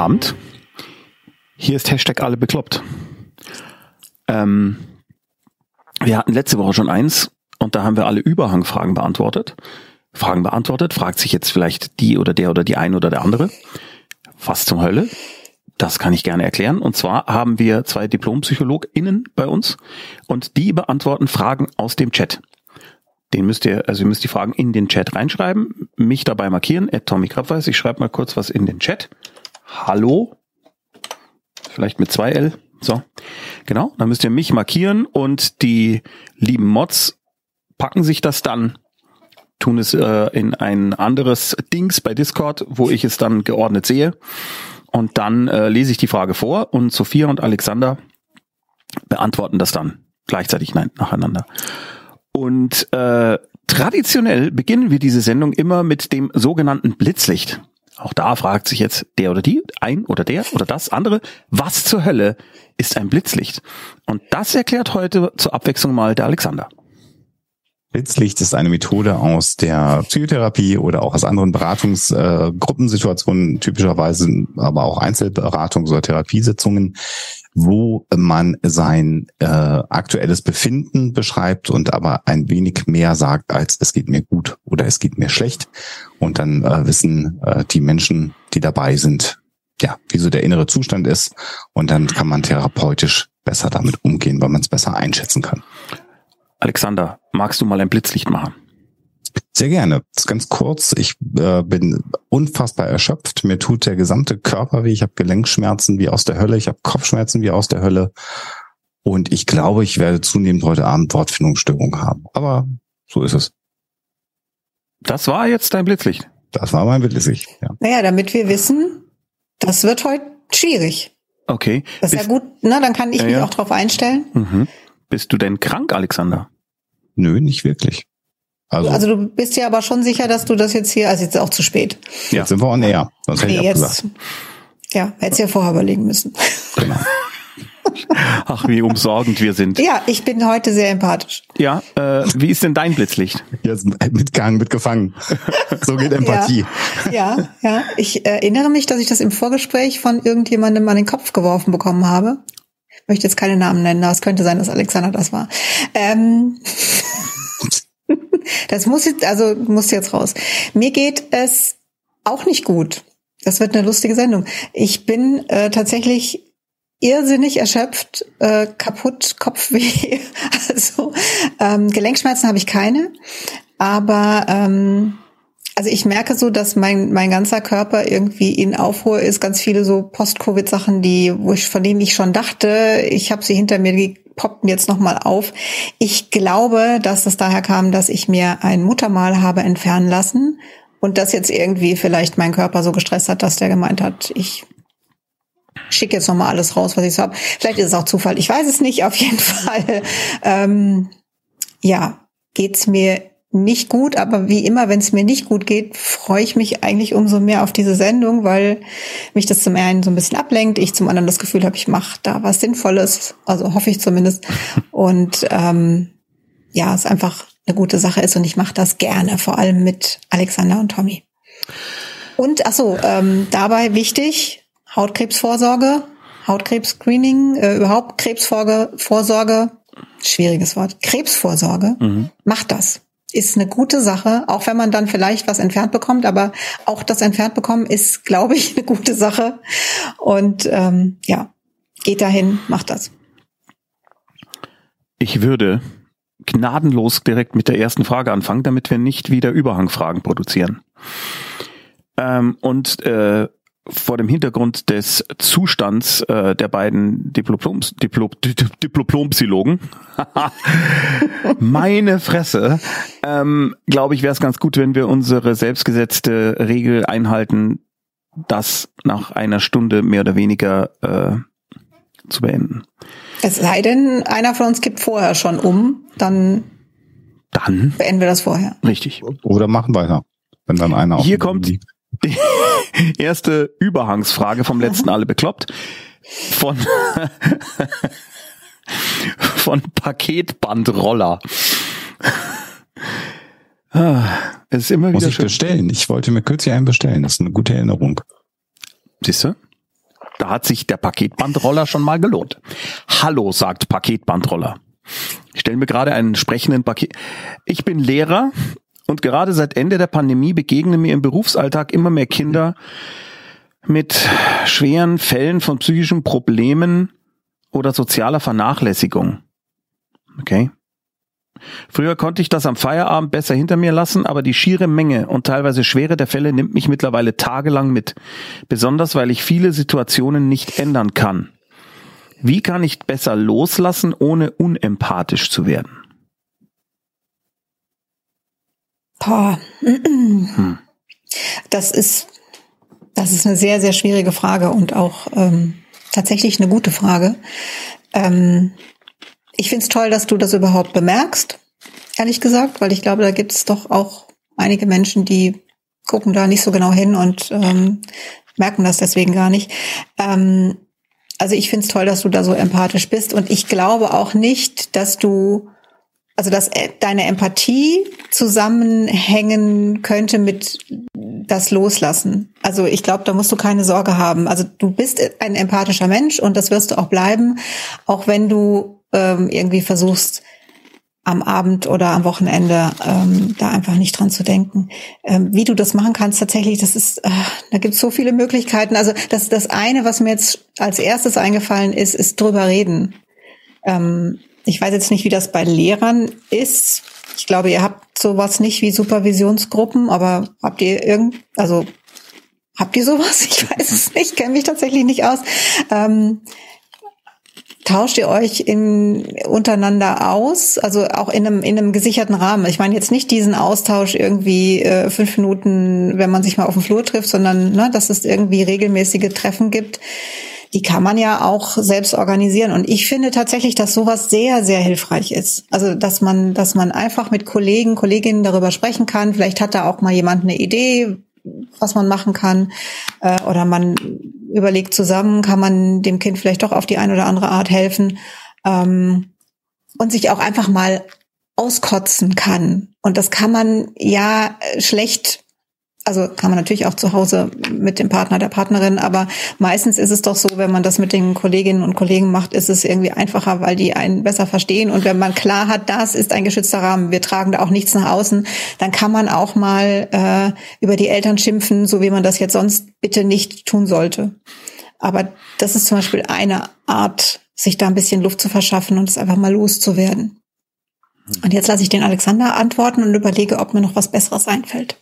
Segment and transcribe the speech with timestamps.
[0.00, 0.34] Abend.
[1.56, 2.82] Hier ist Hashtag alle bekloppt.
[4.28, 4.78] Ähm,
[6.02, 9.56] wir hatten letzte Woche schon eins und da haben wir alle Überhangfragen beantwortet.
[10.14, 13.50] Fragen beantwortet, fragt sich jetzt vielleicht die oder der oder die ein oder der andere.
[14.42, 15.06] Was zum Hölle?
[15.76, 16.78] Das kann ich gerne erklären.
[16.78, 19.76] Und zwar haben wir zwei DiplompsychologInnen bei uns
[20.26, 22.40] und die beantworten Fragen aus dem Chat.
[23.34, 26.88] Den müsst ihr, also ihr müsst die Fragen in den Chat reinschreiben, mich dabei markieren,
[26.90, 27.66] at Tommy Krabweis.
[27.66, 29.10] Ich schreibe mal kurz was in den Chat.
[29.72, 30.36] Hallo.
[31.70, 32.52] Vielleicht mit zwei L.
[32.80, 33.02] So.
[33.66, 33.92] Genau.
[33.98, 36.02] Dann müsst ihr mich markieren und die
[36.36, 37.18] lieben Mods
[37.78, 38.78] packen sich das dann,
[39.58, 44.12] tun es äh, in ein anderes Dings bei Discord, wo ich es dann geordnet sehe.
[44.92, 47.98] Und dann äh, lese ich die Frage vor und Sophia und Alexander
[49.08, 51.46] beantworten das dann gleichzeitig, nein, nacheinander.
[52.32, 57.60] Und äh, traditionell beginnen wir diese Sendung immer mit dem sogenannten Blitzlicht.
[58.00, 61.20] Auch da fragt sich jetzt der oder die, ein oder der oder das andere,
[61.50, 62.36] was zur Hölle
[62.78, 63.60] ist ein Blitzlicht?
[64.06, 66.68] Und das erklärt heute zur Abwechslung mal der Alexander.
[67.92, 74.84] Blitzlicht ist eine Methode aus der Psychotherapie oder auch aus anderen Beratungsgruppensituationen, äh, typischerweise aber
[74.84, 76.94] auch Einzelberatungs- oder Therapiesitzungen,
[77.52, 83.92] wo man sein äh, aktuelles Befinden beschreibt und aber ein wenig mehr sagt als es
[83.92, 85.68] geht mir gut oder es geht mir schlecht.
[86.20, 89.40] Und dann äh, wissen äh, die Menschen, die dabei sind,
[89.80, 91.34] ja, wie so der innere Zustand ist.
[91.72, 95.64] Und dann kann man therapeutisch besser damit umgehen, weil man es besser einschätzen kann.
[96.60, 98.54] Alexander, magst du mal ein Blitzlicht machen?
[99.56, 100.02] Sehr gerne.
[100.14, 100.94] Das ist ganz kurz.
[100.96, 103.44] Ich äh, bin unfassbar erschöpft.
[103.44, 104.92] Mir tut der gesamte Körper weh.
[104.92, 106.56] Ich habe Gelenkschmerzen wie aus der Hölle.
[106.56, 108.12] Ich habe Kopfschmerzen wie aus der Hölle.
[109.02, 112.24] Und ich glaube, ich werde zunehmend heute Abend Wortfindungsstörungen haben.
[112.32, 112.68] Aber
[113.06, 113.52] so ist es.
[115.00, 116.28] Das war jetzt dein Blitzlicht.
[116.52, 117.70] Das war mein Blitzlicht, ja.
[117.80, 119.04] Naja, damit wir wissen,
[119.58, 121.16] das wird heute schwierig.
[121.46, 121.84] Okay.
[122.00, 122.78] Das ist Bist, ja gut, ne?
[122.82, 123.44] Dann kann ich ja, mich ja.
[123.44, 124.26] auch drauf einstellen.
[124.34, 124.68] Mhm.
[125.08, 126.49] Bist du denn krank, Alexander?
[127.20, 128.04] Nö, nicht wirklich.
[128.68, 131.34] Also, also du bist ja aber schon sicher, dass du das jetzt hier, also jetzt
[131.34, 131.98] ist auch zu spät.
[132.30, 132.38] Ja.
[132.38, 133.10] Jetzt sind wir on air.
[133.26, 134.04] Sonst hätte nee, ich jetzt.
[134.92, 136.32] Ja, hättest ja vorher überlegen müssen.
[136.76, 136.96] Genau.
[138.46, 139.78] Ach, wie umsorgend wir sind.
[139.78, 141.42] Ja, ich bin heute sehr empathisch.
[141.58, 143.44] Ja, äh, wie ist denn dein Blitzlicht?
[143.64, 145.14] Jetzt mitgehangen, mitgefangen.
[145.86, 146.64] So geht Empathie.
[147.10, 147.82] Ja, ja, ja.
[147.96, 152.06] Ich erinnere mich, dass ich das im Vorgespräch von irgendjemandem an den Kopf geworfen bekommen
[152.06, 152.38] habe
[153.10, 155.48] möchte jetzt keine Namen nennen, aber es könnte sein, dass Alexander das war.
[155.94, 156.60] Ähm,
[158.68, 160.34] das muss jetzt, also muss jetzt raus.
[160.74, 161.76] Mir geht es
[162.24, 163.04] auch nicht gut.
[163.42, 164.44] Das wird eine lustige Sendung.
[164.72, 166.50] Ich bin äh, tatsächlich
[167.00, 170.20] irrsinnig erschöpft, äh, kaputt, Kopfweh.
[170.68, 171.12] Also
[171.58, 173.12] ähm, Gelenkschmerzen habe ich keine,
[173.78, 175.18] aber ähm,
[175.74, 179.40] also ich merke so, dass mein, mein ganzer Körper irgendwie in Aufruhr ist.
[179.40, 183.54] Ganz viele so Post-Covid-Sachen, die, wo ich, von denen ich schon dachte, ich habe sie
[183.54, 185.52] hinter mir, poppten jetzt nochmal auf.
[185.98, 190.60] Ich glaube, dass das daher kam, dass ich mir ein Muttermal habe entfernen lassen
[191.00, 194.66] und das jetzt irgendwie vielleicht mein Körper so gestresst hat, dass der gemeint hat, ich
[195.88, 197.36] schicke jetzt nochmal alles raus, was ich so habe.
[197.36, 199.04] Vielleicht ist es auch Zufall, ich weiß es nicht.
[199.04, 200.02] Auf jeden Fall,
[200.42, 201.10] ähm,
[201.82, 206.42] ja, geht's mir nicht gut, aber wie immer, wenn es mir nicht gut geht, freue
[206.42, 208.80] ich mich eigentlich umso mehr auf diese Sendung, weil
[209.34, 211.88] mich das zum einen so ein bisschen ablenkt, ich zum anderen das Gefühl habe, ich
[211.88, 214.46] mache da was Sinnvolles, also hoffe ich zumindest.
[214.92, 216.10] Und ähm,
[216.72, 220.20] ja, es einfach eine gute Sache ist und ich mache das gerne, vor allem mit
[220.30, 221.24] Alexander und Tommy.
[222.36, 226.04] Und ach so, ähm, dabei wichtig, Hautkrebsvorsorge,
[226.46, 229.72] Hautkrebsscreening, äh, überhaupt Krebsvorsorge,
[230.22, 232.30] schwieriges Wort, Krebsvorsorge, mhm.
[232.44, 233.02] macht das
[233.34, 236.52] ist eine gute Sache, auch wenn man dann vielleicht was entfernt bekommt, aber
[236.86, 239.60] auch das entfernt bekommen ist, glaube ich, eine gute Sache.
[240.18, 241.52] Und ähm, ja,
[242.02, 243.10] geht dahin, macht das.
[245.18, 245.82] Ich würde
[246.46, 250.80] gnadenlos direkt mit der ersten Frage anfangen, damit wir nicht wieder Überhangfragen produzieren.
[252.16, 253.48] Ähm, und äh,
[253.88, 258.30] vor dem Hintergrund des Zustands äh, der beiden Diploms, Diplom,
[258.82, 259.80] Diplompsychologen,
[261.58, 262.78] meine Fresse,
[263.24, 267.80] ähm, glaube ich, wäre es ganz gut, wenn wir unsere selbstgesetzte Regel einhalten,
[268.48, 271.38] das nach einer Stunde mehr oder weniger äh,
[272.28, 272.82] zu beenden.
[273.42, 276.64] Es sei denn, einer von uns kippt vorher schon um, dann,
[277.50, 278.76] dann beenden wir das vorher.
[278.86, 279.22] Richtig.
[279.42, 280.22] Oder machen weiter,
[280.66, 281.86] wenn dann einer Hier kommt liegt
[282.24, 282.36] die
[283.18, 285.72] erste Überhangsfrage vom letzten alle bekloppt.
[286.52, 286.76] Von,
[289.38, 291.38] von Paketbandroller.
[293.90, 294.24] Ah,
[294.68, 295.46] es ist immer Muss wieder ich schön.
[295.46, 295.90] bestellen.
[295.90, 297.22] Ich wollte mir kürzlich einen bestellen.
[297.22, 298.20] Das ist eine gute Erinnerung.
[299.24, 299.56] Siehst du?
[300.38, 302.60] Da hat sich der Paketbandroller schon mal gelohnt.
[303.20, 304.78] Hallo, sagt Paketbandroller.
[305.52, 307.14] Ich stelle mir gerade einen sprechenden Paket.
[307.64, 308.52] Ich bin Lehrer
[309.06, 312.74] und gerade seit Ende der Pandemie begegnen mir im Berufsalltag immer mehr Kinder
[313.86, 314.28] mit
[314.66, 317.12] schweren Fällen von psychischen Problemen
[317.70, 319.38] oder sozialer Vernachlässigung.
[320.38, 320.70] Okay.
[321.88, 325.46] Früher konnte ich das am Feierabend besser hinter mir lassen, aber die schiere Menge und
[325.46, 328.14] teilweise Schwere der Fälle nimmt mich mittlerweile tagelang mit.
[328.68, 331.50] Besonders weil ich viele Situationen nicht ändern kann.
[332.42, 335.99] Wie kann ich besser loslassen, ohne unempathisch zu werden?
[339.80, 340.78] Hm.
[341.68, 342.28] Das ist,
[343.14, 345.74] das ist eine sehr, sehr schwierige Frage und auch ähm,
[346.12, 347.36] tatsächlich eine gute Frage.
[348.12, 348.72] Ähm,
[349.56, 351.58] ich finde es toll, dass du das überhaupt bemerkst,
[352.16, 354.26] ehrlich gesagt, weil ich glaube, da gibt es doch auch
[354.56, 355.62] einige Menschen, die
[356.06, 358.02] gucken da nicht so genau hin und ähm,
[358.56, 359.70] merken das deswegen gar nicht.
[360.18, 360.76] Ähm,
[361.38, 364.34] also ich finde es toll, dass du da so empathisch bist und ich glaube auch
[364.34, 365.70] nicht, dass du,
[366.40, 370.78] also dass äh, deine Empathie zusammenhängen könnte mit
[371.12, 372.54] das Loslassen.
[372.62, 374.48] Also ich glaube, da musst du keine Sorge haben.
[374.48, 377.58] Also du bist ein empathischer Mensch und das wirst du auch bleiben,
[378.06, 380.42] auch wenn du ähm, irgendwie versuchst,
[381.24, 384.88] am Abend oder am Wochenende ähm, da einfach nicht dran zu denken.
[385.22, 387.28] Ähm, wie du das machen kannst, tatsächlich, das ist, äh,
[387.70, 388.96] da gibt es so viele Möglichkeiten.
[388.96, 393.14] Also das, das eine, was mir jetzt als erstes eingefallen ist, ist drüber reden.
[393.84, 394.38] Ähm,
[394.70, 397.02] ich weiß jetzt nicht, wie das bei Lehrern ist.
[397.36, 401.84] Ich glaube, ihr habt sowas nicht wie Supervisionsgruppen, aber habt ihr irgend, also
[402.78, 403.42] habt ihr sowas?
[403.50, 405.40] Ich weiß es nicht, kenne mich tatsächlich nicht aus.
[405.90, 406.42] Ähm,
[407.84, 412.66] tauscht ihr euch in, untereinander aus, also auch in einem, in einem gesicherten Rahmen?
[412.66, 416.74] Ich meine jetzt nicht diesen Austausch irgendwie äh, fünf Minuten, wenn man sich mal auf
[416.74, 419.98] dem Flur trifft, sondern ne, dass es irgendwie regelmäßige Treffen gibt.
[420.72, 422.72] Die kann man ja auch selbst organisieren.
[422.72, 425.64] Und ich finde tatsächlich, dass sowas sehr, sehr hilfreich ist.
[425.70, 429.34] Also, dass man, dass man einfach mit Kollegen, Kolleginnen darüber sprechen kann.
[429.34, 431.16] Vielleicht hat da auch mal jemand eine Idee,
[431.78, 432.72] was man machen kann.
[433.20, 433.96] Äh, oder man
[434.54, 438.18] überlegt zusammen, kann man dem Kind vielleicht doch auf die eine oder andere Art helfen.
[438.64, 439.30] Ähm,
[439.98, 441.04] und sich auch einfach mal
[441.56, 442.94] auskotzen kann.
[443.02, 445.44] Und das kann man ja schlecht
[446.04, 450.10] also kann man natürlich auch zu Hause mit dem Partner, der Partnerin, aber meistens ist
[450.10, 453.12] es doch so, wenn man das mit den Kolleginnen und Kollegen macht, ist es irgendwie
[453.12, 454.90] einfacher, weil die einen besser verstehen.
[454.90, 457.94] Und wenn man klar hat, das ist ein geschützter Rahmen, wir tragen da auch nichts
[457.94, 458.46] nach außen,
[458.78, 462.54] dann kann man auch mal äh, über die Eltern schimpfen, so wie man das jetzt
[462.54, 464.34] sonst bitte nicht tun sollte.
[464.98, 469.08] Aber das ist zum Beispiel eine Art, sich da ein bisschen Luft zu verschaffen und
[469.08, 470.40] es einfach mal loszuwerden.
[471.42, 474.96] Und jetzt lasse ich den Alexander antworten und überlege, ob mir noch was Besseres einfällt.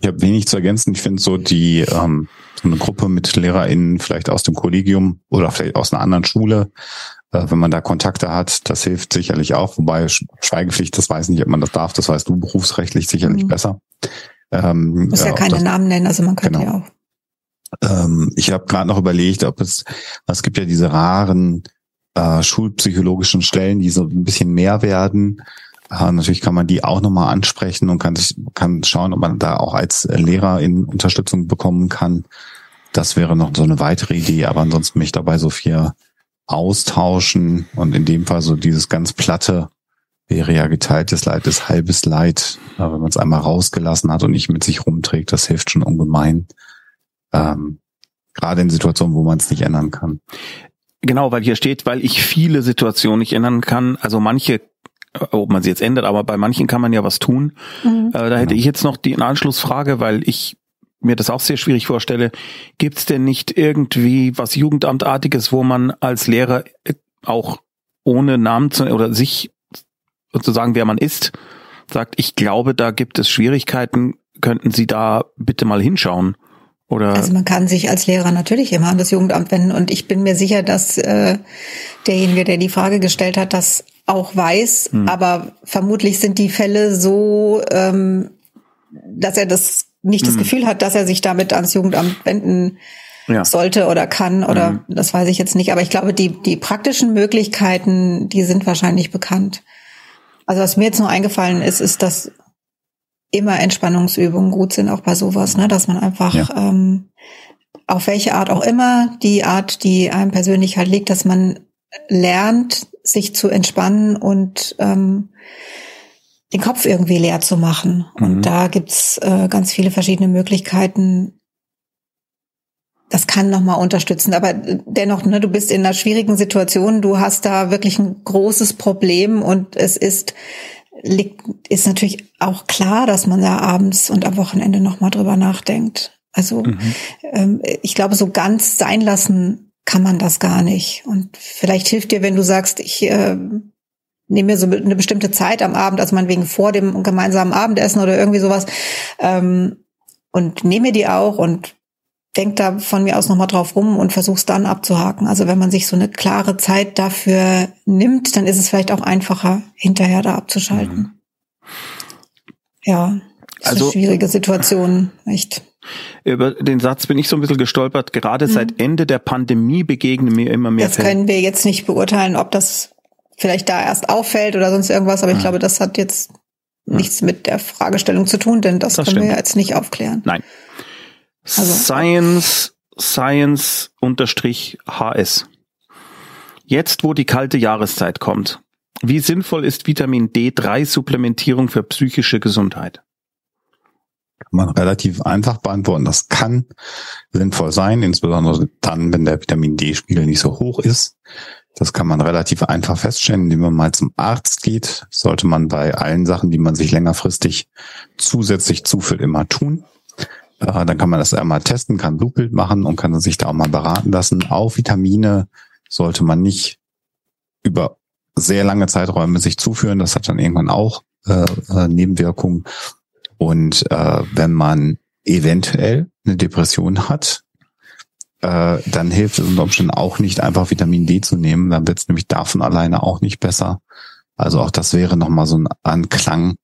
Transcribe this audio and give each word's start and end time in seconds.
Ich 0.00 0.06
habe 0.06 0.20
wenig 0.20 0.46
zu 0.46 0.56
ergänzen. 0.56 0.92
Ich 0.94 1.02
finde 1.02 1.22
so 1.22 1.36
die 1.36 1.80
ähm, 1.80 2.28
so 2.62 2.68
eine 2.68 2.76
Gruppe 2.78 3.08
mit 3.08 3.36
LehrerInnen 3.36 3.98
vielleicht 3.98 4.30
aus 4.30 4.42
dem 4.42 4.54
Kollegium 4.54 5.20
oder 5.28 5.50
vielleicht 5.50 5.76
aus 5.76 5.92
einer 5.92 6.02
anderen 6.02 6.24
Schule, 6.24 6.70
äh, 7.32 7.44
wenn 7.48 7.58
man 7.58 7.70
da 7.70 7.80
Kontakte 7.80 8.30
hat, 8.30 8.68
das 8.70 8.84
hilft 8.84 9.12
sicherlich 9.12 9.54
auch. 9.54 9.76
Wobei 9.78 10.06
Schweigepflicht, 10.08 10.96
das 10.96 11.10
weiß 11.10 11.28
nicht, 11.28 11.42
ob 11.42 11.48
man 11.48 11.60
das 11.60 11.72
darf. 11.72 11.92
Das 11.92 12.08
weißt 12.08 12.28
du 12.28 12.36
berufsrechtlich 12.36 13.08
sicherlich 13.08 13.44
mhm. 13.44 13.48
besser. 13.48 13.80
Ähm, 14.50 15.08
Muss 15.08 15.24
ja 15.24 15.30
äh, 15.30 15.34
keine 15.34 15.54
das, 15.54 15.62
Namen 15.62 15.88
nennen, 15.88 16.06
also 16.06 16.22
man 16.22 16.36
könnte 16.36 16.60
genau. 16.60 16.72
ja 16.72 16.78
auch. 16.78 18.04
Ähm, 18.06 18.30
ich 18.36 18.50
habe 18.50 18.66
gerade 18.66 18.86
noch 18.86 18.98
überlegt, 18.98 19.44
ob 19.44 19.60
es, 19.60 19.84
es 20.26 20.42
gibt 20.42 20.58
ja 20.58 20.64
diese 20.64 20.92
raren 20.92 21.64
äh, 22.14 22.42
schulpsychologischen 22.42 23.42
Stellen, 23.42 23.80
die 23.80 23.90
so 23.90 24.04
ein 24.04 24.24
bisschen 24.24 24.52
mehr 24.52 24.82
werden. 24.82 25.42
Äh, 25.90 26.12
natürlich 26.12 26.40
kann 26.40 26.54
man 26.54 26.66
die 26.66 26.84
auch 26.84 27.00
nochmal 27.00 27.32
ansprechen 27.32 27.90
und 27.90 27.98
kann, 27.98 28.16
sich, 28.16 28.36
kann 28.54 28.82
schauen, 28.84 29.12
ob 29.12 29.20
man 29.20 29.38
da 29.38 29.56
auch 29.56 29.74
als 29.74 30.04
Lehrer 30.04 30.60
in 30.60 30.84
Unterstützung 30.84 31.46
bekommen 31.46 31.88
kann. 31.88 32.24
Das 32.92 33.16
wäre 33.16 33.36
noch 33.36 33.50
so 33.54 33.62
eine 33.62 33.80
weitere 33.80 34.14
Idee, 34.14 34.46
aber 34.46 34.60
ansonsten 34.60 34.98
mich 34.98 35.12
dabei 35.12 35.38
so 35.38 35.50
viel 35.50 35.92
austauschen 36.46 37.66
und 37.74 37.94
in 37.94 38.04
dem 38.04 38.26
Fall 38.26 38.42
so 38.42 38.54
dieses 38.56 38.88
ganz 38.88 39.12
platte 39.12 39.68
wäre 40.26 40.54
ja 40.54 40.66
geteiltes 40.68 41.24
Leid 41.24 41.46
ist 41.46 41.68
halbes 41.68 42.04
Leid, 42.04 42.58
wenn 42.76 43.00
man 43.00 43.08
es 43.08 43.16
einmal 43.16 43.40
rausgelassen 43.40 44.10
hat 44.10 44.22
und 44.22 44.30
nicht 44.30 44.48
mit 44.48 44.64
sich 44.64 44.86
rumträgt, 44.86 45.32
das 45.32 45.46
hilft 45.46 45.70
schon 45.70 45.82
ungemein. 45.82 46.46
Ähm, 47.32 47.80
gerade 48.32 48.62
in 48.62 48.70
Situationen, 48.70 49.14
wo 49.14 49.22
man 49.22 49.38
es 49.38 49.50
nicht 49.50 49.62
ändern 49.62 49.90
kann. 49.90 50.20
Genau, 51.02 51.30
weil 51.30 51.42
hier 51.42 51.56
steht, 51.56 51.84
weil 51.84 52.02
ich 52.02 52.22
viele 52.22 52.62
Situationen 52.62 53.18
nicht 53.18 53.34
ändern 53.34 53.60
kann. 53.60 53.96
Also 53.96 54.20
manche 54.20 54.62
ob 55.30 55.50
man 55.50 55.62
sie 55.62 55.70
jetzt 55.70 55.82
ändert, 55.82 56.04
aber 56.04 56.24
bei 56.24 56.36
manchen 56.36 56.66
kann 56.66 56.80
man 56.80 56.92
ja 56.92 57.04
was 57.04 57.18
tun. 57.18 57.52
Mhm. 57.84 58.10
Äh, 58.12 58.30
da 58.30 58.36
hätte 58.36 58.54
ich 58.54 58.64
jetzt 58.64 58.84
noch 58.84 58.96
die 58.96 59.16
Anschlussfrage, 59.16 60.00
weil 60.00 60.28
ich 60.28 60.56
mir 61.00 61.16
das 61.16 61.30
auch 61.30 61.40
sehr 61.40 61.56
schwierig 61.56 61.86
vorstelle. 61.86 62.32
Gibt 62.78 62.98
es 62.98 63.06
denn 63.06 63.24
nicht 63.24 63.56
irgendwie 63.56 64.36
was 64.36 64.54
Jugendamtartiges, 64.54 65.52
wo 65.52 65.62
man 65.62 65.92
als 66.00 66.26
Lehrer 66.26 66.64
auch 67.24 67.58
ohne 68.04 68.38
Namen 68.38 68.70
zu 68.70 68.84
oder 68.86 69.12
sich 69.12 69.50
zu 70.42 70.52
sagen, 70.52 70.74
wer 70.74 70.84
man 70.84 70.98
ist, 70.98 71.32
sagt, 71.92 72.14
ich 72.18 72.34
glaube, 72.34 72.74
da 72.74 72.90
gibt 72.90 73.18
es 73.18 73.28
Schwierigkeiten, 73.28 74.14
könnten 74.40 74.72
Sie 74.72 74.86
da 74.86 75.24
bitte 75.36 75.64
mal 75.64 75.80
hinschauen? 75.80 76.36
Oder? 76.88 77.14
Also 77.14 77.32
man 77.32 77.44
kann 77.44 77.68
sich 77.68 77.88
als 77.88 78.06
Lehrer 78.06 78.32
natürlich 78.32 78.72
immer 78.72 78.88
an 78.88 78.98
das 78.98 79.10
Jugendamt 79.10 79.50
wenden 79.50 79.72
und 79.72 79.90
ich 79.90 80.06
bin 80.08 80.22
mir 80.22 80.34
sicher, 80.34 80.62
dass 80.62 80.98
äh, 80.98 81.38
derjenige, 82.06 82.44
der 82.44 82.58
die 82.58 82.68
Frage 82.68 83.00
gestellt 83.00 83.36
hat, 83.36 83.52
das 83.52 83.84
auch 84.06 84.36
weiß, 84.36 84.90
hm. 84.92 85.08
aber 85.08 85.52
vermutlich 85.64 86.18
sind 86.18 86.38
die 86.38 86.50
Fälle 86.50 86.94
so, 86.94 87.62
ähm, 87.70 88.30
dass 88.90 89.36
er 89.36 89.46
das 89.46 89.86
nicht 90.02 90.26
das 90.26 90.34
hm. 90.34 90.42
Gefühl 90.42 90.66
hat, 90.66 90.82
dass 90.82 90.94
er 90.94 91.06
sich 91.06 91.20
damit 91.20 91.52
ans 91.52 91.74
Jugendamt 91.74 92.16
wenden 92.24 92.78
ja. 93.26 93.44
sollte 93.44 93.86
oder 93.86 94.06
kann 94.06 94.44
oder 94.44 94.72
mhm. 94.72 94.84
das 94.88 95.14
weiß 95.14 95.28
ich 95.28 95.38
jetzt 95.38 95.54
nicht. 95.54 95.72
Aber 95.72 95.82
ich 95.82 95.90
glaube, 95.90 96.12
die, 96.12 96.42
die 96.42 96.56
praktischen 96.56 97.14
Möglichkeiten, 97.14 98.28
die 98.28 98.42
sind 98.42 98.66
wahrscheinlich 98.66 99.10
bekannt. 99.10 99.62
Also 100.46 100.62
was 100.62 100.76
mir 100.76 100.84
jetzt 100.84 101.00
noch 101.00 101.08
eingefallen 101.08 101.62
ist, 101.62 101.80
ist, 101.80 102.02
dass 102.02 102.32
immer 103.30 103.58
Entspannungsübungen 103.58 104.50
gut 104.50 104.72
sind, 104.72 104.88
auch 104.88 105.00
bei 105.00 105.14
sowas, 105.14 105.56
ne? 105.56 105.68
dass 105.68 105.88
man 105.88 105.98
einfach 105.98 106.34
ja. 106.34 106.48
ähm, 106.54 107.08
auf 107.86 108.06
welche 108.06 108.34
Art 108.34 108.50
auch 108.50 108.62
immer, 108.62 109.16
die 109.22 109.44
Art, 109.44 109.82
die 109.84 110.10
einem 110.10 110.30
persönlich 110.30 110.76
halt 110.76 110.88
liegt, 110.88 111.10
dass 111.10 111.24
man 111.24 111.60
lernt, 112.08 112.86
sich 113.02 113.34
zu 113.34 113.48
entspannen 113.48 114.16
und 114.16 114.76
ähm, 114.78 115.30
den 116.52 116.60
Kopf 116.60 116.86
irgendwie 116.86 117.18
leer 117.18 117.40
zu 117.40 117.56
machen. 117.56 118.06
Mhm. 118.18 118.26
Und 118.26 118.42
da 118.42 118.68
gibt's 118.68 119.18
äh, 119.18 119.48
ganz 119.48 119.72
viele 119.72 119.90
verschiedene 119.90 120.28
Möglichkeiten. 120.28 121.40
das 123.10 123.26
kann 123.26 123.50
nochmal 123.50 123.80
unterstützen. 123.80 124.34
Aber 124.34 124.54
dennoch, 124.54 125.24
ne, 125.24 125.40
du 125.40 125.48
bist 125.48 125.70
in 125.70 125.84
einer 125.84 125.94
schwierigen 125.94 126.36
Situation, 126.36 127.02
du 127.02 127.18
hast 127.18 127.44
da 127.44 127.70
wirklich 127.70 127.98
ein 127.98 128.24
großes 128.24 128.72
Problem 128.74 129.42
und 129.42 129.76
es 129.76 129.96
ist, 129.96 130.34
liegt, 131.02 131.42
ist 131.68 131.86
natürlich 131.86 132.32
auch 132.40 132.66
klar, 132.66 133.06
dass 133.06 133.26
man 133.26 133.42
da 133.42 133.58
abends 133.58 134.10
und 134.10 134.24
am 134.24 134.36
Wochenende 134.36 134.80
nochmal 134.80 135.10
drüber 135.10 135.36
nachdenkt. 135.36 136.18
Also 136.32 136.62
mhm. 136.62 136.94
ähm, 137.32 137.62
ich 137.82 137.94
glaube, 137.94 138.14
so 138.14 138.30
ganz 138.30 138.78
sein 138.78 139.00
lassen 139.00 139.72
kann 139.84 140.02
man 140.02 140.18
das 140.18 140.40
gar 140.40 140.62
nicht. 140.62 141.04
Und 141.06 141.36
vielleicht 141.36 141.88
hilft 141.88 142.10
dir, 142.12 142.22
wenn 142.22 142.36
du 142.36 142.42
sagst, 142.42 142.80
ich 142.80 143.02
äh, 143.02 143.36
nehme 144.28 144.52
mir 144.52 144.58
so 144.58 144.66
eine 144.66 144.96
bestimmte 144.96 145.30
Zeit 145.30 145.62
am 145.62 145.74
Abend, 145.74 146.00
also 146.00 146.14
meinetwegen 146.14 146.46
vor 146.46 146.72
dem 146.72 147.02
gemeinsamen 147.02 147.52
Abendessen 147.52 148.00
oder 148.00 148.18
irgendwie 148.18 148.40
sowas, 148.40 148.66
ähm, 149.18 149.84
und 150.32 150.64
nehme 150.64 150.92
die 150.92 151.06
auch 151.06 151.38
und 151.38 151.76
denk 152.36 152.56
da 152.56 152.78
von 152.78 153.04
mir 153.04 153.16
aus 153.16 153.28
nochmal 153.28 153.46
drauf 153.46 153.76
rum 153.76 153.96
und 153.96 154.12
versuch's 154.12 154.46
dann 154.46 154.66
abzuhaken. 154.66 155.28
Also 155.28 155.46
wenn 155.46 155.58
man 155.58 155.70
sich 155.70 155.86
so 155.86 155.94
eine 155.94 156.08
klare 156.08 156.56
Zeit 156.56 156.98
dafür 156.98 157.68
nimmt, 157.84 158.34
dann 158.34 158.46
ist 158.46 158.58
es 158.58 158.68
vielleicht 158.68 158.90
auch 158.90 159.02
einfacher, 159.02 159.62
hinterher 159.74 160.22
da 160.22 160.34
abzuschalten. 160.34 160.96
Mhm. 160.96 161.10
Ja, 162.84 163.20
ist 163.60 163.68
also, 163.68 163.84
eine 163.84 163.92
schwierige 163.92 164.28
Situation, 164.28 165.12
echt. 165.26 165.62
Über 166.24 166.52
den 166.52 166.80
Satz 166.80 167.06
bin 167.06 167.18
ich 167.18 167.28
so 167.28 167.36
ein 167.36 167.40
bisschen 167.40 167.58
gestolpert. 167.58 168.12
Gerade 168.12 168.46
mhm. 168.46 168.50
seit 168.50 168.80
Ende 168.80 169.06
der 169.06 169.18
Pandemie 169.18 169.84
begegnen 169.84 170.34
mir 170.34 170.50
immer 170.50 170.70
mehr. 170.70 170.86
Das 170.86 170.96
Fälle. 170.96 171.08
können 171.08 171.28
wir 171.28 171.40
jetzt 171.40 171.64
nicht 171.64 171.86
beurteilen, 171.86 172.36
ob 172.36 172.50
das 172.50 172.94
vielleicht 173.36 173.68
da 173.68 173.82
erst 173.82 174.08
auffällt 174.08 174.56
oder 174.56 174.70
sonst 174.70 174.90
irgendwas, 174.90 175.22
aber 175.22 175.32
ich 175.32 175.38
mhm. 175.38 175.42
glaube, 175.42 175.58
das 175.58 175.80
hat 175.80 175.98
jetzt 175.98 176.32
nichts 176.86 177.22
mit 177.22 177.46
der 177.46 177.58
Fragestellung 177.58 178.26
zu 178.26 178.38
tun, 178.38 178.60
denn 178.60 178.78
das, 178.78 178.94
das 178.94 179.06
können 179.06 179.18
stimmt. 179.18 179.30
wir 179.30 179.36
jetzt 179.36 179.56
nicht 179.56 179.74
aufklären. 179.74 180.22
Nein. 180.24 180.42
Also, 181.44 181.72
Science, 181.72 182.74
Science 182.98 183.90
unterstrich 184.00 184.78
HS. 184.86 185.46
Jetzt, 186.66 187.04
wo 187.04 187.12
die 187.12 187.26
kalte 187.26 187.58
Jahreszeit 187.58 188.20
kommt, 188.20 188.60
wie 189.02 189.20
sinnvoll 189.20 189.64
ist 189.64 189.86
Vitamin 189.86 190.30
D3-Supplementierung 190.30 191.68
für 191.68 191.82
psychische 191.82 192.40
Gesundheit? 192.40 193.02
Kann 194.38 194.50
man 194.52 194.68
relativ 194.70 195.22
einfach 195.22 195.58
beantworten. 195.58 196.04
Das 196.04 196.28
kann 196.28 196.66
sinnvoll 197.32 197.72
sein, 197.72 198.02
insbesondere 198.02 198.68
dann, 198.80 199.12
wenn 199.12 199.24
der 199.24 199.40
Vitamin 199.40 199.76
D-Spiegel 199.76 200.26
nicht 200.26 200.40
so 200.40 200.58
hoch 200.58 200.80
ist. 200.80 201.16
Das 201.76 201.92
kann 201.92 202.06
man 202.06 202.20
relativ 202.20 202.62
einfach 202.62 202.96
feststellen, 202.96 203.44
indem 203.44 203.60
man 203.60 203.74
mal 203.74 203.92
zum 203.92 204.12
Arzt 204.16 204.62
geht. 204.62 205.06
Sollte 205.10 205.46
man 205.46 205.68
bei 205.68 205.94
allen 205.94 206.24
Sachen, 206.24 206.50
die 206.50 206.58
man 206.58 206.74
sich 206.74 206.92
längerfristig 206.92 207.68
zusätzlich 208.16 208.84
zuführt, 208.84 209.20
immer 209.20 209.48
tun. 209.48 209.84
Äh, 210.60 210.86
dann 210.86 210.98
kann 210.98 211.10
man 211.10 211.18
das 211.18 211.34
einmal 211.34 211.62
testen, 211.62 211.98
kann 211.98 212.16
Blutbild 212.16 212.52
machen 212.52 212.84
und 212.84 212.96
kann 212.96 213.18
sich 213.20 213.38
da 213.38 213.46
auch 213.46 213.52
mal 213.52 213.68
beraten 213.68 214.12
lassen. 214.12 214.50
Auch 214.50 214.76
Vitamine 214.76 215.48
sollte 215.88 216.22
man 216.22 216.42
nicht 216.42 216.78
über 217.64 217.96
sehr 218.36 218.64
lange 218.64 218.86
Zeiträume 218.86 219.40
sich 219.40 219.56
zuführen. 219.56 219.98
Das 219.98 220.14
hat 220.14 220.28
dann 220.28 220.38
irgendwann 220.38 220.70
auch 220.70 221.02
äh, 221.26 221.44
äh, 221.70 221.88
Nebenwirkungen. 221.88 222.64
Und 223.38 223.90
äh, 223.90 224.22
wenn 224.32 224.52
man 224.52 224.98
eventuell 225.24 226.08
eine 226.24 226.36
Depression 226.36 227.08
hat, 227.08 227.42
äh, 228.40 228.78
dann 228.86 229.10
hilft 229.10 229.38
es 229.38 229.46
unter 229.46 229.62
Umständen 229.62 229.90
auch 229.90 230.18
nicht, 230.18 230.40
einfach 230.40 230.70
Vitamin 230.70 231.06
D 231.06 231.20
zu 231.20 231.36
nehmen. 231.36 231.70
Dann 231.70 231.86
wird 231.86 232.00
es 232.00 232.08
nämlich 232.08 232.28
davon 232.28 232.62
alleine 232.62 233.02
auch 233.02 233.20
nicht 233.20 233.40
besser. 233.40 233.80
Also 234.36 234.60
auch 234.60 234.70
das 234.70 234.92
wäre 234.92 235.16
nochmal 235.16 235.46
so 235.46 235.58
ein 235.58 235.68
Anklang, 235.82 236.56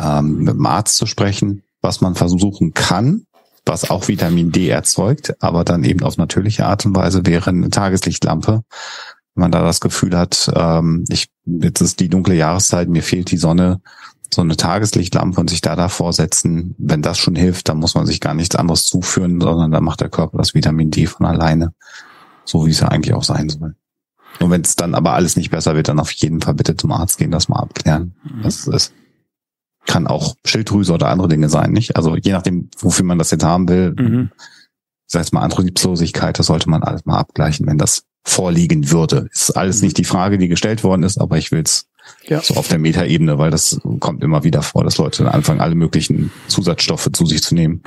ähm, 0.00 0.38
mit 0.38 0.54
dem 0.54 0.66
Arzt 0.66 0.96
zu 0.96 1.06
sprechen, 1.06 1.62
was 1.82 2.00
man 2.00 2.14
versuchen 2.14 2.74
kann, 2.74 3.26
was 3.66 3.90
auch 3.90 4.08
Vitamin 4.08 4.52
D 4.52 4.68
erzeugt, 4.68 5.34
aber 5.40 5.64
dann 5.64 5.84
eben 5.84 6.02
auf 6.02 6.16
natürliche 6.16 6.66
Art 6.66 6.86
und 6.86 6.96
Weise 6.96 7.26
wäre 7.26 7.50
eine 7.50 7.70
Tageslichtlampe. 7.70 8.62
Wenn 9.34 9.40
man 9.42 9.52
da 9.52 9.62
das 9.62 9.80
Gefühl 9.80 10.16
hat, 10.16 10.50
ähm, 10.54 11.04
ich, 11.08 11.28
jetzt 11.44 11.80
ist 11.80 12.00
die 12.00 12.08
dunkle 12.08 12.34
Jahreszeit, 12.34 12.88
mir 12.88 13.02
fehlt 13.02 13.30
die 13.30 13.36
Sonne, 13.36 13.80
so 14.32 14.42
eine 14.42 14.56
Tageslichtlampe 14.56 15.40
und 15.40 15.50
sich 15.50 15.60
da 15.60 15.76
davor 15.76 16.12
setzen, 16.12 16.74
wenn 16.78 17.02
das 17.02 17.18
schon 17.18 17.34
hilft, 17.34 17.68
dann 17.68 17.78
muss 17.78 17.94
man 17.94 18.06
sich 18.06 18.20
gar 18.20 18.34
nichts 18.34 18.56
anderes 18.56 18.86
zuführen, 18.86 19.40
sondern 19.40 19.70
dann 19.70 19.84
macht 19.84 20.00
der 20.00 20.08
Körper 20.08 20.38
das 20.38 20.54
Vitamin 20.54 20.90
D 20.90 21.06
von 21.06 21.26
alleine, 21.26 21.72
so 22.44 22.66
wie 22.66 22.70
es 22.70 22.80
ja 22.80 22.88
eigentlich 22.88 23.14
auch 23.14 23.24
sein 23.24 23.48
soll. 23.48 23.74
Und 24.38 24.50
wenn 24.50 24.62
es 24.62 24.76
dann 24.76 24.94
aber 24.94 25.12
alles 25.12 25.36
nicht 25.36 25.50
besser 25.50 25.74
wird, 25.74 25.88
dann 25.88 25.98
auf 25.98 26.12
jeden 26.12 26.40
Fall 26.40 26.54
bitte 26.54 26.76
zum 26.76 26.92
Arzt 26.92 27.18
gehen, 27.18 27.30
das 27.30 27.48
mal 27.48 27.58
abklären, 27.58 28.14
mhm. 28.22 28.44
es 28.44 28.66
ist 28.66 28.92
kann 29.86 30.06
auch 30.06 30.36
Schilddrüse 30.44 30.92
oder 30.92 31.08
andere 31.08 31.28
Dinge 31.28 31.48
sein, 31.48 31.72
nicht? 31.72 31.96
Also 31.96 32.16
je 32.16 32.32
nachdem, 32.32 32.70
wofür 32.78 33.04
man 33.04 33.18
das 33.18 33.30
jetzt 33.30 33.44
haben 33.44 33.68
will, 33.68 33.94
mhm. 33.98 34.30
sei 35.06 35.20
es 35.20 35.32
mal 35.32 35.40
Antriebslosigkeit, 35.40 36.38
das 36.38 36.46
sollte 36.46 36.70
man 36.70 36.82
alles 36.82 37.06
mal 37.06 37.18
abgleichen, 37.18 37.66
wenn 37.66 37.78
das 37.78 38.04
vorliegen 38.22 38.90
würde. 38.90 39.28
Ist 39.32 39.56
alles 39.56 39.78
mhm. 39.78 39.86
nicht 39.86 39.98
die 39.98 40.04
Frage, 40.04 40.38
die 40.38 40.48
gestellt 40.48 40.84
worden 40.84 41.02
ist, 41.02 41.18
aber 41.18 41.38
ich 41.38 41.50
will 41.50 41.62
es 41.62 41.86
ja. 42.26 42.40
so 42.42 42.54
auf 42.54 42.68
der 42.68 42.78
Metaebene, 42.78 43.38
weil 43.38 43.50
das 43.50 43.80
kommt 43.98 44.22
immer 44.22 44.44
wieder 44.44 44.62
vor, 44.62 44.84
dass 44.84 44.98
Leute 44.98 45.24
dann 45.24 45.32
anfangen, 45.32 45.60
alle 45.60 45.74
möglichen 45.74 46.30
Zusatzstoffe 46.48 47.08
zu 47.12 47.26
sich 47.26 47.42
zu 47.42 47.54
nehmen. 47.54 47.82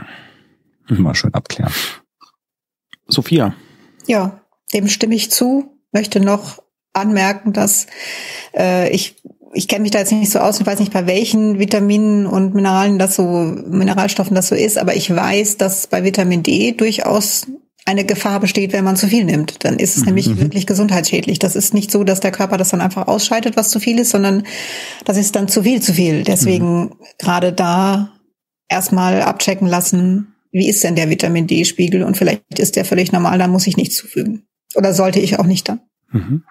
Immer 0.90 1.16
schön 1.16 1.34
abklären. 1.34 1.72
Sophia. 3.08 3.56
Ja, 4.08 4.42
dem 4.74 4.88
stimme 4.88 5.16
ich 5.16 5.32
zu. 5.32 5.80
Möchte 5.92 6.20
noch 6.20 6.62
anmerken, 6.94 7.54
dass 7.54 7.88
äh, 8.56 8.90
ich 8.90 9.16
ich 9.54 9.68
kenne 9.68 9.84
mich 9.84 9.92
da 9.92 10.00
jetzt 10.00 10.12
nicht 10.12 10.32
so 10.32 10.40
aus 10.40 10.60
und 10.60 10.66
weiß 10.66 10.80
nicht, 10.80 10.94
bei 10.94 11.06
welchen 11.06 11.60
Vitaminen 11.60 12.26
und 12.26 12.56
Mineralen 12.56 12.98
das 12.98 13.16
so, 13.16 13.24
Mineralstoffen 13.24 14.36
das 14.36 14.48
so 14.48 14.56
ist, 14.56 14.78
aber 14.78 14.96
ich 14.96 15.16
weiß, 15.16 15.58
dass 15.58 15.88
bei 15.88 16.04
Vitamin 16.04 16.44
D 16.44 16.72
durchaus 16.72 17.48
eine 17.86 18.06
Gefahr 18.06 18.40
besteht, 18.40 18.74
wenn 18.74 18.84
man 18.84 18.96
zu 18.96 19.08
viel 19.08 19.26
nimmt. 19.26 19.64
Dann 19.66 19.78
ist 19.78 19.96
es 19.96 20.02
mhm. 20.02 20.06
nämlich 20.08 20.28
mhm. 20.28 20.40
wirklich 20.40 20.66
gesundheitsschädlich. 20.66 21.40
Das 21.40 21.56
ist 21.56 21.74
nicht 21.74 21.92
so, 21.92 22.04
dass 22.04 22.20
der 22.20 22.32
Körper 22.32 22.58
das 22.58 22.70
dann 22.70 22.82
einfach 22.82 23.08
ausscheidet, 23.08 23.58
was 23.58 23.70
zu 23.70 23.80
viel 23.80 24.00
ist, 24.00 24.12
sondern 24.12 24.44
das 25.06 25.18
ist 25.18 25.36
dann 25.36 25.48
zu 25.48 25.64
viel 25.64 25.82
zu 25.82 25.94
viel. 25.94 26.24
Deswegen 26.24 26.82
mhm. 26.82 26.96
gerade 27.18 27.52
da 27.52 28.14
erstmal 28.70 29.22
abchecken 29.22 29.68
lassen, 29.68 30.36
wie 30.52 30.70
ist 30.70 30.84
denn 30.84 30.96
der 30.96 31.10
Vitamin 31.10 31.48
D-Spiegel 31.48 32.04
und 32.04 32.16
vielleicht 32.16 32.60
ist 32.60 32.76
der 32.76 32.86
völlig 32.86 33.12
normal, 33.12 33.38
dann 33.40 33.52
muss 33.52 33.68
ich 33.68 33.76
nichts 33.76 33.96
zufügen. 33.96 34.46
Oder 34.76 34.94
sollte 34.94 35.20
ich 35.20 35.40
auch 35.40 35.46
nicht 35.46 35.68
dann. 35.68 35.82
Mhm. 36.12 36.44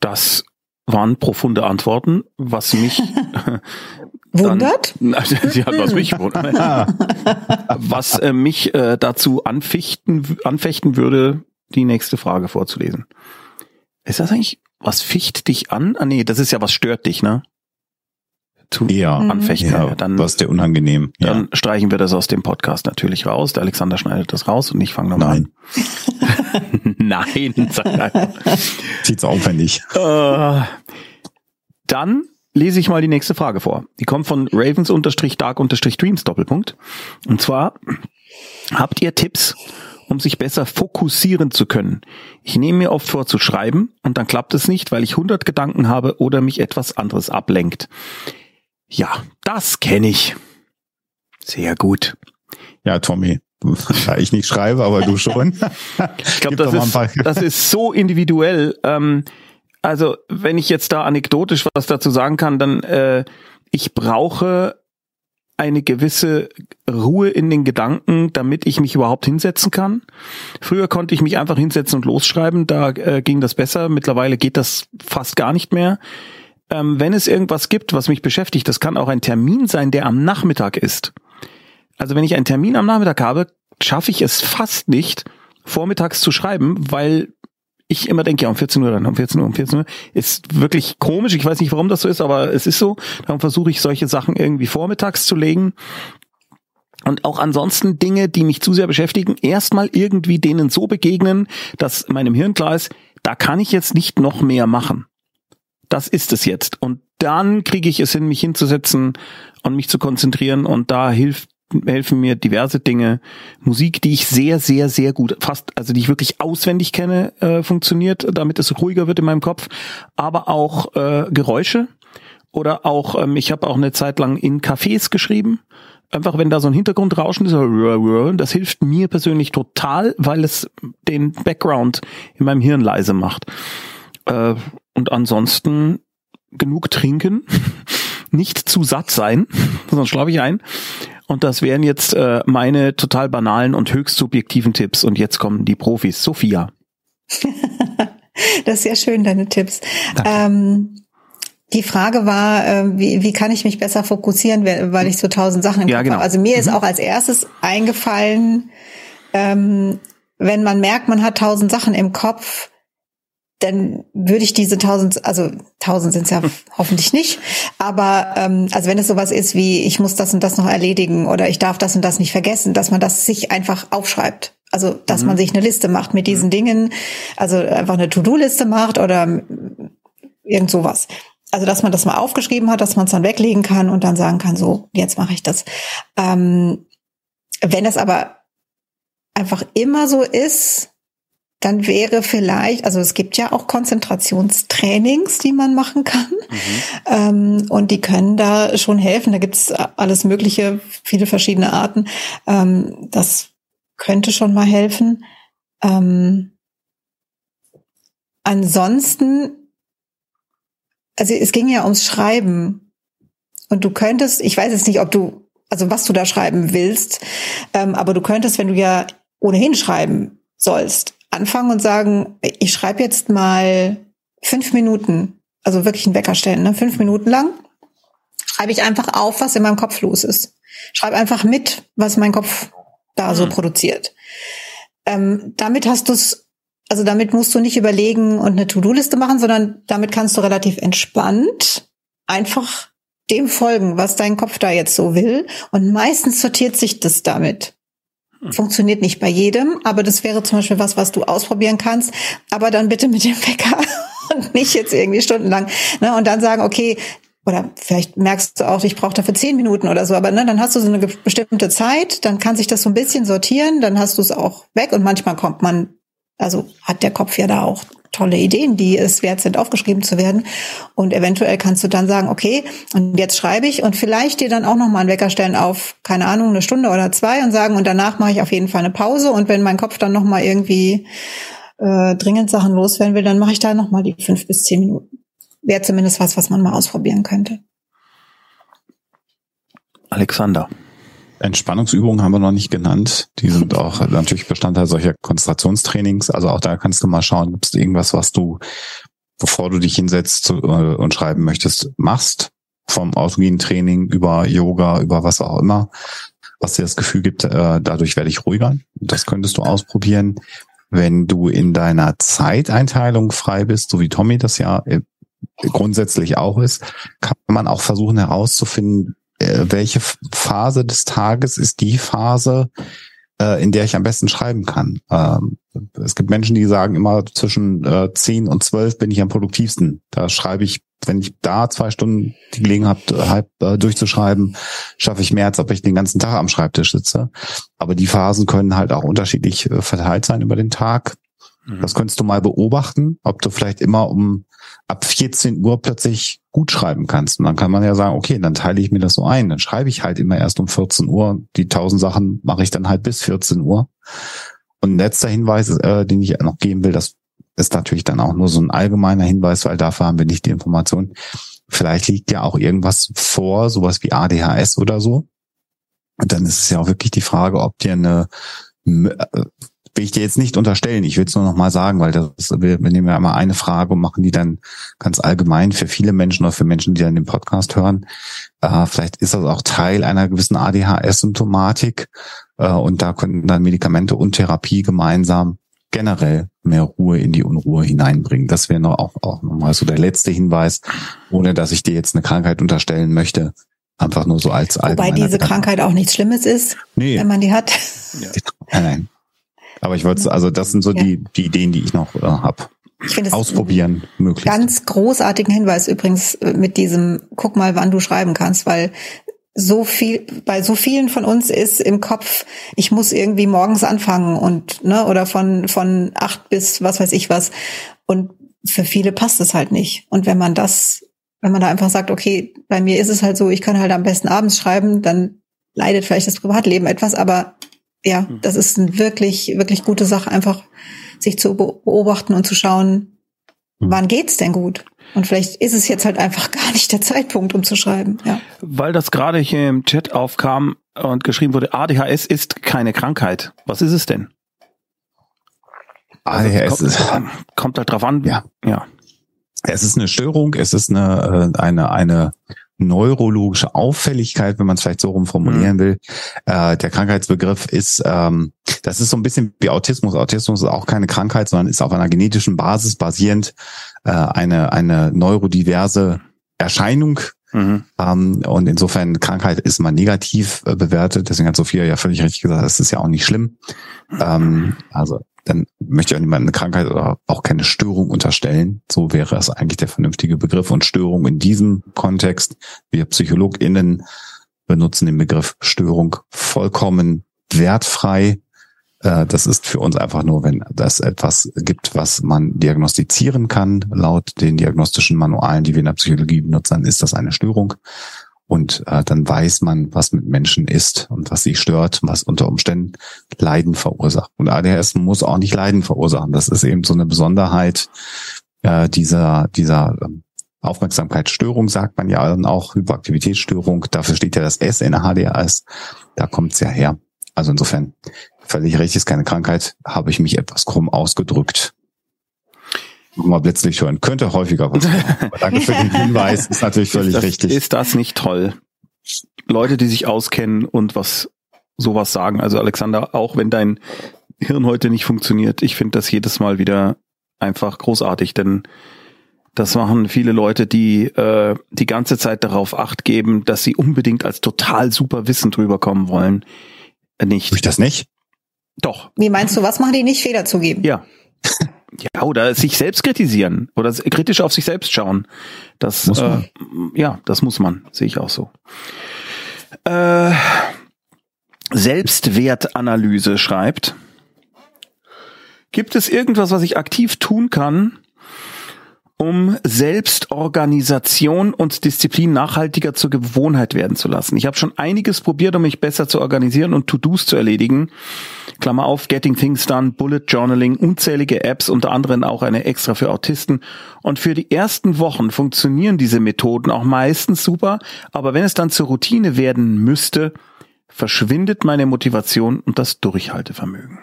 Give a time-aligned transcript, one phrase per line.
[0.00, 0.44] Das
[0.86, 3.00] waren profunde Antworten, was mich
[4.32, 4.94] wundert.
[5.00, 5.12] Dann,
[5.52, 6.54] ja, was mich wundert.
[7.68, 11.44] was äh, mich äh, dazu anfichten, anfechten würde,
[11.74, 13.06] die nächste Frage vorzulesen.
[14.04, 15.96] Ist das eigentlich, was ficht dich an?
[15.98, 17.42] Ah nee, das ist ja, was stört dich, ne?
[18.70, 19.72] Zu ja, anfechten.
[19.72, 21.12] Ja, dann, was der unangenehm.
[21.18, 21.48] Dann ja.
[21.56, 23.52] streichen wir das aus dem Podcast natürlich raus.
[23.52, 25.52] Der Alexander schneidet das raus und ich fange nochmal an.
[26.98, 28.28] Nein, sag einfach.
[29.02, 29.82] Zieht's aufwendig.
[29.94, 30.60] Äh,
[31.88, 33.84] dann lese ich mal die nächste Frage vor.
[33.98, 36.76] Die kommt von Ravens-Dark-Dreams Doppelpunkt.
[37.26, 37.74] Und zwar,
[38.72, 39.54] habt ihr Tipps,
[40.08, 42.00] um sich besser fokussieren zu können?
[42.42, 45.44] Ich nehme mir oft vor zu schreiben und dann klappt es nicht, weil ich 100
[45.44, 47.88] Gedanken habe oder mich etwas anderes ablenkt.
[48.88, 50.34] Ja, das kenne ich.
[51.44, 52.16] Sehr gut.
[52.84, 53.40] Ja, Tommy,
[54.18, 55.52] ich nicht schreibe, aber du schon.
[56.18, 56.92] ich glaube, das,
[57.22, 58.76] das ist so individuell.
[58.82, 59.24] Ähm,
[59.82, 63.24] also wenn ich jetzt da anekdotisch was dazu sagen kann, dann äh,
[63.70, 64.80] ich brauche
[65.56, 66.48] eine gewisse
[66.90, 70.00] Ruhe in den Gedanken, damit ich mich überhaupt hinsetzen kann.
[70.62, 73.90] Früher konnte ich mich einfach hinsetzen und losschreiben, da äh, ging das besser.
[73.90, 75.98] Mittlerweile geht das fast gar nicht mehr.
[76.70, 80.06] Ähm, wenn es irgendwas gibt, was mich beschäftigt, das kann auch ein Termin sein, der
[80.06, 81.12] am Nachmittag ist.
[81.98, 83.48] Also wenn ich einen Termin am Nachmittag habe,
[83.82, 85.24] schaffe ich es fast nicht,
[85.66, 87.34] vormittags zu schreiben, weil
[87.90, 89.84] ich immer denke, ja, um 14 Uhr dann, um 14 Uhr, um 14 Uhr.
[90.14, 91.34] Ist wirklich komisch.
[91.34, 92.96] Ich weiß nicht, warum das so ist, aber es ist so.
[93.26, 95.74] Darum versuche ich solche Sachen irgendwie vormittags zu legen.
[97.04, 102.08] Und auch ansonsten Dinge, die mich zu sehr beschäftigen, erstmal irgendwie denen so begegnen, dass
[102.08, 102.90] meinem Hirn klar ist,
[103.24, 105.06] da kann ich jetzt nicht noch mehr machen.
[105.88, 106.80] Das ist es jetzt.
[106.80, 109.14] Und dann kriege ich es hin, mich hinzusetzen
[109.64, 110.64] und mich zu konzentrieren.
[110.64, 111.49] Und da hilft
[111.86, 113.20] helfen mir diverse Dinge.
[113.60, 117.62] Musik, die ich sehr, sehr, sehr gut, fast, also die ich wirklich auswendig kenne, äh,
[117.62, 119.68] funktioniert, damit es ruhiger wird in meinem Kopf.
[120.16, 121.88] Aber auch äh, Geräusche
[122.52, 125.60] oder auch, ähm, ich habe auch eine Zeit lang in Cafés geschrieben.
[126.12, 130.68] Einfach, wenn da so ein Hintergrundrauschen ist, das hilft mir persönlich total, weil es
[131.06, 132.00] den Background
[132.34, 133.46] in meinem Hirn leise macht.
[134.24, 134.54] Äh,
[134.94, 136.00] und ansonsten
[136.50, 137.46] genug trinken,
[138.32, 139.46] nicht zu satt sein,
[139.90, 140.60] sonst schlafe ich ein.
[141.30, 145.04] Und das wären jetzt äh, meine total banalen und höchst subjektiven Tipps.
[145.04, 146.24] Und jetzt kommen die Profis.
[146.24, 146.72] Sophia.
[148.64, 149.80] das ist sehr schön, deine Tipps.
[150.24, 150.96] Ähm,
[151.72, 155.62] die Frage war, äh, wie, wie kann ich mich besser fokussieren, weil ich so tausend
[155.62, 156.16] Sachen im ja, Kopf genau.
[156.16, 156.24] habe.
[156.24, 156.60] Also mir mhm.
[156.62, 158.70] ist auch als erstes eingefallen,
[159.32, 160.00] ähm,
[160.38, 162.72] wenn man merkt, man hat tausend Sachen im Kopf,
[163.60, 166.50] dann würde ich diese tausend, also tausend sind es ja hm.
[166.76, 167.38] hoffentlich nicht,
[167.78, 171.26] aber ähm, also wenn es sowas ist wie, ich muss das und das noch erledigen
[171.26, 174.56] oder ich darf das und das nicht vergessen, dass man das sich einfach aufschreibt.
[174.72, 175.28] Also, dass mhm.
[175.28, 176.50] man sich eine Liste macht mit diesen mhm.
[176.50, 176.92] Dingen,
[177.36, 179.42] also einfach eine To-Do-Liste macht oder
[180.44, 181.08] irgend sowas.
[181.50, 184.14] Also, dass man das mal aufgeschrieben hat, dass man es dann weglegen kann und dann
[184.14, 185.64] sagen kann, so, jetzt mache ich das.
[186.16, 186.86] Ähm,
[187.62, 188.36] wenn das aber
[189.34, 190.89] einfach immer so ist,
[191.60, 196.30] dann wäre vielleicht, also es gibt ja auch Konzentrationstrainings, die man machen kann.
[196.30, 196.80] Mhm.
[197.06, 199.32] Ähm, und die können da schon helfen.
[199.32, 202.08] Da gibt's alles Mögliche, viele verschiedene Arten.
[202.46, 203.50] Ähm, das
[203.98, 205.24] könnte schon mal helfen.
[205.82, 206.56] Ähm,
[208.42, 209.50] ansonsten,
[211.18, 212.92] also es ging ja ums Schreiben.
[213.68, 217.20] Und du könntest, ich weiß jetzt nicht, ob du, also was du da schreiben willst,
[217.74, 219.06] ähm, aber du könntest, wenn du ja
[219.40, 223.96] ohnehin schreiben sollst, anfangen und sagen, ich schreibe jetzt mal
[224.42, 226.74] fünf Minuten, also wirklich einen Wecker stellen, ne?
[226.74, 227.50] fünf Minuten lang,
[228.44, 230.54] schreibe ich einfach auf, was in meinem Kopf los ist.
[230.92, 232.70] Schreibe einfach mit, was mein Kopf
[233.16, 233.50] da so mhm.
[233.50, 234.14] produziert.
[235.06, 236.48] Ähm, damit hast du es,
[236.88, 240.78] also damit musst du nicht überlegen und eine To-Do-Liste machen, sondern damit kannst du relativ
[240.78, 241.88] entspannt
[242.26, 242.90] einfach
[243.30, 245.46] dem folgen, was dein Kopf da jetzt so will.
[245.70, 247.76] Und meistens sortiert sich das damit.
[248.52, 252.12] Funktioniert nicht bei jedem, aber das wäre zum Beispiel was, was du ausprobieren kannst.
[252.50, 253.76] Aber dann bitte mit dem Wecker
[254.34, 255.66] und nicht jetzt irgendwie stundenlang.
[256.00, 256.16] Ne?
[256.16, 256.96] Und dann sagen, okay,
[257.44, 260.60] oder vielleicht merkst du auch, ich brauche dafür zehn Minuten oder so, aber ne, dann
[260.60, 263.98] hast du so eine bestimmte Zeit, dann kann sich das so ein bisschen sortieren, dann
[263.98, 265.94] hast du es auch weg und manchmal kommt man,
[266.38, 270.18] also hat der Kopf ja da auch tolle Ideen, die es wert sind, aufgeschrieben zu
[270.18, 270.46] werden.
[270.94, 274.64] Und eventuell kannst du dann sagen, okay, und jetzt schreibe ich und vielleicht dir dann
[274.64, 277.76] auch noch mal einen Wecker stellen auf, keine Ahnung, eine Stunde oder zwei und sagen,
[277.76, 279.30] und danach mache ich auf jeden Fall eine Pause.
[279.30, 281.06] Und wenn mein Kopf dann noch mal irgendwie
[281.78, 284.80] äh, dringend Sachen loswerden will, dann mache ich da noch mal die fünf bis zehn
[284.80, 285.24] Minuten.
[285.62, 287.60] Wäre zumindest was, was man mal ausprobieren könnte.
[290.08, 290.68] Alexander.
[291.40, 293.28] Entspannungsübungen haben wir noch nicht genannt.
[293.38, 296.30] Die sind auch natürlich Bestandteil solcher Konzentrationstrainings.
[296.30, 298.58] Also auch da kannst du mal schauen, gibt es irgendwas, was du,
[299.38, 302.50] bevor du dich hinsetzt und schreiben möchtest, machst.
[302.88, 305.90] Vom autogenen Training über Yoga, über was auch immer,
[306.58, 308.76] was dir das Gefühl gibt, äh, dadurch werde ich ruhiger.
[308.94, 310.34] Das könntest du ausprobieren.
[310.90, 315.02] Wenn du in deiner Zeiteinteilung frei bist, so wie Tommy das ja äh,
[315.68, 316.82] grundsätzlich auch ist,
[317.20, 320.00] kann man auch versuchen herauszufinden, äh, welche
[320.32, 322.70] Phase des Tages ist die Phase,
[323.40, 325.00] äh, in der ich am besten schreiben kann.
[325.10, 325.58] Ähm,
[325.94, 330.02] es gibt Menschen, die sagen immer zwischen äh, 10 und 12 bin ich am produktivsten.
[330.10, 334.56] Da schreibe ich, wenn ich da zwei Stunden die Gelegenheit habe, äh, durchzuschreiben,
[334.98, 337.30] schaffe ich mehr, als ob ich den ganzen Tag am Schreibtisch sitze.
[337.78, 341.16] Aber die Phasen können halt auch unterschiedlich äh, verteilt sein über den Tag.
[341.66, 341.80] Mhm.
[341.80, 344.44] Das könntest du mal beobachten, ob du vielleicht immer um
[344.90, 347.38] ab 14 Uhr plötzlich gut schreiben kannst.
[347.38, 349.48] Und dann kann man ja sagen, okay, dann teile ich mir das so ein.
[349.48, 351.40] Dann schreibe ich halt immer erst um 14 Uhr.
[351.56, 353.88] Die tausend Sachen mache ich dann halt bis 14 Uhr.
[354.80, 357.14] Und letzter Hinweis, äh, den ich noch geben will, das
[357.56, 360.50] ist natürlich dann auch nur so ein allgemeiner Hinweis, weil dafür haben wir nicht die
[360.50, 361.12] Information.
[361.68, 365.28] Vielleicht liegt ja auch irgendwas vor, sowas wie ADHS oder so.
[366.16, 368.28] Und dann ist es ja auch wirklich die Frage, ob dir eine
[368.86, 369.44] äh,
[369.94, 371.04] will ich dir jetzt nicht unterstellen.
[371.04, 373.54] Ich will es nur noch mal sagen, weil das, wir, wir nehmen ja immer eine
[373.54, 374.58] Frage und machen die dann
[374.98, 378.06] ganz allgemein für viele Menschen oder für Menschen, die dann den Podcast hören.
[378.60, 382.08] Äh, vielleicht ist das auch Teil einer gewissen ADHS-Symptomatik
[382.58, 385.58] äh, und da könnten dann Medikamente und Therapie gemeinsam
[385.90, 388.46] generell mehr Ruhe in die Unruhe hineinbringen.
[388.46, 390.80] Das wäre noch auch, auch nochmal so der letzte Hinweis,
[391.30, 393.52] ohne dass ich dir jetzt eine Krankheit unterstellen möchte.
[393.98, 395.38] Einfach nur so als Wobei diese.
[395.38, 397.18] Krankheit auch nichts Schlimmes ist, nee.
[397.18, 397.70] wenn man die hat.
[398.18, 398.28] Ja.
[398.72, 399.08] Nein, nein.
[399.80, 401.02] Aber ich wollte, also das sind so ja.
[401.02, 402.68] die, die Ideen, die ich noch äh, habe.
[403.02, 404.44] Ich finde es ausprobieren möglich.
[404.44, 408.92] Ganz großartigen Hinweis übrigens äh, mit diesem, guck mal, wann du schreiben kannst, weil
[409.54, 412.44] so viel, bei so vielen von uns ist im Kopf,
[412.76, 417.30] ich muss irgendwie morgens anfangen und, ne, oder von, von acht bis was weiß ich
[417.30, 417.50] was.
[418.06, 418.32] Und
[418.66, 420.06] für viele passt es halt nicht.
[420.10, 421.04] Und wenn man das,
[421.40, 423.92] wenn man da einfach sagt, okay, bei mir ist es halt so, ich kann halt
[423.92, 425.40] am besten abends schreiben, dann
[425.74, 427.56] leidet vielleicht das Privatleben etwas, aber
[428.04, 428.40] ja, hm.
[428.40, 430.62] das ist eine wirklich, wirklich gute Sache, einfach
[431.18, 433.18] sich zu beobachten und zu schauen,
[433.80, 433.90] hm.
[433.90, 434.84] wann geht's denn gut?
[435.14, 438.18] Und vielleicht ist es jetzt halt einfach gar nicht der Zeitpunkt, um zu schreiben.
[438.24, 438.40] Ja.
[438.60, 443.52] Weil das gerade hier im Chat aufkam und geschrieben wurde, ADHS ist keine Krankheit.
[443.66, 444.28] Was ist es denn?
[446.24, 448.24] ADHS also, kommt, ist, kommt halt drauf an.
[448.24, 448.44] Ja.
[448.64, 448.86] ja.
[449.62, 452.32] Es ist eine Störung, es ist eine, äh, eine, eine
[452.80, 455.80] neurologische Auffälligkeit, wenn man es vielleicht so rum formulieren mhm.
[455.80, 455.98] will.
[456.46, 460.14] Äh, der Krankheitsbegriff ist, ähm, das ist so ein bisschen wie Autismus.
[460.14, 463.54] Autismus ist auch keine Krankheit, sondern ist auf einer genetischen Basis basierend
[464.04, 466.20] äh, eine, eine neurodiverse
[466.58, 467.20] Erscheinung.
[467.52, 467.84] Mhm.
[467.98, 471.28] Ähm, und insofern Krankheit ist mal negativ äh, bewertet.
[471.28, 473.58] Deswegen hat Sophia ja völlig richtig gesagt, das ist ja auch nicht schlimm.
[474.18, 478.82] Ähm, also dann möchte ich auch niemand eine Krankheit oder auch keine Störung unterstellen.
[478.90, 480.70] So wäre es eigentlich der vernünftige Begriff.
[480.70, 482.56] Und Störung in diesem Kontext,
[482.90, 484.04] wir PsychologInnen
[484.66, 488.40] benutzen den Begriff Störung vollkommen wertfrei.
[489.00, 493.84] Äh, das ist für uns einfach nur, wenn das etwas gibt, was man diagnostizieren kann.
[493.92, 497.74] Laut den diagnostischen Manualen, die wir in der Psychologie benutzen, ist das eine Störung.
[498.50, 502.48] Und äh, dann weiß man, was mit Menschen ist und was sie stört, was unter
[502.48, 502.94] Umständen
[503.38, 504.32] Leiden verursacht.
[504.38, 506.32] Und ADHS muss auch nicht Leiden verursachen.
[506.32, 507.88] Das ist eben so eine Besonderheit
[508.62, 510.24] äh, dieser, dieser ähm,
[510.62, 513.86] Aufmerksamkeitsstörung, sagt man ja dann auch, Hyperaktivitätsstörung.
[513.92, 515.62] Dafür steht ja das S in der HDHS.
[516.16, 516.98] Da kommt es ja her.
[517.36, 517.94] Also insofern
[518.40, 521.72] völlig recht, ist keine Krankheit, habe ich mich etwas krumm ausgedrückt
[523.24, 524.00] mal Blitzlicht hören.
[524.00, 524.86] Könnte häufiger was
[525.40, 527.52] Danke für den Hinweis, ist natürlich völlig ist das, richtig.
[527.52, 528.54] Ist das nicht toll?
[529.46, 531.30] Leute, die sich auskennen und was
[531.76, 532.40] sowas sagen.
[532.40, 533.80] Also Alexander, auch wenn dein
[534.38, 536.96] Hirn heute nicht funktioniert, ich finde das jedes Mal wieder
[537.38, 538.62] einfach großartig, denn
[539.54, 544.24] das machen viele Leute, die äh, die ganze Zeit darauf acht geben, dass sie unbedingt
[544.24, 546.44] als total super Wissen drüber kommen wollen.
[547.22, 547.48] Nicht.
[547.48, 548.06] Tue ich das nicht?
[548.80, 549.10] Doch.
[549.16, 550.84] Wie meinst du, was machen die nicht, Fehler zugeben?
[550.84, 551.04] Ja.
[552.14, 555.26] Ja, oder sich selbst kritisieren oder kritisch auf sich selbst schauen.
[555.78, 556.44] Das, muss man.
[556.44, 558.50] Äh, ja, das muss man, sehe ich auch so.
[559.84, 560.32] Äh,
[561.72, 563.94] Selbstwertanalyse schreibt.
[565.72, 567.98] Gibt es irgendwas, was ich aktiv tun kann,
[569.20, 574.38] um Selbstorganisation und Disziplin nachhaltiger zur Gewohnheit werden zu lassen.
[574.38, 577.90] Ich habe schon einiges probiert, um mich besser zu organisieren und To-Dos zu erledigen.
[578.60, 583.10] Klammer auf, Getting Things Done, Bullet Journaling, unzählige Apps, unter anderem auch eine extra für
[583.10, 583.60] Autisten.
[584.02, 587.78] Und für die ersten Wochen funktionieren diese Methoden auch meistens super,
[588.12, 590.32] aber wenn es dann zur Routine werden müsste,
[590.88, 593.98] verschwindet meine Motivation und das Durchhaltevermögen.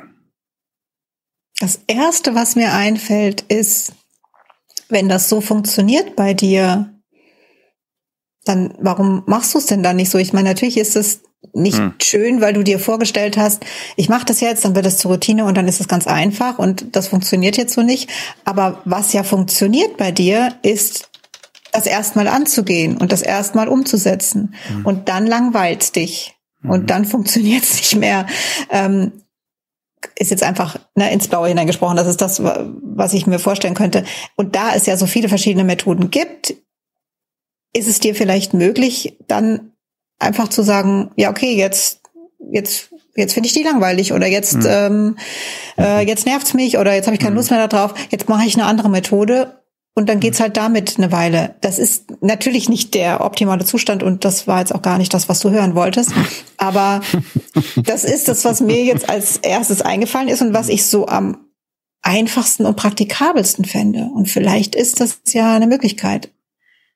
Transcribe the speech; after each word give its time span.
Das 1.60 1.82
erste, 1.88 2.36
was 2.36 2.56
mir 2.56 2.72
einfällt, 2.74 3.42
ist, 3.42 3.94
wenn 4.89 5.10
das 5.10 5.30
so 5.30 5.41
funktioniert 5.41 6.15
bei 6.15 6.34
dir, 6.34 6.93
dann 8.45 8.73
warum 8.80 9.23
machst 9.26 9.54
du 9.54 9.58
es 9.58 9.65
denn 9.65 9.84
dann 9.84 9.97
nicht 9.97 10.10
so? 10.10 10.17
Ich 10.17 10.34
meine, 10.34 10.50
natürlich 10.50 10.78
ist 10.78 10.95
es 10.95 11.21
nicht 11.54 11.78
hm. 11.78 11.93
schön, 12.02 12.41
weil 12.41 12.54
du 12.54 12.63
dir 12.63 12.80
vorgestellt 12.80 13.38
hast, 13.38 13.63
ich 13.95 14.10
mache 14.10 14.26
das 14.26 14.41
jetzt, 14.41 14.65
dann 14.65 14.76
wird 14.76 14.86
es 14.86 14.97
zur 14.97 15.12
Routine 15.12 15.45
und 15.45 15.56
dann 15.56 15.67
ist 15.67 15.80
es 15.80 15.88
ganz 15.88 16.08
einfach 16.08 16.60
und 16.60 16.95
das 16.95 17.08
funktioniert 17.08 17.58
jetzt 17.58 17.73
so 17.73 17.82
nicht. 17.82 18.10
Aber 18.45 18.82
was 18.86 19.13
ja 19.13 19.23
funktioniert 19.23 19.97
bei 19.97 20.12
dir, 20.12 20.54
ist 20.62 21.10
das 21.71 21.86
erstmal 21.86 22.28
anzugehen 22.28 22.97
und 22.97 23.12
das 23.12 23.21
erstmal 23.21 23.67
umzusetzen. 23.67 24.56
Hm. 24.67 24.86
Und 24.86 25.10
dann 25.10 25.28
langweilt 25.28 25.95
dich. 25.95 26.36
Hm. 26.62 26.71
Und 26.71 26.89
dann 26.89 27.06
funktioniert 27.06 27.63
es 27.63 27.76
nicht 27.78 27.95
mehr. 27.95 28.26
Ähm, 28.69 29.12
ist 30.15 30.32
jetzt 30.32 30.43
einfach 30.43 30.78
ne, 30.95 31.12
ins 31.12 31.28
Blaue 31.28 31.47
hineingesprochen. 31.47 31.97
Das 31.97 32.08
ist 32.08 32.21
das, 32.21 32.39
was 32.98 33.14
ich 33.14 33.28
mir 33.28 33.40
vorstellen 33.40 33.76
könnte. 33.76 34.04
Und 34.36 34.56
da 34.56 34.74
es 34.74 34.88
ja 34.88 34.98
so 34.98 35.06
viele 35.06 35.30
verschiedene 35.30 35.64
Methoden 35.64 36.10
gibt, 36.10 36.56
ist 37.74 37.88
es 37.88 38.00
dir 38.00 38.16
vielleicht 38.16 38.54
möglich, 38.54 39.18
dann 39.28 39.72
einfach 40.20 40.48
zu 40.48 40.64
sagen, 40.64 41.12
ja, 41.16 41.30
okay, 41.30 41.56
jetzt, 41.56 42.02
jetzt, 42.52 42.90
jetzt 43.16 43.34
finde 43.34 43.48
ich 43.48 43.54
die 43.54 43.64
langweilig 43.64 44.14
oder 44.14 44.26
jetzt, 44.26 44.56
mhm. 44.56 44.68
ähm, 44.68 45.18
äh, 45.78 46.08
jetzt 46.08 46.26
nervt's 46.26 46.56
mich 46.56 46.78
oder 46.80 46.96
jetzt 46.96 47.06
habe 47.06 47.16
ich 47.16 47.20
keine 47.20 47.32
hm. 47.32 47.38
Lust 47.38 47.52
mehr 47.52 47.68
darauf, 47.68 47.94
jetzt 48.10 48.28
mache 48.28 48.48
ich 48.48 48.56
eine 48.56 48.66
andere 48.66 48.90
Methode 48.90 49.62
und 49.94 50.10
dann 50.10 50.20
geht's 50.20 50.40
halt 50.40 50.58
damit 50.58 50.98
eine 50.98 51.12
Weile. 51.12 51.56
Das 51.62 51.78
ist 51.78 52.22
natürlich 52.22 52.68
nicht 52.68 52.96
der 52.96 53.24
optimale 53.24 53.64
Zustand 53.66 54.02
und 54.02 54.26
das 54.26 54.48
war 54.48 54.60
jetzt 54.60 54.74
auch 54.74 54.82
gar 54.82 54.98
nicht 54.98 55.14
das, 55.14 55.30
was 55.30 55.40
du 55.40 55.52
hören 55.52 55.76
wolltest. 55.76 56.12
Aber 56.58 57.02
das 57.76 58.04
ist 58.04 58.28
das, 58.28 58.44
was 58.44 58.60
mir 58.60 58.84
jetzt 58.84 59.08
als 59.08 59.38
erstes 59.38 59.84
eingefallen 59.84 60.30
ist 60.30 60.42
und 60.42 60.54
was 60.54 60.70
ich 60.70 60.86
so 60.86 61.08
am 61.08 61.47
einfachsten 62.08 62.65
und 62.65 62.78
praktikabelsten 62.78 63.65
fände. 63.65 64.10
Und 64.15 64.30
vielleicht 64.30 64.76
ist 64.76 65.02
das 65.02 65.20
ja 65.34 65.54
eine 65.54 65.67
Möglichkeit, 65.67 66.32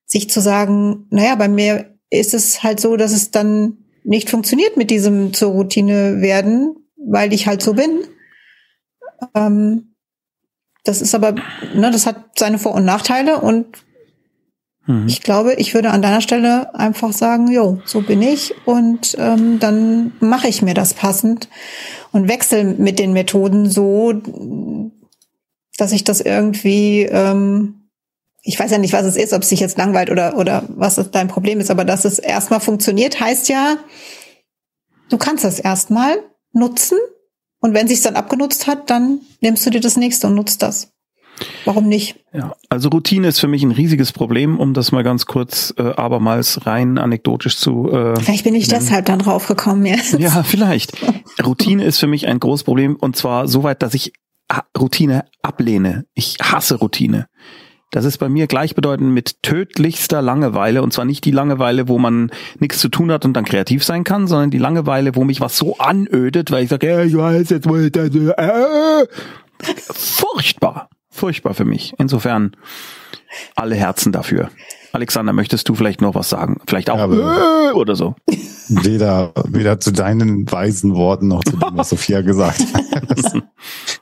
sich 0.06 0.30
zu 0.30 0.40
sagen, 0.40 1.06
naja, 1.10 1.36
bei 1.36 1.50
mir 1.50 1.98
ist 2.10 2.34
es 2.34 2.64
halt 2.64 2.80
so, 2.80 2.96
dass 2.96 3.12
es 3.12 3.30
dann 3.30 3.78
nicht 4.04 4.30
funktioniert 4.30 4.78
mit 4.78 4.90
diesem 4.90 5.34
zur 5.34 5.52
Routine 5.52 6.22
werden, 6.22 6.76
weil 6.96 7.34
ich 7.34 7.46
halt 7.46 7.62
so 7.62 7.74
bin. 7.74 8.06
Ähm, 9.36 9.96
das 10.84 11.02
ist 11.02 11.14
aber, 11.14 11.36
ne, 11.76 11.92
das 11.92 12.06
hat 12.06 12.40
seine 12.40 12.58
Vor- 12.58 12.74
und 12.74 12.86
Nachteile 12.86 13.40
und 13.42 13.68
mhm. 14.88 15.08
ich 15.08 15.22
glaube, 15.22 15.54
ich 15.56 15.74
würde 15.74 15.92
an 15.92 16.02
deiner 16.02 16.22
Stelle 16.22 16.74
einfach 16.74 17.12
sagen, 17.12 17.52
jo, 17.52 17.80
so 17.86 18.02
bin 18.02 18.22
ich 18.22 18.56
und 18.66 19.16
ähm, 19.20 19.60
dann 19.60 20.14
mache 20.22 20.48
ich 20.48 20.62
mir 20.62 20.74
das 20.74 20.94
passend 20.94 21.50
und 22.12 22.28
wechsle 22.28 22.64
mit 22.64 22.98
den 22.98 23.14
Methoden 23.14 23.70
so, 23.70 24.14
dass 25.78 25.92
ich 25.92 26.04
das 26.04 26.22
irgendwie 26.22 27.04
ähm, 27.04 27.82
ich 28.44 28.60
weiß 28.60 28.72
ja 28.72 28.78
nicht, 28.78 28.94
was 28.94 29.06
es 29.06 29.16
ist, 29.16 29.34
ob 29.34 29.44
es 29.44 29.50
dich 29.50 29.60
jetzt 29.60 29.78
langweilt 29.78 30.10
oder, 30.10 30.38
oder 30.38 30.64
was 30.70 30.96
dein 31.12 31.28
Problem 31.28 31.60
ist, 31.60 31.70
aber 31.70 31.86
dass 31.86 32.06
es 32.06 32.20
erstmal 32.20 32.60
funktioniert, 32.60 33.20
heißt 33.20 33.50
ja, 33.50 33.78
du 35.10 35.18
kannst 35.18 35.44
das 35.44 35.60
erstmal 35.60 36.18
nutzen 36.52 36.98
und 37.60 37.74
wenn 37.74 37.88
sich's 37.88 38.02
dann 38.02 38.16
abgenutzt 38.16 38.68
hat, 38.68 38.90
dann 38.90 39.20
nimmst 39.42 39.66
du 39.66 39.70
dir 39.70 39.82
das 39.82 39.98
nächste 39.98 40.28
und 40.28 40.36
nutzt 40.36 40.64
das. 40.64 40.92
Warum 41.66 41.88
nicht? 41.88 42.20
Ja, 42.34 42.56
also 42.70 42.90
Routine 42.90 43.28
ist 43.28 43.40
für 43.40 43.48
mich 43.48 43.64
ein 43.64 43.72
riesiges 43.72 44.12
Problem, 44.12 44.60
um 44.60 44.74
das 44.74 44.92
mal 44.92 45.04
ganz 45.04 45.26
kurz 45.26 45.74
äh, 45.78 45.82
abermals 45.82 46.68
rein 46.68 46.98
anekdotisch 47.00 47.58
zu. 47.58 47.90
Äh, 47.92 48.20
vielleicht 48.20 48.44
bin 48.44 48.54
ich 48.54 48.68
nennen. 48.68 48.82
deshalb 48.82 49.06
dann 49.06 49.20
draufgekommen 49.20 49.86
jetzt. 49.86 50.20
Ja, 50.20 50.44
vielleicht. 50.44 50.94
Routine 51.44 51.84
ist 51.84 52.00
für 52.00 52.08
mich 52.08 52.28
ein 52.28 52.40
großes 52.40 52.64
Problem 52.64 52.96
und 52.96 53.16
zwar 53.16 53.48
so 53.48 53.64
weit, 53.64 53.82
dass 53.82 53.96
ich 53.96 54.14
Routine 54.78 55.26
ablehne. 55.42 56.06
Ich 56.14 56.38
hasse 56.42 56.76
Routine. 56.76 57.28
Das 57.92 58.06
ist 58.06 58.20
bei 58.20 58.30
mir 58.30 58.48
gleichbedeutend 58.48 59.12
mit 59.12 59.44
tödlichster 59.44 60.22
Langeweile. 60.22 60.82
Und 60.82 60.94
zwar 60.94 61.04
nicht 61.04 61.26
die 61.26 61.32
Langeweile, 61.32 61.90
wo 61.90 62.00
man 62.00 62.32
nichts 62.60 62.80
zu 62.80 62.88
tun 62.88 63.12
hat 63.12 63.26
und 63.26 63.34
dann 63.34 63.44
kreativ 63.44 63.84
sein 63.84 64.06
kann, 64.06 64.28
sondern 64.28 64.50
die 64.50 64.58
Langeweile, 64.58 65.16
wo 65.16 65.26
mich 65.26 65.42
was 65.42 65.58
so 65.58 65.78
anödet, 65.78 66.52
weil 66.52 66.64
ich 66.64 66.70
sage, 66.70 66.88
ja, 66.88 67.04
ich 67.04 67.16
weiß 67.16 67.50
jetzt, 67.50 67.68
wo 67.68 67.76
ich 67.76 67.92
das, 67.92 68.10
äh, 68.16 69.08
furchtbar, 69.92 70.90
furchtbar 71.10 71.54
für 71.54 71.66
mich. 71.66 71.94
Insofern 71.98 72.56
alle 73.56 73.76
Herzen 73.76 74.14
dafür. 74.14 74.50
Alexander, 74.94 75.34
möchtest 75.34 75.70
du 75.70 75.76
vielleicht 75.76 76.02
noch 76.02 76.16
was 76.16 76.30
sagen? 76.30 76.62
Vielleicht 76.68 76.90
auch 76.90 76.98
äh, 76.98 77.72
oder 77.74 77.96
so. 77.96 78.16
Weder, 78.70 79.34
weder 79.48 79.80
zu 79.82 79.92
deinen 79.92 80.50
weisen 80.50 80.96
Worten 80.96 81.28
noch 81.28 81.44
zu 81.44 81.58
dem, 81.58 81.72
was 81.74 81.90
Sophia 81.90 82.22
gesagt 82.22 82.62
hat. 82.74 83.44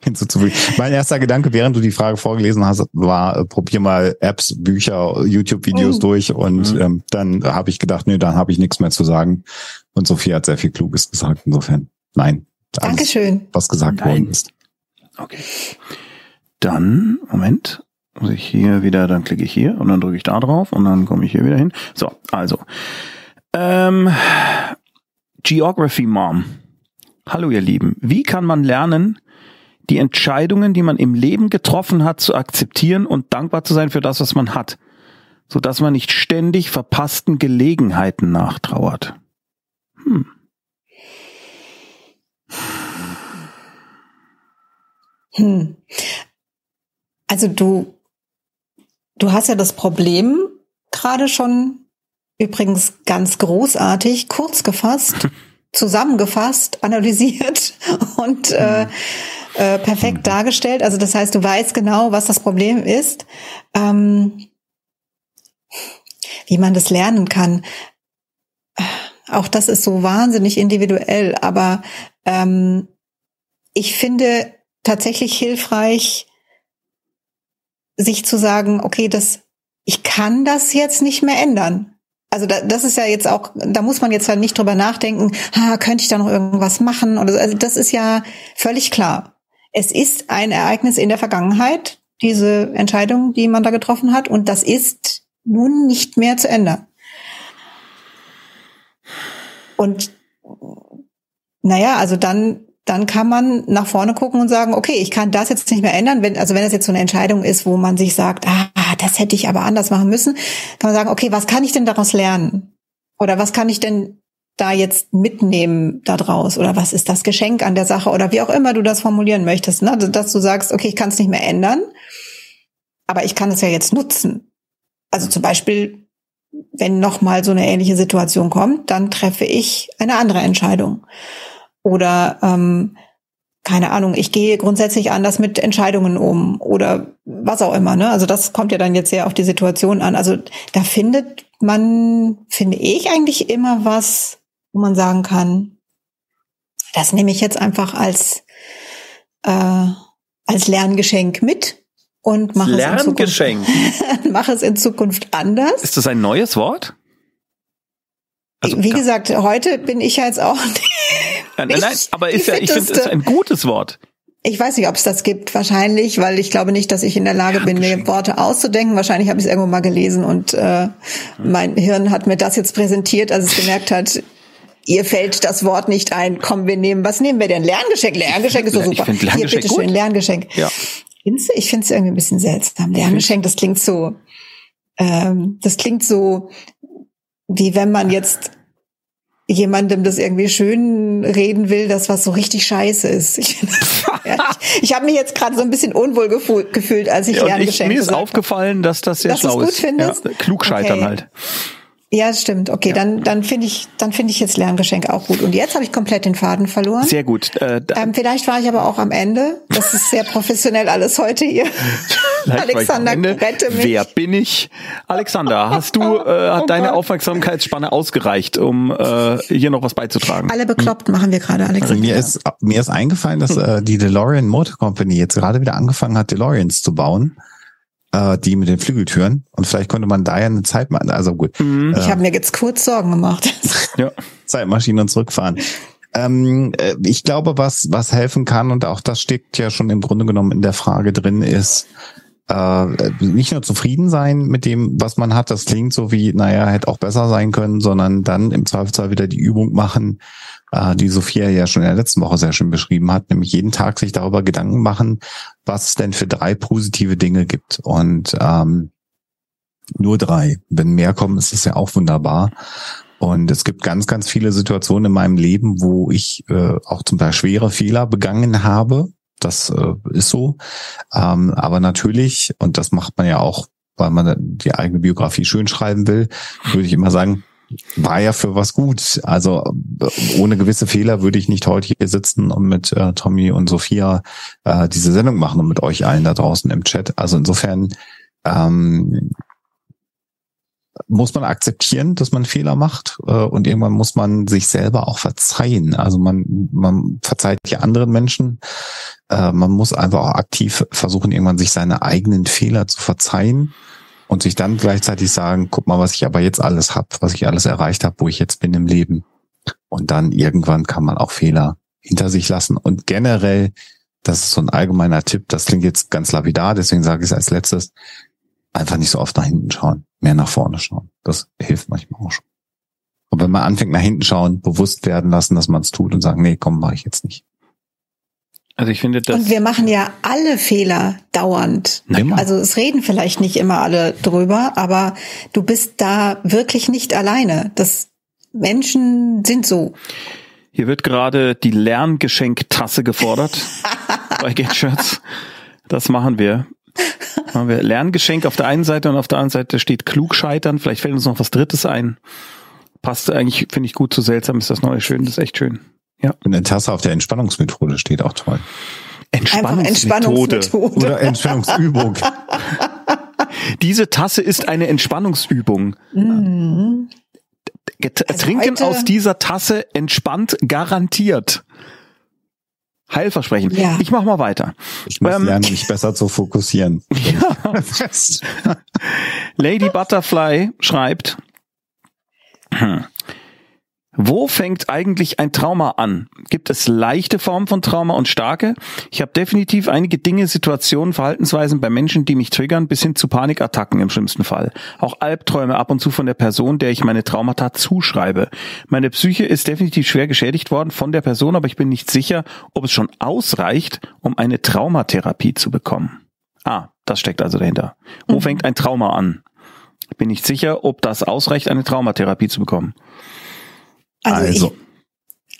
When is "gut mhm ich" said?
231.35-232.07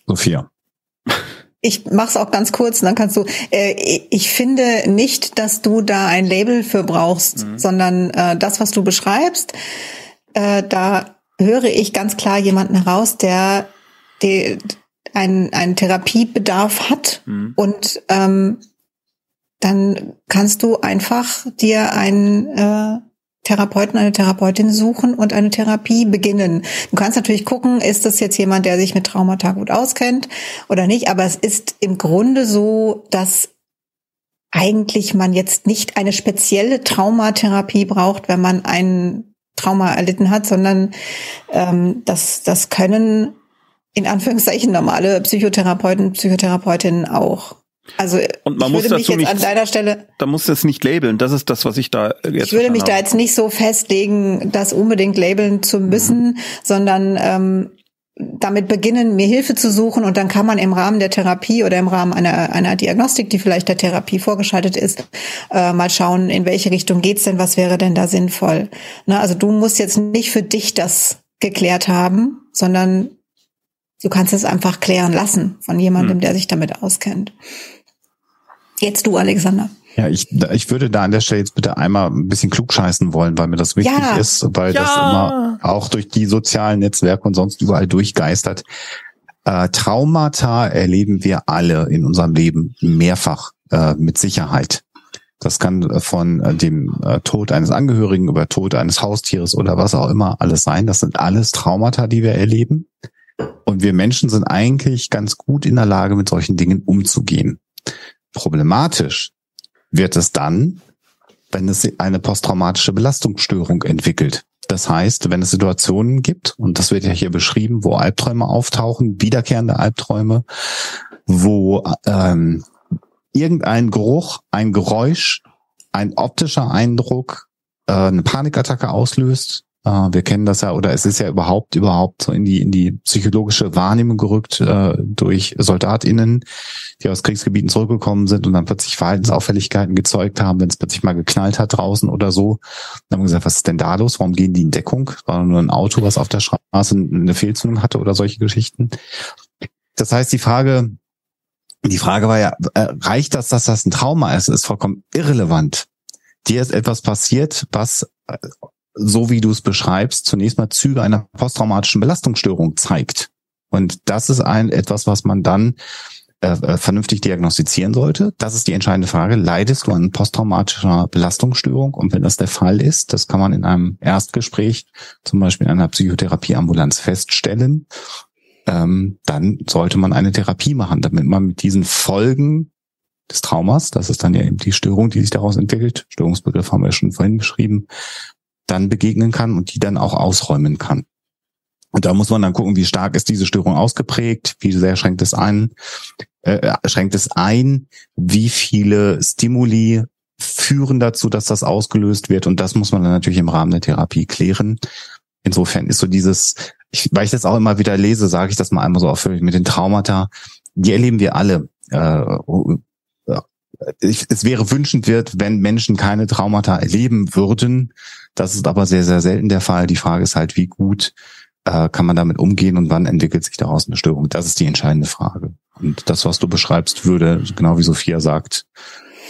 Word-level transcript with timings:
Sophia. 0.07 0.49
ich, 1.61 1.85
ich 1.85 1.91
mach's 1.91 2.17
auch 2.17 2.31
ganz 2.31 2.51
kurz, 2.51 2.79
dann 2.81 2.95
kannst 2.95 3.17
du. 3.17 3.25
Äh, 3.51 3.73
ich 4.09 4.29
finde 4.29 4.89
nicht, 4.89 5.37
dass 5.39 5.61
du 5.61 5.81
da 5.81 6.07
ein 6.07 6.25
Label 6.25 6.63
für 6.63 6.83
brauchst, 6.83 7.45
sondern 7.57 8.09
äh, 8.11 8.37
das, 8.37 8.59
was 8.59 8.71
du 8.71 8.83
beschreibst, 8.83 9.53
äh, 10.33 10.63
da 10.63 11.15
höre 11.39 11.65
ich 11.65 11.93
ganz 11.93 12.17
klar 12.17 12.37
jemanden 12.37 12.75
heraus, 12.83 13.17
der 13.17 13.69
die, 14.21 14.57
einen, 15.13 15.53
einen 15.53 15.75
Therapiebedarf 15.75 16.89
hat 16.89 17.21
Mhm. 17.25 17.53
und 17.55 18.01
ähm, 18.09 18.59
dann 19.61 20.13
kannst 20.29 20.63
du 20.63 20.79
einfach 20.81 21.45
dir 21.59 21.93
einen 21.93 22.47
äh, 22.47 22.99
Therapeuten, 23.49 23.97
eine 23.97 24.11
Therapeutin 24.11 24.71
suchen 24.71 25.15
und 25.15 25.33
eine 25.33 25.49
Therapie 25.49 26.05
beginnen. 26.05 26.61
Du 26.91 26.95
kannst 26.95 27.15
natürlich 27.15 27.45
gucken, 27.45 27.81
ist 27.81 28.05
das 28.05 28.19
jetzt 28.19 28.37
jemand, 28.37 28.67
der 28.67 28.77
sich 28.77 28.93
mit 28.93 29.07
Traumata 29.07 29.53
gut 29.53 29.71
auskennt 29.71 30.29
oder 30.67 30.85
nicht, 30.85 31.09
aber 31.09 31.23
es 31.23 31.35
ist 31.35 31.75
im 31.79 31.97
Grunde 31.97 32.45
so, 32.45 33.05
dass 33.09 33.49
eigentlich 34.51 35.15
man 35.15 35.33
jetzt 35.33 35.65
nicht 35.65 35.97
eine 35.97 36.13
spezielle 36.13 36.83
Traumatherapie 36.83 37.85
braucht, 37.85 38.27
wenn 38.27 38.39
man 38.39 38.65
ein 38.65 39.33
Trauma 39.55 39.93
erlitten 39.93 40.29
hat, 40.29 40.45
sondern 40.45 40.91
ähm, 41.51 42.03
das, 42.05 42.43
das 42.43 42.69
können 42.69 43.33
in 43.95 44.05
Anführungszeichen 44.05 44.71
normale 44.71 45.21
Psychotherapeuten, 45.21 46.13
Psychotherapeutinnen 46.13 47.07
auch. 47.07 47.55
Also 47.97 48.17
Und 48.43 48.57
man 48.59 48.67
ich 48.69 48.73
muss 48.73 48.83
würde 48.83 48.95
mich 48.95 49.07
dazu 49.07 49.19
jetzt 49.19 49.29
an 49.29 49.35
nicht- 49.35 49.45
deiner 49.45 49.65
Stelle 49.65 50.07
Da 50.17 50.25
musst 50.25 50.47
du 50.47 50.51
es 50.51 50.63
nicht 50.63 50.83
labeln. 50.83 51.17
Das 51.17 51.31
ist 51.31 51.49
das, 51.49 51.65
was 51.65 51.77
ich 51.77 51.91
da 51.91 52.13
jetzt 52.31 52.47
ich 52.47 52.53
würde 52.53 52.69
mich 52.71 52.83
da 52.83 52.93
verstanden 52.93 53.03
jetzt 53.05 53.13
nicht 53.15 53.35
so 53.35 53.49
festlegen, 53.49 54.51
das 54.51 54.73
unbedingt 54.73 55.17
labeln 55.17 55.63
zu 55.63 55.79
müssen, 55.79 56.37
sondern 56.63 57.17
ähm, 57.21 57.71
damit 58.21 58.67
beginnen, 58.67 59.15
mir 59.15 59.27
Hilfe 59.27 59.55
zu 59.55 59.71
suchen 59.71 60.03
und 60.03 60.17
dann 60.17 60.27
kann 60.27 60.45
man 60.45 60.57
im 60.57 60.73
Rahmen 60.73 60.99
der 60.99 61.09
Therapie 61.09 61.63
oder 61.63 61.77
im 61.77 61.87
Rahmen 61.87 62.11
einer, 62.11 62.51
einer 62.51 62.75
Diagnostik, 62.75 63.29
die 63.29 63.39
vielleicht 63.39 63.69
der 63.69 63.77
Therapie 63.77 64.19
vorgeschaltet 64.19 64.75
ist, 64.75 65.07
äh, 65.51 65.71
mal 65.71 65.89
schauen, 65.89 66.29
in 66.29 66.43
welche 66.45 66.69
Richtung 66.69 66.99
geht's 67.01 67.23
denn, 67.23 67.39
was 67.39 67.55
wäre 67.55 67.77
denn 67.77 67.95
da 67.95 68.07
sinnvoll. 68.07 68.67
Ne, 69.05 69.17
also 69.19 69.35
du 69.35 69.49
musst 69.51 69.79
jetzt 69.79 69.97
nicht 69.97 70.31
für 70.31 70.43
dich 70.43 70.73
das 70.73 71.19
geklärt 71.39 71.87
haben, 71.87 72.41
sondern 72.51 73.11
du 74.03 74.09
kannst 74.09 74.33
es 74.33 74.43
einfach 74.43 74.81
klären 74.81 75.13
lassen 75.13 75.55
von 75.61 75.79
jemandem, 75.79 76.15
Hm. 76.17 76.19
der 76.21 76.33
sich 76.33 76.47
damit 76.47 76.83
auskennt. 76.83 77.31
Jetzt 78.79 79.05
du, 79.07 79.17
Alexander. 79.17 79.69
Ja, 79.95 80.07
ich, 80.07 80.27
ich 80.51 80.69
würde 80.71 80.89
da 80.89 81.03
an 81.03 81.11
der 81.11 81.19
Stelle 81.19 81.39
jetzt 81.39 81.55
bitte 81.55 81.77
einmal 81.77 82.09
ein 82.09 82.27
bisschen 82.27 82.49
klugscheißen 82.49 83.13
wollen, 83.13 83.37
weil 83.37 83.47
mir 83.47 83.57
das 83.57 83.75
wichtig 83.75 83.93
Ja. 83.97 84.17
ist, 84.17 84.45
weil 84.53 84.73
das 84.73 84.95
Ja. 84.95 85.09
immer 85.09 85.59
auch 85.61 85.89
durch 85.89 86.07
die 86.07 86.25
sozialen 86.25 86.79
Netzwerke 86.79 87.23
und 87.23 87.33
sonst 87.33 87.61
überall 87.61 87.87
durchgeistert. 87.87 88.63
Äh, 89.45 89.69
Traumata 89.69 90.67
erleben 90.67 91.23
wir 91.23 91.43
alle 91.47 91.87
in 91.89 92.05
unserem 92.05 92.33
Leben 92.33 92.75
mehrfach, 92.81 93.51
äh, 93.71 93.95
mit 93.95 94.17
Sicherheit. 94.17 94.83
Das 95.39 95.59
kann 95.59 95.81
äh, 95.89 95.99
von 95.99 96.39
äh, 96.41 96.53
dem 96.53 96.95
äh, 97.03 97.19
Tod 97.21 97.51
eines 97.51 97.71
Angehörigen 97.71 98.27
über 98.29 98.47
Tod 98.47 98.75
eines 98.75 99.01
Haustieres 99.01 99.55
oder 99.55 99.75
was 99.77 99.95
auch 99.95 100.09
immer 100.09 100.37
alles 100.39 100.63
sein. 100.63 100.85
Das 100.85 100.99
sind 100.99 101.19
alles 101.19 101.51
Traumata, 101.51 102.07
die 102.07 102.23
wir 102.23 102.33
erleben. 102.33 102.87
Und 103.65 103.81
wir 103.83 103.93
Menschen 103.93 104.29
sind 104.29 104.43
eigentlich 104.43 105.09
ganz 105.09 105.37
gut 105.37 105.65
in 105.65 105.77
der 105.77 105.85
Lage, 105.85 106.15
mit 106.15 106.27
solchen 106.29 106.57
Dingen 106.57 106.83
umzugehen. 106.85 107.59
Problematisch 108.39 109.31
wird 109.91 110.15
es 110.15 110.31
dann, 110.31 110.81
wenn 111.51 111.67
es 111.67 111.85
eine 111.99 112.19
posttraumatische 112.19 112.93
Belastungsstörung 112.93 113.83
entwickelt. 113.83 114.45
Das 114.69 114.89
heißt, 114.89 115.29
wenn 115.29 115.41
es 115.41 115.51
Situationen 115.51 116.21
gibt, 116.21 116.53
und 116.57 116.79
das 116.79 116.91
wird 116.91 117.03
ja 117.03 117.11
hier 117.11 117.31
beschrieben, 117.31 117.83
wo 117.83 117.95
Albträume 117.95 118.45
auftauchen, 118.45 119.21
wiederkehrende 119.21 119.77
Albträume, 119.77 120.45
wo 121.25 121.83
ähm, 122.05 122.63
irgendein 123.33 123.91
Geruch, 123.91 124.39
ein 124.51 124.71
Geräusch 124.71 125.43
ein 125.91 126.13
optischer 126.15 126.71
Eindruck 126.71 127.49
äh, 127.87 127.91
eine 127.91 128.23
Panikattacke 128.23 128.89
auslöst. 128.89 129.65
Äh, 129.89 130.13
wir 130.13 130.21
kennen 130.21 130.45
das 130.45 130.61
ja, 130.61 130.73
oder 130.73 130.93
es 130.93 131.05
ist 131.05 131.19
ja 131.19 131.27
überhaupt, 131.27 131.75
überhaupt 131.75 132.23
so 132.23 132.31
in 132.31 132.45
die, 132.45 132.61
in 132.61 132.71
die 132.71 132.91
psychologische 132.91 133.75
Wahrnehmung 133.75 134.17
gerückt 134.17 134.61
äh, 134.61 134.93
durch 134.99 135.55
SoldatInnen, 135.57 136.43
die 137.01 137.09
aus 137.09 137.23
Kriegsgebieten 137.23 137.69
zurückgekommen 137.69 138.27
sind 138.27 138.45
und 138.45 138.53
dann 138.53 138.65
plötzlich 138.65 138.97
Verhaltensauffälligkeiten 138.97 139.95
gezeugt 139.95 140.41
haben, 140.41 140.59
wenn 140.59 140.69
es 140.69 140.77
plötzlich 140.77 141.03
mal 141.03 141.13
geknallt 141.13 141.57
hat 141.57 141.75
draußen 141.77 142.07
oder 142.07 142.31
so. 142.31 142.59
Dann 143.09 143.17
haben 143.17 143.21
wir 143.21 143.27
gesagt, 143.27 143.45
was 143.45 143.57
ist 143.57 143.67
denn 143.67 143.77
da 143.77 143.95
los? 143.95 144.19
Warum 144.19 144.33
gehen 144.33 144.53
die 144.53 144.61
in 144.61 144.71
Deckung? 144.71 145.11
War 145.25 145.43
nur 145.43 145.59
ein 145.59 145.71
Auto, 145.71 146.01
was 146.03 146.17
auf 146.17 146.27
der 146.27 146.39
Straße 146.39 146.95
eine 146.95 147.33
Fehlzündung 147.33 147.81
hatte 147.81 147.97
oder 147.99 148.13
solche 148.13 148.37
Geschichten. 148.37 148.89
Das 149.95 150.11
heißt, 150.11 150.31
die 150.31 150.39
Frage, 150.39 150.91
die 151.83 151.97
Frage 151.97 152.27
war 152.27 152.37
ja, 152.37 152.53
äh, 152.75 152.89
reicht 153.01 153.33
das, 153.33 153.47
dass 153.47 153.63
das 153.63 153.85
ein 153.85 153.91
Trauma 153.91 154.35
ist? 154.35 154.49
Ist 154.49 154.65
vollkommen 154.65 155.03
irrelevant. 155.13 155.87
Dir 156.47 156.61
ist 156.61 156.71
etwas 156.71 157.01
passiert, 157.01 157.65
was, 157.71 158.07
äh, 158.27 158.37
so 158.93 159.29
wie 159.29 159.41
du 159.41 159.51
es 159.51 159.61
beschreibst, 159.61 160.25
zunächst 160.25 160.57
mal 160.57 160.69
Züge 160.69 161.01
einer 161.01 161.27
posttraumatischen 161.37 162.01
Belastungsstörung 162.01 162.77
zeigt. 162.77 163.29
Und 163.69 164.09
das 164.09 164.29
ist 164.29 164.41
ein 164.41 164.69
etwas, 164.69 165.05
was 165.05 165.23
man 165.23 165.43
dann 165.43 165.75
äh, 166.41 166.51
äh, 166.51 166.77
vernünftig 166.77 167.21
diagnostizieren 167.21 167.93
sollte. 167.93 168.33
Das 168.37 168.55
ist 168.55 168.67
die 168.67 168.73
entscheidende 168.73 169.07
Frage. 169.07 169.35
Leidest 169.35 169.87
du 169.87 169.91
an 169.91 170.11
posttraumatischer 170.11 171.07
Belastungsstörung? 171.07 171.93
Und 171.93 172.13
wenn 172.13 172.23
das 172.23 172.37
der 172.37 172.47
Fall 172.47 172.81
ist, 172.81 173.13
das 173.13 173.27
kann 173.27 173.39
man 173.39 173.53
in 173.53 173.63
einem 173.63 173.97
Erstgespräch, 174.01 174.87
zum 175.23 175.39
Beispiel 175.39 175.67
in 175.67 175.73
einer 175.73 175.87
Psychotherapieambulanz 175.87 176.99
feststellen 176.99 177.85
ähm, 178.69 179.19
dann 179.25 179.59
sollte 179.67 179.97
man 179.97 180.13
eine 180.13 180.31
Therapie 180.31 180.75
machen, 180.75 181.01
damit 181.01 181.25
man 181.25 181.45
mit 181.45 181.63
diesen 181.63 181.83
Folgen 181.83 182.71
des 183.29 183.41
Traumas, 183.41 183.89
das 183.89 184.09
ist 184.09 184.23
dann 184.23 184.33
ja 184.33 184.43
eben 184.43 184.57
die 184.57 184.71
Störung, 184.71 185.09
die 185.09 185.21
sich 185.21 185.29
daraus 185.29 185.57
entwickelt, 185.57 186.05
Störungsbegriff 186.09 186.71
haben 186.71 186.83
wir 186.83 186.91
schon 186.91 187.11
vorhin 187.11 187.37
beschrieben, 187.37 187.87
dann 188.71 188.89
begegnen 188.89 189.31
kann 189.31 189.57
und 189.57 189.73
die 189.73 189.79
dann 189.79 189.97
auch 189.97 190.13
ausräumen 190.13 190.77
kann. 190.77 191.05
Und 191.91 192.05
da 192.05 192.13
muss 192.13 192.29
man 192.29 192.41
dann 192.41 192.53
gucken, 192.53 192.75
wie 192.75 192.85
stark 192.85 193.15
ist 193.15 193.29
diese 193.29 193.45
Störung 193.45 193.75
ausgeprägt, 193.75 194.57
wie 194.59 194.71
sehr 194.71 194.95
schränkt 194.95 195.21
es 195.21 195.33
ein, 195.33 195.73
äh, 196.43 196.75
schränkt 196.85 197.15
es 197.15 197.31
ein, 197.31 197.87
wie 198.15 198.49
viele 198.49 199.21
Stimuli 199.23 200.03
führen 200.39 200.99
dazu, 200.99 201.29
dass 201.29 201.45
das 201.45 201.63
ausgelöst 201.63 202.29
wird. 202.29 202.47
Und 202.47 202.59
das 202.59 202.75
muss 202.75 202.91
man 202.91 203.03
dann 203.03 203.11
natürlich 203.11 203.39
im 203.39 203.49
Rahmen 203.49 203.71
der 203.71 203.81
Therapie 203.81 204.25
klären. 204.25 204.79
Insofern 205.43 205.87
ist 205.87 205.97
so 205.97 206.07
dieses 206.07 206.53
ich, 206.91 207.09
weil 207.11 207.25
ich 207.25 207.31
das 207.31 207.45
auch 207.45 207.55
immer 207.55 207.77
wieder 207.77 207.97
lese, 207.97 208.27
sage 208.27 208.51
ich 208.51 208.57
das 208.57 208.71
mal 208.71 208.83
einmal 208.83 208.99
so 208.99 209.09
ausführlich 209.09 209.41
mit 209.41 209.53
den 209.53 209.63
Traumata. 209.63 210.29
Die 210.75 210.91
erleben 210.91 211.19
wir 211.19 211.35
alle. 211.35 211.69
Äh, 211.91 212.23
ich, 213.99 214.25
es 214.29 214.43
wäre 214.43 214.71
wünschenswert, 214.71 215.33
wenn 215.37 215.59
Menschen 215.59 215.97
keine 215.97 216.27
Traumata 216.27 216.77
erleben 216.77 217.35
würden. 217.35 217.93
Das 218.35 218.55
ist 218.55 218.67
aber 218.67 218.85
sehr, 218.85 219.03
sehr 219.03 219.21
selten 219.21 219.49
der 219.49 219.61
Fall. 219.61 219.87
Die 219.87 219.95
Frage 219.95 220.23
ist 220.23 220.35
halt, 220.35 220.55
wie 220.55 220.67
gut 220.67 221.13
äh, 221.65 221.89
kann 221.89 222.05
man 222.05 222.15
damit 222.15 222.39
umgehen 222.39 222.77
und 222.77 222.89
wann 222.89 223.05
entwickelt 223.05 223.43
sich 223.43 223.57
daraus 223.57 223.87
eine 223.87 223.97
Störung? 223.97 224.29
Das 224.29 224.45
ist 224.45 224.59
die 224.59 224.65
entscheidende 224.65 225.07
Frage. 225.07 225.53
Und 225.75 226.09
das, 226.09 226.25
was 226.25 226.39
du 226.39 226.47
beschreibst, 226.47 227.05
würde, 227.05 227.43
genau 227.55 227.77
wie 227.77 227.83
Sophia 227.83 228.19
sagt, 228.19 228.65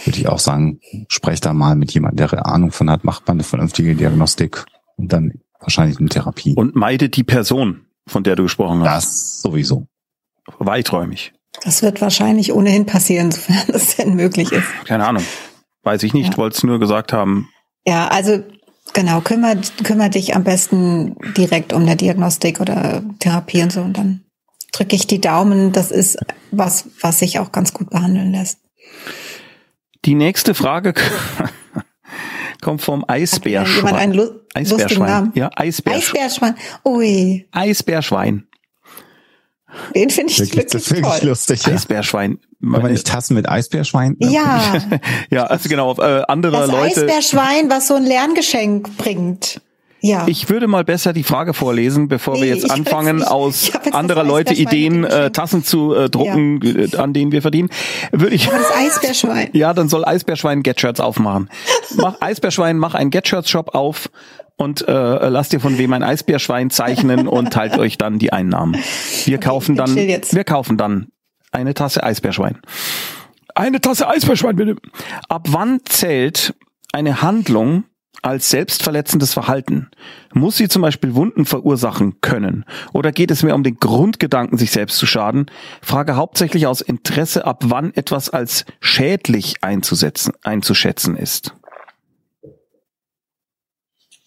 würde 0.04 0.18
ich 0.18 0.28
auch 0.28 0.38
sagen, 0.38 0.80
sprech 1.08 1.40
da 1.40 1.52
mal 1.52 1.76
mit 1.76 1.92
jemandem, 1.92 2.28
der 2.28 2.46
Ahnung 2.46 2.72
von 2.72 2.90
hat, 2.90 3.04
macht 3.04 3.26
man 3.26 3.36
eine 3.36 3.44
vernünftige 3.44 3.94
Diagnostik 3.94 4.64
und 4.96 5.12
dann 5.12 5.40
wahrscheinlich 5.60 5.98
eine 5.98 6.08
Therapie. 6.08 6.54
Und 6.54 6.74
meide 6.74 7.08
die 7.08 7.24
Person, 7.24 7.82
von 8.06 8.24
der 8.24 8.36
du 8.36 8.44
gesprochen 8.44 8.80
hast. 8.80 9.06
Das 9.06 9.42
sowieso. 9.42 9.86
Weiträumig. 10.58 11.32
Das 11.62 11.82
wird 11.82 12.00
wahrscheinlich 12.00 12.52
ohnehin 12.52 12.86
passieren, 12.86 13.30
sofern 13.30 13.62
das 13.68 13.96
denn 13.96 14.14
möglich 14.14 14.52
ist. 14.52 14.66
Keine 14.86 15.06
Ahnung. 15.06 15.24
Weiß 15.82 16.02
ich 16.02 16.14
nicht, 16.14 16.32
ja. 16.32 16.36
wollte 16.38 16.56
es 16.56 16.62
nur 16.62 16.78
gesagt 16.78 17.12
haben. 17.12 17.48
Ja, 17.86 18.08
also 18.08 18.42
genau, 18.92 19.20
kümmere, 19.20 19.60
kümmere 19.82 20.10
dich 20.10 20.36
am 20.36 20.44
besten 20.44 21.16
direkt 21.36 21.72
um 21.72 21.82
eine 21.82 21.96
Diagnostik 21.96 22.60
oder 22.60 23.02
Therapie 23.18 23.62
und 23.62 23.72
so 23.72 23.80
und 23.80 23.96
dann 23.96 24.24
drücke 24.72 24.94
ich 24.96 25.06
die 25.06 25.20
Daumen. 25.20 25.72
Das 25.72 25.90
ist 25.90 26.18
was, 26.50 26.88
was 27.00 27.18
sich 27.18 27.38
auch 27.38 27.52
ganz 27.52 27.72
gut 27.72 27.90
behandeln 27.90 28.32
lässt. 28.32 28.58
Die 30.04 30.14
nächste 30.14 30.54
Frage 30.54 30.94
kommt 32.60 32.82
vom 32.82 33.04
Eisbärschwein. 33.06 33.76
Jemand 33.76 33.96
einen 33.96 34.14
Lu 34.14 34.40
Eisbärschwein. 34.54 35.32
Ja, 35.34 35.50
Eisbärschwein. 35.54 36.24
Eisbärschwein. 36.24 36.54
Ui. 36.84 37.48
Eisbärschwein. 37.52 38.46
Den 39.94 40.10
finde 40.10 40.32
ich 40.32 40.38
wirklich, 40.38 40.56
wirklich, 40.56 40.72
das 40.72 40.90
wirklich 40.90 41.18
toll. 41.18 41.28
lustig. 41.28 41.66
Ja. 41.66 41.74
Eisbärschwein. 41.74 42.38
Kann 42.60 42.82
man 42.82 42.92
nicht 42.92 43.06
Tassen 43.06 43.34
mit 43.34 43.48
Eisbärschwein? 43.48 44.16
Ja. 44.18 44.74
ja, 45.30 45.44
also 45.44 45.68
genau, 45.68 45.94
äh, 45.96 46.22
andere 46.28 46.52
das 46.52 46.70
Leute. 46.70 47.02
Eisbärschwein, 47.02 47.70
was 47.70 47.88
so 47.88 47.94
ein 47.94 48.04
Lerngeschenk 48.04 48.96
bringt. 48.96 49.60
Ja. 50.02 50.24
Ich 50.26 50.48
würde 50.48 50.66
mal 50.66 50.84
besser 50.84 51.12
die 51.12 51.22
Frage 51.22 51.52
vorlesen, 51.52 52.08
bevor 52.08 52.34
nee, 52.34 52.42
wir 52.42 52.48
jetzt 52.48 52.70
anfangen, 52.70 53.22
aus 53.22 53.66
jetzt 53.68 53.94
anderer 53.94 54.24
Leute 54.24 54.54
Ideen 54.54 55.04
äh, 55.04 55.30
Tassen 55.30 55.62
zu 55.62 55.94
äh, 55.94 56.08
drucken, 56.08 56.60
ja. 56.62 56.84
Äh, 56.84 56.96
an 56.96 57.12
denen 57.12 57.32
wir 57.32 57.42
verdienen. 57.42 57.68
Würde 58.10 58.34
ich. 58.34 58.48
Aber 58.48 58.58
das 58.58 58.74
Eisbärschwein. 58.74 59.50
ja, 59.52 59.74
dann 59.74 59.88
soll 59.88 60.04
Eisbärschwein 60.04 60.62
Get-Shirts 60.62 61.00
aufmachen. 61.00 61.50
Mach 61.96 62.20
Eisbärschwein, 62.20 62.78
mach 62.78 62.94
einen 62.94 63.10
Get-Shirts-Shop 63.10 63.74
auf 63.74 64.10
und 64.60 64.86
äh, 64.86 65.28
lasst 65.30 65.54
ihr 65.54 65.60
von 65.60 65.78
wem 65.78 65.94
ein 65.94 66.02
Eisbärschwein 66.02 66.68
zeichnen 66.68 67.26
und 67.28 67.50
teilt 67.50 67.78
euch 67.78 67.96
dann 67.96 68.18
die 68.18 68.30
Einnahmen. 68.30 68.76
Wir 69.24 69.38
okay, 69.38 69.46
kaufen 69.46 69.74
dann, 69.74 69.96
wir 69.96 70.44
kaufen 70.44 70.76
dann 70.76 71.08
eine 71.50 71.72
Tasse 71.72 72.02
Eisbärschwein. 72.02 72.58
Eine 73.54 73.80
Tasse 73.80 74.06
Eisbärschwein 74.06 74.56
bitte. 74.56 74.76
Ab 75.30 75.46
wann 75.48 75.80
zählt 75.86 76.54
eine 76.92 77.22
Handlung 77.22 77.84
als 78.20 78.50
selbstverletzendes 78.50 79.32
Verhalten? 79.32 79.88
Muss 80.34 80.58
sie 80.58 80.68
zum 80.68 80.82
Beispiel 80.82 81.14
Wunden 81.14 81.46
verursachen 81.46 82.20
können? 82.20 82.66
Oder 82.92 83.12
geht 83.12 83.30
es 83.30 83.42
mehr 83.42 83.54
um 83.54 83.62
den 83.62 83.76
Grundgedanken, 83.76 84.58
sich 84.58 84.72
selbst 84.72 84.98
zu 84.98 85.06
schaden? 85.06 85.46
Frage 85.80 86.16
hauptsächlich 86.16 86.66
aus 86.66 86.82
Interesse, 86.82 87.46
ab 87.46 87.64
wann 87.66 87.94
etwas 87.94 88.28
als 88.28 88.66
schädlich 88.80 89.54
einzusetzen, 89.62 90.34
einzuschätzen 90.42 91.16
ist. 91.16 91.54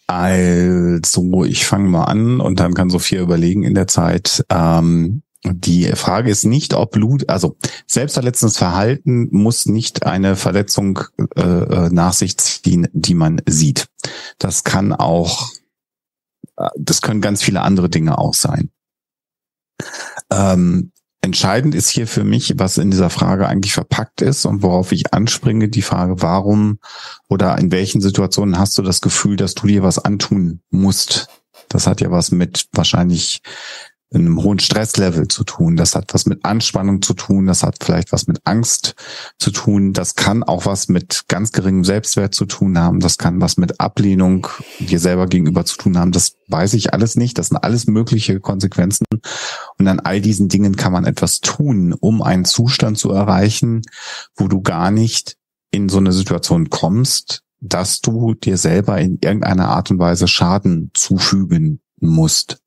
Also, 0.08 1.44
ich 1.46 1.66
fange 1.66 1.90
mal 1.90 2.06
an 2.06 2.40
und 2.40 2.60
dann 2.60 2.74
kann 2.74 2.90
Sophia 2.90 3.22
überlegen 3.22 3.64
in 3.64 3.74
der 3.74 3.88
Zeit. 3.88 4.44
Ähm, 4.50 5.24
die 5.46 5.88
Frage 5.94 6.32
ist 6.32 6.46
nicht, 6.46 6.74
ob 6.74 6.92
Blut, 6.92 7.30
also 7.30 7.58
selbstverletzendes 7.86 8.58
Verhalten 8.58 9.28
muss 9.32 9.66
nicht 9.66 10.06
eine 10.06 10.36
Verletzung 10.36 11.00
äh, 11.36 11.42
äh, 11.42 11.90
nach 11.90 12.14
sich 12.14 12.38
ziehen, 12.38 12.88
die 12.94 13.14
man 13.14 13.42
sieht. 13.46 13.88
Das 14.38 14.64
kann 14.64 14.94
auch, 14.94 15.50
äh, 16.58 16.70
das 16.78 17.02
können 17.02 17.20
ganz 17.20 17.44
viele 17.44 17.62
andere 17.62 17.90
Dinge 17.90 18.18
auch 18.18 18.34
sein. 18.34 18.70
Ähm, 20.32 20.93
entscheidend 21.24 21.74
ist 21.74 21.90
hier 21.90 22.06
für 22.06 22.26
mich, 22.26 22.54
was 22.58 22.78
in 22.78 22.92
dieser 22.92 23.10
Frage 23.10 23.48
eigentlich 23.48 23.74
verpackt 23.74 24.22
ist 24.22 24.46
und 24.46 24.62
worauf 24.62 24.92
ich 24.92 25.14
anspringe, 25.14 25.70
die 25.70 25.82
Frage, 25.82 26.22
warum 26.22 26.80
oder 27.30 27.58
in 27.58 27.72
welchen 27.72 28.02
Situationen 28.02 28.60
hast 28.60 28.78
du 28.78 28.82
das 28.82 29.00
Gefühl, 29.00 29.38
dass 29.38 29.56
du 29.56 29.66
dir 29.66 29.84
was 29.84 30.00
antun 30.00 30.60
musst? 30.70 31.30
Das 31.70 31.88
hat 31.88 32.02
ja 32.02 32.12
was 32.12 32.32
mit 32.32 32.68
wahrscheinlich 32.74 33.42
einem 34.22 34.44
hohen 34.44 34.60
Stresslevel 34.60 35.28
zu 35.28 35.44
tun. 35.44 35.76
Das 35.76 35.96
hat 35.96 36.14
was 36.14 36.26
mit 36.26 36.46
Anspannung 36.46 37.02
zu 37.02 37.14
tun. 37.14 37.46
Das 37.46 37.64
hat 37.64 37.84
vielleicht 37.84 38.12
was 38.12 38.28
mit 38.28 38.40
Angst 38.46 38.96
zu 39.40 39.52
tun. 39.52 39.94
Das 39.94 40.16
kann 40.16 40.44
auch 40.44 40.66
was 40.66 40.88
mit 40.88 41.24
ganz 41.28 41.52
geringem 41.52 41.84
Selbstwert 41.84 42.36
zu 42.36 42.46
tun 42.46 42.78
haben. 42.78 43.00
Das 43.00 43.18
kann 43.18 43.42
was 43.42 43.58
mit 43.58 43.80
Ablehnung 43.80 44.48
dir 44.80 45.00
selber 45.00 45.28
gegenüber 45.28 45.66
zu 45.66 45.78
tun 45.78 45.98
haben. 45.98 46.12
Das 46.12 46.36
weiß 46.48 46.74
ich 46.74 46.94
alles 46.94 47.16
nicht. 47.16 47.38
Das 47.38 47.48
sind 47.48 47.58
alles 47.58 47.88
mögliche 47.88 48.40
Konsequenzen. 48.40 49.06
Und 49.78 49.88
an 49.88 50.00
all 50.00 50.22
diesen 50.22 50.50
Dingen 50.50 50.76
kann 50.76 50.94
man 50.94 51.06
etwas 51.06 51.40
tun, 51.40 51.94
um 51.94 52.22
einen 52.22 52.46
Zustand 52.46 52.98
zu 52.98 53.12
erreichen, 53.12 53.82
wo 54.36 54.48
du 54.48 54.62
gar 54.62 54.92
nicht 54.92 55.38
in 55.72 55.90
so 55.90 55.98
eine 55.98 56.12
Situation 56.12 56.70
kommst, 56.70 57.42
dass 57.60 58.02
du 58.02 58.34
dir 58.36 58.58
selber 58.58 59.00
in 59.00 59.18
irgendeiner 59.24 59.70
Art 59.70 59.90
und 59.90 60.00
Weise 60.00 60.28
Schaden 60.28 60.92
zufügen 60.94 61.80
musst. 62.00 62.63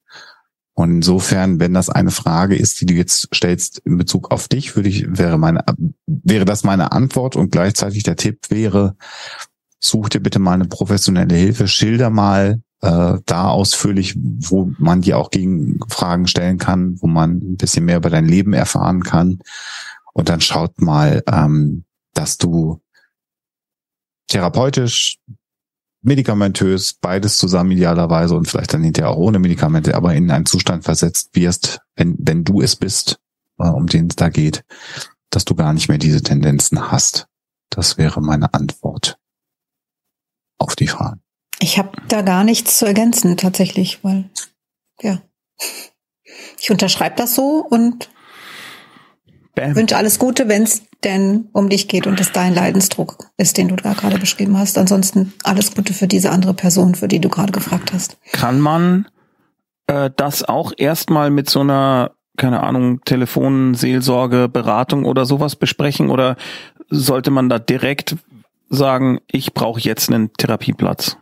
Und 0.78 0.90
insofern, 0.90 1.58
wenn 1.58 1.72
das 1.72 1.88
eine 1.88 2.10
Frage 2.10 2.54
ist, 2.54 2.82
die 2.82 2.86
du 2.86 2.92
jetzt 2.92 3.34
stellst 3.34 3.78
in 3.78 3.96
Bezug 3.96 4.30
auf 4.30 4.46
dich, 4.46 4.76
würde 4.76 4.90
ich, 4.90 5.06
wäre 5.08 5.38
meine, 5.38 5.64
wäre 6.06 6.44
das 6.44 6.64
meine 6.64 6.92
Antwort 6.92 7.34
und 7.34 7.50
gleichzeitig 7.50 8.02
der 8.02 8.16
Tipp 8.16 8.50
wäre, 8.50 8.94
such 9.80 10.10
dir 10.10 10.20
bitte 10.20 10.38
mal 10.38 10.52
eine 10.52 10.66
professionelle 10.66 11.34
Hilfe, 11.34 11.66
schilder 11.66 12.10
mal 12.10 12.60
äh, 12.82 13.14
da 13.24 13.48
ausführlich, 13.48 14.16
wo 14.18 14.70
man 14.76 15.00
dir 15.00 15.16
auch 15.16 15.30
gegen 15.30 15.80
Fragen 15.88 16.26
stellen 16.26 16.58
kann, 16.58 17.00
wo 17.00 17.06
man 17.06 17.38
ein 17.38 17.56
bisschen 17.56 17.86
mehr 17.86 17.96
über 17.96 18.10
dein 18.10 18.28
Leben 18.28 18.52
erfahren 18.52 19.02
kann. 19.02 19.38
Und 20.12 20.28
dann 20.28 20.42
schaut 20.42 20.82
mal, 20.82 21.22
ähm, 21.26 21.84
dass 22.12 22.36
du 22.36 22.82
therapeutisch 24.28 25.16
medikamentös, 26.06 26.94
beides 26.94 27.36
zusammen 27.36 27.72
idealerweise 27.72 28.34
und 28.36 28.48
vielleicht 28.48 28.72
dann 28.72 28.82
hinterher 28.82 29.10
auch 29.10 29.16
ohne 29.16 29.38
Medikamente, 29.38 29.94
aber 29.94 30.14
in 30.14 30.30
einen 30.30 30.46
Zustand 30.46 30.84
versetzt 30.84 31.30
wirst, 31.34 31.80
wenn, 31.96 32.16
wenn 32.18 32.44
du 32.44 32.62
es 32.62 32.76
bist, 32.76 33.18
äh, 33.58 33.68
um 33.68 33.86
den 33.86 34.06
es 34.06 34.16
da 34.16 34.28
geht, 34.28 34.64
dass 35.30 35.44
du 35.44 35.54
gar 35.54 35.72
nicht 35.72 35.88
mehr 35.88 35.98
diese 35.98 36.22
Tendenzen 36.22 36.90
hast. 36.90 37.26
Das 37.70 37.98
wäre 37.98 38.22
meine 38.22 38.54
Antwort. 38.54 39.18
auf 40.58 40.74
die 40.74 40.88
Fragen. 40.88 41.20
Ich 41.58 41.78
habe 41.78 41.90
da 42.08 42.22
gar 42.22 42.44
nichts 42.44 42.78
zu 42.78 42.86
ergänzen 42.86 43.36
tatsächlich, 43.36 44.02
weil 44.02 44.30
ja, 45.02 45.22
ich 46.58 46.70
unterschreibe 46.70 47.16
das 47.16 47.34
so 47.34 47.66
und 47.68 48.08
wünsche 49.54 49.96
alles 49.96 50.18
Gute, 50.18 50.48
wenn 50.48 50.62
es 50.62 50.85
denn 51.04 51.48
um 51.52 51.68
dich 51.68 51.88
geht 51.88 52.06
und 52.06 52.20
es 52.20 52.32
dein 52.32 52.54
Leidensdruck 52.54 53.30
ist, 53.36 53.58
den 53.58 53.68
du 53.68 53.76
da 53.76 53.92
gerade 53.92 54.18
beschrieben 54.18 54.58
hast. 54.58 54.78
Ansonsten 54.78 55.32
alles 55.44 55.74
Gute 55.74 55.94
für 55.94 56.08
diese 56.08 56.30
andere 56.30 56.54
Person, 56.54 56.94
für 56.94 57.08
die 57.08 57.20
du 57.20 57.28
gerade 57.28 57.52
gefragt 57.52 57.92
hast. 57.92 58.16
Kann 58.32 58.60
man 58.60 59.06
äh, 59.86 60.10
das 60.16 60.42
auch 60.42 60.72
erstmal 60.76 61.30
mit 61.30 61.50
so 61.50 61.60
einer 61.60 62.12
keine 62.36 62.62
Ahnung, 62.62 63.00
Telefonseelsorge, 63.04 64.48
Beratung 64.48 65.04
oder 65.04 65.24
sowas 65.24 65.56
besprechen 65.56 66.10
oder 66.10 66.36
sollte 66.88 67.30
man 67.30 67.48
da 67.48 67.58
direkt 67.58 68.16
sagen, 68.68 69.20
ich 69.30 69.54
brauche 69.54 69.80
jetzt 69.80 70.10
einen 70.10 70.32
Therapieplatz? 70.34 71.16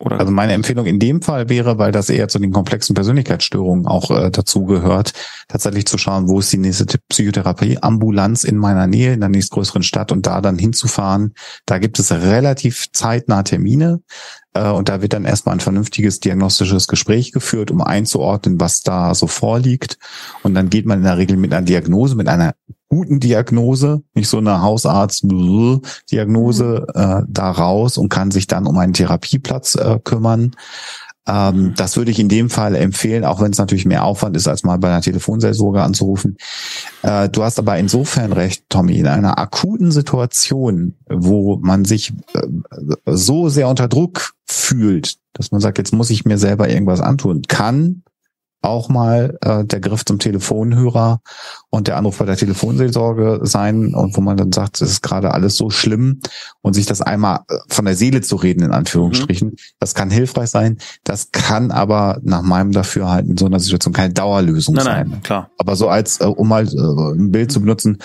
Oder? 0.00 0.18
Also 0.18 0.32
meine 0.32 0.54
Empfehlung 0.54 0.86
in 0.86 0.98
dem 0.98 1.20
Fall 1.20 1.50
wäre, 1.50 1.76
weil 1.76 1.92
das 1.92 2.08
eher 2.08 2.28
zu 2.28 2.38
den 2.38 2.52
komplexen 2.52 2.94
Persönlichkeitsstörungen 2.94 3.86
auch 3.86 4.10
äh, 4.10 4.30
dazu 4.30 4.64
gehört, 4.64 5.12
tatsächlich 5.46 5.84
zu 5.84 5.98
schauen, 5.98 6.26
wo 6.26 6.40
ist 6.40 6.50
die 6.52 6.56
nächste 6.56 6.86
Psychotherapie-Ambulanz 7.10 8.44
in 8.44 8.56
meiner 8.56 8.86
Nähe, 8.86 9.12
in 9.12 9.20
der 9.20 9.28
nächstgrößeren 9.28 9.82
Stadt 9.82 10.10
und 10.10 10.26
da 10.26 10.40
dann 10.40 10.58
hinzufahren. 10.58 11.34
Da 11.66 11.78
gibt 11.78 11.98
es 11.98 12.12
relativ 12.12 12.90
zeitnah 12.92 13.42
Termine 13.42 14.00
äh, 14.54 14.70
und 14.70 14.88
da 14.88 15.02
wird 15.02 15.12
dann 15.12 15.26
erstmal 15.26 15.56
ein 15.56 15.60
vernünftiges 15.60 16.18
diagnostisches 16.20 16.88
Gespräch 16.88 17.32
geführt, 17.32 17.70
um 17.70 17.82
einzuordnen, 17.82 18.58
was 18.58 18.80
da 18.80 19.14
so 19.14 19.26
vorliegt. 19.26 19.98
Und 20.42 20.54
dann 20.54 20.70
geht 20.70 20.86
man 20.86 21.00
in 21.00 21.04
der 21.04 21.18
Regel 21.18 21.36
mit 21.36 21.52
einer 21.52 21.66
Diagnose, 21.66 22.14
mit 22.14 22.28
einer 22.28 22.54
guten 22.90 23.20
Diagnose, 23.20 24.02
nicht 24.14 24.28
so 24.28 24.36
eine 24.38 24.60
Hausarzt-Diagnose 24.60 26.86
mhm. 26.94 27.00
äh, 27.00 27.22
da 27.28 27.50
raus 27.50 27.96
und 27.96 28.10
kann 28.10 28.30
sich 28.30 28.46
dann 28.48 28.66
um 28.66 28.76
einen 28.76 28.92
Therapieplatz 28.92 29.76
äh, 29.76 29.98
kümmern. 30.02 30.50
Ähm, 31.28 31.56
mhm. 31.56 31.74
das 31.76 31.96
würde 31.96 32.10
ich 32.10 32.18
in 32.18 32.28
dem 32.28 32.50
Fall 32.50 32.74
empfehlen, 32.74 33.24
auch 33.24 33.40
wenn 33.40 33.52
es 33.52 33.58
natürlich 33.58 33.84
mehr 33.84 34.04
Aufwand 34.04 34.36
ist, 34.36 34.48
als 34.48 34.64
mal 34.64 34.78
bei 34.78 34.88
einer 34.88 35.02
Telefonseelsorge 35.02 35.80
anzurufen. 35.82 36.36
Äh, 37.02 37.28
du 37.28 37.44
hast 37.44 37.60
aber 37.60 37.78
insofern 37.78 38.32
recht, 38.32 38.64
Tommy, 38.68 38.98
in 38.98 39.06
einer 39.06 39.38
akuten 39.38 39.92
Situation, 39.92 40.96
wo 41.08 41.58
man 41.58 41.84
sich 41.84 42.12
äh, 42.34 42.42
so 43.06 43.48
sehr 43.48 43.68
unter 43.68 43.86
Druck 43.86 44.32
fühlt, 44.46 45.18
dass 45.34 45.52
man 45.52 45.60
sagt, 45.60 45.78
jetzt 45.78 45.92
muss 45.92 46.10
ich 46.10 46.24
mir 46.24 46.38
selber 46.38 46.68
irgendwas 46.68 47.00
antun, 47.00 47.42
kann 47.46 48.02
auch 48.62 48.88
mal 48.88 49.38
äh, 49.40 49.64
der 49.64 49.80
Griff 49.80 50.04
zum 50.04 50.18
Telefonhörer 50.18 51.20
und 51.70 51.88
der 51.88 51.96
Anruf 51.96 52.18
bei 52.18 52.26
der 52.26 52.36
Telefonseelsorge 52.36 53.40
sein 53.42 53.94
und 53.94 54.16
wo 54.16 54.20
man 54.20 54.36
dann 54.36 54.52
sagt, 54.52 54.80
es 54.82 54.90
ist 54.90 55.02
gerade 55.02 55.32
alles 55.32 55.56
so 55.56 55.70
schlimm 55.70 56.20
und 56.60 56.74
sich 56.74 56.86
das 56.86 57.00
einmal 57.00 57.40
äh, 57.48 57.56
von 57.68 57.84
der 57.86 57.96
Seele 57.96 58.20
zu 58.20 58.36
reden, 58.36 58.62
in 58.62 58.72
Anführungsstrichen, 58.72 59.48
mhm. 59.48 59.56
das 59.78 59.94
kann 59.94 60.10
hilfreich 60.10 60.50
sein. 60.50 60.78
Das 61.04 61.30
kann 61.32 61.70
aber 61.70 62.18
nach 62.22 62.42
meinem 62.42 62.72
Dafürhalten 62.72 63.32
in 63.32 63.36
so 63.36 63.46
einer 63.46 63.60
Situation 63.60 63.94
keine 63.94 64.12
Dauerlösung 64.12 64.74
nein, 64.74 64.84
sein. 64.84 65.08
Nein, 65.10 65.22
klar. 65.22 65.50
Aber 65.58 65.76
so 65.76 65.88
als, 65.88 66.20
äh, 66.20 66.24
um 66.24 66.48
mal 66.48 66.66
äh, 66.66 67.14
ein 67.14 67.30
Bild 67.30 67.50
zu 67.50 67.60
benutzen, 67.60 67.98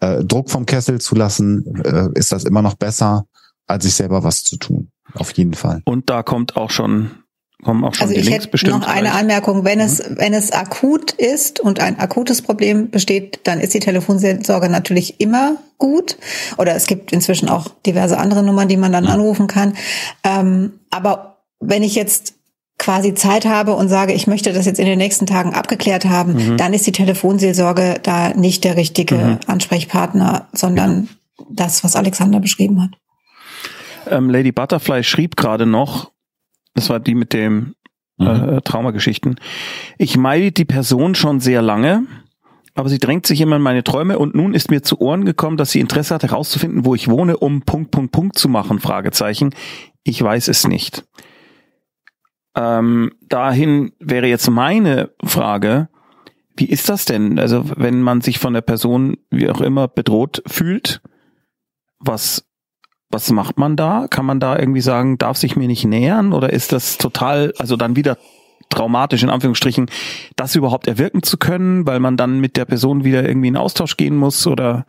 äh, 0.00 0.24
Druck 0.24 0.50
vom 0.50 0.66
Kessel 0.66 1.00
zu 1.00 1.14
lassen, 1.14 1.82
äh, 1.84 2.08
ist 2.14 2.32
das 2.32 2.44
immer 2.44 2.62
noch 2.62 2.74
besser, 2.74 3.26
als 3.66 3.84
sich 3.84 3.94
selber 3.94 4.24
was 4.24 4.42
zu 4.42 4.56
tun. 4.56 4.90
Auf 5.14 5.30
jeden 5.32 5.54
Fall. 5.54 5.82
Und 5.84 6.10
da 6.10 6.22
kommt 6.22 6.56
auch 6.56 6.70
schon 6.70 7.10
kommen 7.64 7.84
auch 7.84 7.94
schon 7.94 8.02
also 8.02 8.14
die 8.14 8.20
ich 8.20 8.26
Links 8.26 8.44
hätte 8.44 8.52
bestimmt. 8.52 8.80
Noch 8.80 8.86
eine 8.86 9.12
Anmerkung, 9.12 9.64
wenn 9.64 9.78
mhm. 9.78 9.84
es 9.84 10.02
wenn 10.10 10.34
es 10.34 10.52
akut 10.52 11.12
ist 11.12 11.58
und 11.58 11.80
ein 11.80 11.98
akutes 11.98 12.42
Problem 12.42 12.90
besteht, 12.90 13.40
dann 13.44 13.60
ist 13.60 13.74
die 13.74 13.80
Telefonseelsorge 13.80 14.68
natürlich 14.68 15.20
immer 15.20 15.56
gut. 15.78 16.16
Oder 16.58 16.74
es 16.76 16.86
gibt 16.86 17.12
inzwischen 17.12 17.48
auch 17.48 17.68
diverse 17.86 18.18
andere 18.18 18.42
Nummern, 18.42 18.68
die 18.68 18.76
man 18.76 18.92
dann 18.92 19.04
ja. 19.04 19.10
anrufen 19.10 19.46
kann. 19.46 19.74
Ähm, 20.22 20.74
aber 20.90 21.38
wenn 21.60 21.82
ich 21.82 21.94
jetzt 21.94 22.34
quasi 22.78 23.14
Zeit 23.14 23.46
habe 23.46 23.74
und 23.74 23.88
sage, 23.88 24.12
ich 24.12 24.26
möchte 24.26 24.52
das 24.52 24.66
jetzt 24.66 24.80
in 24.80 24.86
den 24.86 24.98
nächsten 24.98 25.26
Tagen 25.26 25.54
abgeklärt 25.54 26.04
haben, 26.04 26.34
mhm. 26.34 26.56
dann 26.56 26.74
ist 26.74 26.86
die 26.86 26.92
Telefonseelsorge 26.92 27.96
da 28.02 28.30
nicht 28.30 28.64
der 28.64 28.76
richtige 28.76 29.16
mhm. 29.16 29.38
Ansprechpartner, 29.46 30.48
sondern 30.52 31.08
ja. 31.38 31.44
das, 31.50 31.84
was 31.84 31.96
Alexander 31.96 32.40
beschrieben 32.40 32.82
hat. 32.82 32.90
Ähm, 34.10 34.28
Lady 34.28 34.52
Butterfly 34.52 35.02
schrieb 35.02 35.36
gerade 35.36 35.66
noch, 35.66 36.10
das 36.74 36.90
war 36.90 37.00
die 37.00 37.14
mit 37.14 37.32
dem 37.32 37.74
mhm. 38.18 38.26
äh, 38.26 38.60
Traumageschichten. 38.60 39.36
Ich 39.98 40.16
meide 40.16 40.52
die 40.52 40.64
Person 40.64 41.14
schon 41.14 41.40
sehr 41.40 41.62
lange, 41.62 42.06
aber 42.74 42.88
sie 42.88 42.98
drängt 42.98 43.26
sich 43.26 43.40
immer 43.40 43.56
in 43.56 43.62
meine 43.62 43.84
Träume 43.84 44.18
und 44.18 44.34
nun 44.34 44.52
ist 44.54 44.70
mir 44.70 44.82
zu 44.82 45.00
Ohren 45.00 45.24
gekommen, 45.24 45.56
dass 45.56 45.70
sie 45.70 45.80
Interesse 45.80 46.14
hat 46.14 46.24
herauszufinden, 46.24 46.84
wo 46.84 46.94
ich 46.94 47.08
wohne, 47.08 47.36
um 47.36 47.62
Punkt, 47.62 47.90
Punkt, 47.92 48.12
Punkt 48.12 48.38
zu 48.38 48.48
machen, 48.48 48.80
Fragezeichen. 48.80 49.54
Ich 50.02 50.20
weiß 50.20 50.48
es 50.48 50.66
nicht. 50.66 51.04
Ähm, 52.56 53.12
dahin 53.28 53.92
wäre 54.00 54.26
jetzt 54.26 54.48
meine 54.50 55.10
Frage, 55.24 55.88
wie 56.56 56.66
ist 56.66 56.88
das 56.88 57.04
denn? 57.04 57.38
Also 57.38 57.64
wenn 57.76 58.00
man 58.00 58.20
sich 58.20 58.38
von 58.38 58.54
der 58.54 58.60
Person, 58.60 59.16
wie 59.30 59.50
auch 59.50 59.60
immer, 59.60 59.88
bedroht 59.88 60.42
fühlt, 60.46 61.00
was 61.98 62.46
was 63.14 63.30
macht 63.30 63.58
man 63.58 63.76
da? 63.76 64.08
Kann 64.10 64.26
man 64.26 64.40
da 64.40 64.58
irgendwie 64.58 64.80
sagen, 64.80 65.16
darf 65.16 65.38
sich 65.38 65.56
mir 65.56 65.68
nicht 65.68 65.84
nähern 65.84 66.32
oder 66.32 66.52
ist 66.52 66.72
das 66.72 66.98
total, 66.98 67.54
also 67.58 67.76
dann 67.76 67.96
wieder 67.96 68.18
traumatisch 68.68 69.22
in 69.22 69.30
Anführungsstrichen, 69.30 69.88
das 70.36 70.56
überhaupt 70.56 70.88
erwirken 70.88 71.22
zu 71.22 71.38
können, 71.38 71.86
weil 71.86 72.00
man 72.00 72.16
dann 72.16 72.40
mit 72.40 72.56
der 72.56 72.64
Person 72.64 73.04
wieder 73.04 73.26
irgendwie 73.26 73.48
in 73.48 73.56
Austausch 73.56 73.96
gehen 73.96 74.16
muss 74.16 74.46
oder? 74.46 74.84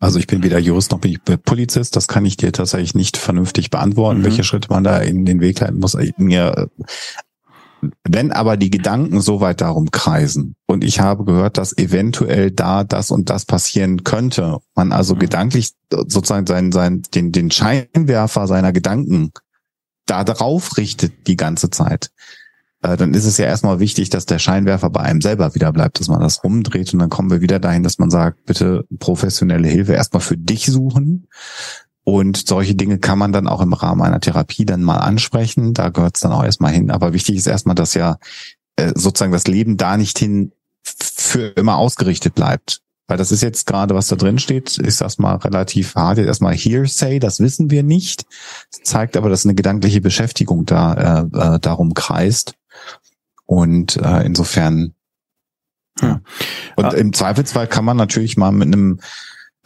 Also 0.00 0.18
ich 0.18 0.26
bin 0.26 0.42
weder 0.42 0.58
Jurist 0.58 0.90
noch 0.90 0.98
bin 0.98 1.12
ich 1.12 1.20
Polizist, 1.44 1.94
das 1.94 2.08
kann 2.08 2.24
ich 2.24 2.36
dir 2.36 2.52
tatsächlich 2.52 2.94
nicht 2.94 3.16
vernünftig 3.16 3.70
beantworten, 3.70 4.20
mhm. 4.20 4.24
welche 4.24 4.44
Schritte 4.44 4.68
man 4.70 4.82
da 4.82 4.98
in 4.98 5.24
den 5.24 5.40
Weg 5.40 5.60
leiten 5.60 5.78
muss. 5.78 5.94
Ich, 5.94 6.16
mir 6.16 6.68
wenn 8.08 8.32
aber 8.32 8.56
die 8.56 8.70
Gedanken 8.70 9.20
so 9.20 9.40
weit 9.40 9.60
darum 9.60 9.90
kreisen 9.90 10.56
und 10.66 10.84
ich 10.84 11.00
habe 11.00 11.24
gehört, 11.24 11.58
dass 11.58 11.76
eventuell 11.76 12.50
da 12.50 12.84
das 12.84 13.10
und 13.10 13.30
das 13.30 13.44
passieren 13.44 14.04
könnte, 14.04 14.58
man 14.74 14.92
also 14.92 15.14
mhm. 15.14 15.20
gedanklich 15.20 15.72
sozusagen 15.90 16.46
sein, 16.46 16.72
sein, 16.72 17.02
den, 17.14 17.32
den 17.32 17.50
Scheinwerfer 17.50 18.46
seiner 18.46 18.72
Gedanken 18.72 19.32
da 20.06 20.24
drauf 20.24 20.76
richtet 20.76 21.26
die 21.26 21.36
ganze 21.36 21.70
Zeit, 21.70 22.10
äh, 22.82 22.96
dann 22.96 23.14
ist 23.14 23.26
es 23.26 23.38
ja 23.38 23.46
erstmal 23.46 23.80
wichtig, 23.80 24.10
dass 24.10 24.26
der 24.26 24.38
Scheinwerfer 24.38 24.90
bei 24.90 25.00
einem 25.00 25.20
selber 25.20 25.54
wieder 25.54 25.72
bleibt, 25.72 26.00
dass 26.00 26.08
man 26.08 26.20
das 26.20 26.42
rumdreht 26.42 26.92
und 26.92 26.98
dann 26.98 27.10
kommen 27.10 27.30
wir 27.30 27.40
wieder 27.40 27.58
dahin, 27.58 27.82
dass 27.82 27.98
man 27.98 28.10
sagt, 28.10 28.44
bitte 28.46 28.84
professionelle 28.98 29.68
Hilfe 29.68 29.92
erstmal 29.92 30.22
für 30.22 30.36
dich 30.36 30.66
suchen, 30.66 31.28
und 32.10 32.48
solche 32.48 32.74
Dinge 32.74 32.98
kann 32.98 33.20
man 33.20 33.32
dann 33.32 33.46
auch 33.46 33.60
im 33.60 33.72
Rahmen 33.72 34.02
einer 34.02 34.18
Therapie 34.18 34.64
dann 34.64 34.82
mal 34.82 34.96
ansprechen. 34.96 35.74
Da 35.74 35.90
gehört 35.90 36.16
es 36.16 36.22
dann 36.22 36.32
auch 36.32 36.42
erstmal 36.42 36.72
hin. 36.72 36.90
Aber 36.90 37.12
wichtig 37.12 37.36
ist 37.36 37.46
erstmal, 37.46 37.76
dass 37.76 37.94
ja 37.94 38.18
äh, 38.74 38.90
sozusagen 38.96 39.30
das 39.30 39.46
Leben 39.46 39.76
da 39.76 39.96
nicht 39.96 40.18
hin 40.18 40.50
für 40.82 41.50
immer 41.50 41.76
ausgerichtet 41.76 42.34
bleibt. 42.34 42.80
Weil 43.06 43.16
das 43.16 43.30
ist 43.30 43.42
jetzt 43.42 43.64
gerade, 43.64 43.94
was 43.94 44.08
da 44.08 44.16
drin 44.16 44.40
steht, 44.40 44.76
ist 44.76 45.00
erstmal 45.00 45.36
relativ 45.36 45.94
hart. 45.94 46.18
Jetzt 46.18 46.26
erstmal 46.26 46.56
Hearsay, 46.56 47.20
das 47.20 47.38
wissen 47.38 47.70
wir 47.70 47.84
nicht. 47.84 48.24
Das 48.72 48.82
zeigt 48.82 49.16
aber, 49.16 49.28
dass 49.28 49.44
eine 49.44 49.54
gedankliche 49.54 50.00
Beschäftigung 50.00 50.66
da 50.66 51.28
äh, 51.32 51.54
äh, 51.54 51.60
darum 51.60 51.94
kreist. 51.94 52.54
Und 53.46 53.98
äh, 53.98 54.26
insofern. 54.26 54.94
Ja. 56.00 56.22
Und 56.74 56.86
ah. 56.86 56.90
im 56.90 57.12
Zweifelsfall 57.12 57.68
kann 57.68 57.84
man 57.84 57.96
natürlich 57.96 58.36
mal 58.36 58.50
mit 58.50 58.66
einem 58.66 58.98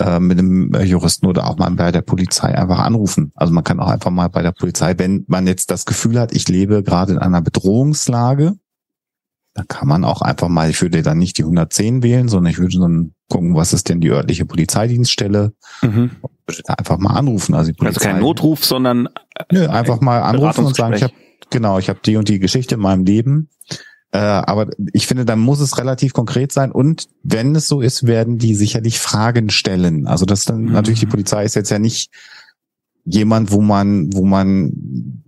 äh, 0.04 0.20
mit 0.20 0.38
einem 0.38 0.74
Juristen 0.82 1.26
oder 1.26 1.46
auch 1.48 1.56
mal 1.56 1.70
bei 1.70 1.90
der 1.90 2.02
Polizei 2.02 2.56
einfach 2.56 2.80
anrufen. 2.80 3.32
Also 3.34 3.54
man 3.54 3.64
kann 3.64 3.80
auch 3.80 3.88
einfach 3.88 4.10
mal 4.10 4.28
bei 4.28 4.42
der 4.42 4.52
Polizei, 4.52 4.94
wenn 4.98 5.24
man 5.28 5.46
jetzt 5.46 5.70
das 5.70 5.86
Gefühl 5.86 6.20
hat, 6.20 6.32
ich 6.32 6.46
lebe 6.48 6.82
gerade 6.82 7.12
in 7.12 7.18
einer 7.18 7.40
Bedrohungslage, 7.40 8.54
dann 9.54 9.68
kann 9.68 9.88
man 9.88 10.04
auch 10.04 10.20
einfach 10.20 10.48
mal, 10.48 10.68
ich 10.68 10.82
würde 10.82 11.02
dann 11.02 11.18
nicht 11.18 11.38
die 11.38 11.44
110 11.44 12.02
wählen, 12.02 12.28
sondern 12.28 12.50
ich 12.50 12.58
würde 12.58 12.78
dann 12.78 13.14
gucken, 13.30 13.54
was 13.54 13.72
ist 13.72 13.88
denn 13.88 14.00
die 14.00 14.10
örtliche 14.10 14.44
Polizeidienststelle. 14.44 15.52
Mhm. 15.80 16.10
Würde 16.46 16.62
da 16.66 16.74
einfach 16.74 16.98
mal 16.98 17.14
anrufen. 17.14 17.54
Also, 17.54 17.70
die 17.70 17.76
Polizei, 17.76 18.00
also 18.00 18.10
kein 18.10 18.20
Notruf, 18.20 18.64
sondern 18.64 19.08
nö, 19.50 19.66
einfach 19.68 20.00
mal 20.00 20.20
anrufen 20.20 20.66
und 20.66 20.76
sagen, 20.76 20.94
ich 20.94 21.02
habe 21.04 21.14
genau, 21.50 21.78
ich 21.78 21.88
habe 21.88 22.00
die 22.04 22.16
und 22.16 22.28
die 22.28 22.40
Geschichte 22.40 22.74
in 22.74 22.80
meinem 22.80 23.04
Leben. 23.04 23.48
Äh, 24.14 24.18
aber 24.18 24.68
ich 24.92 25.08
finde, 25.08 25.24
da 25.24 25.34
muss 25.34 25.58
es 25.58 25.76
relativ 25.76 26.12
konkret 26.12 26.52
sein. 26.52 26.70
Und 26.70 27.08
wenn 27.24 27.56
es 27.56 27.66
so 27.66 27.80
ist, 27.80 28.06
werden 28.06 28.38
die 28.38 28.54
sicherlich 28.54 29.00
Fragen 29.00 29.50
stellen. 29.50 30.06
Also 30.06 30.24
das 30.24 30.44
dann 30.44 30.66
mhm. 30.66 30.72
natürlich 30.72 31.00
die 31.00 31.06
Polizei 31.06 31.44
ist 31.44 31.56
jetzt 31.56 31.70
ja 31.70 31.80
nicht 31.80 32.12
jemand, 33.04 33.50
wo 33.50 33.60
man, 33.60 34.14
wo 34.14 34.24
man 34.24 35.24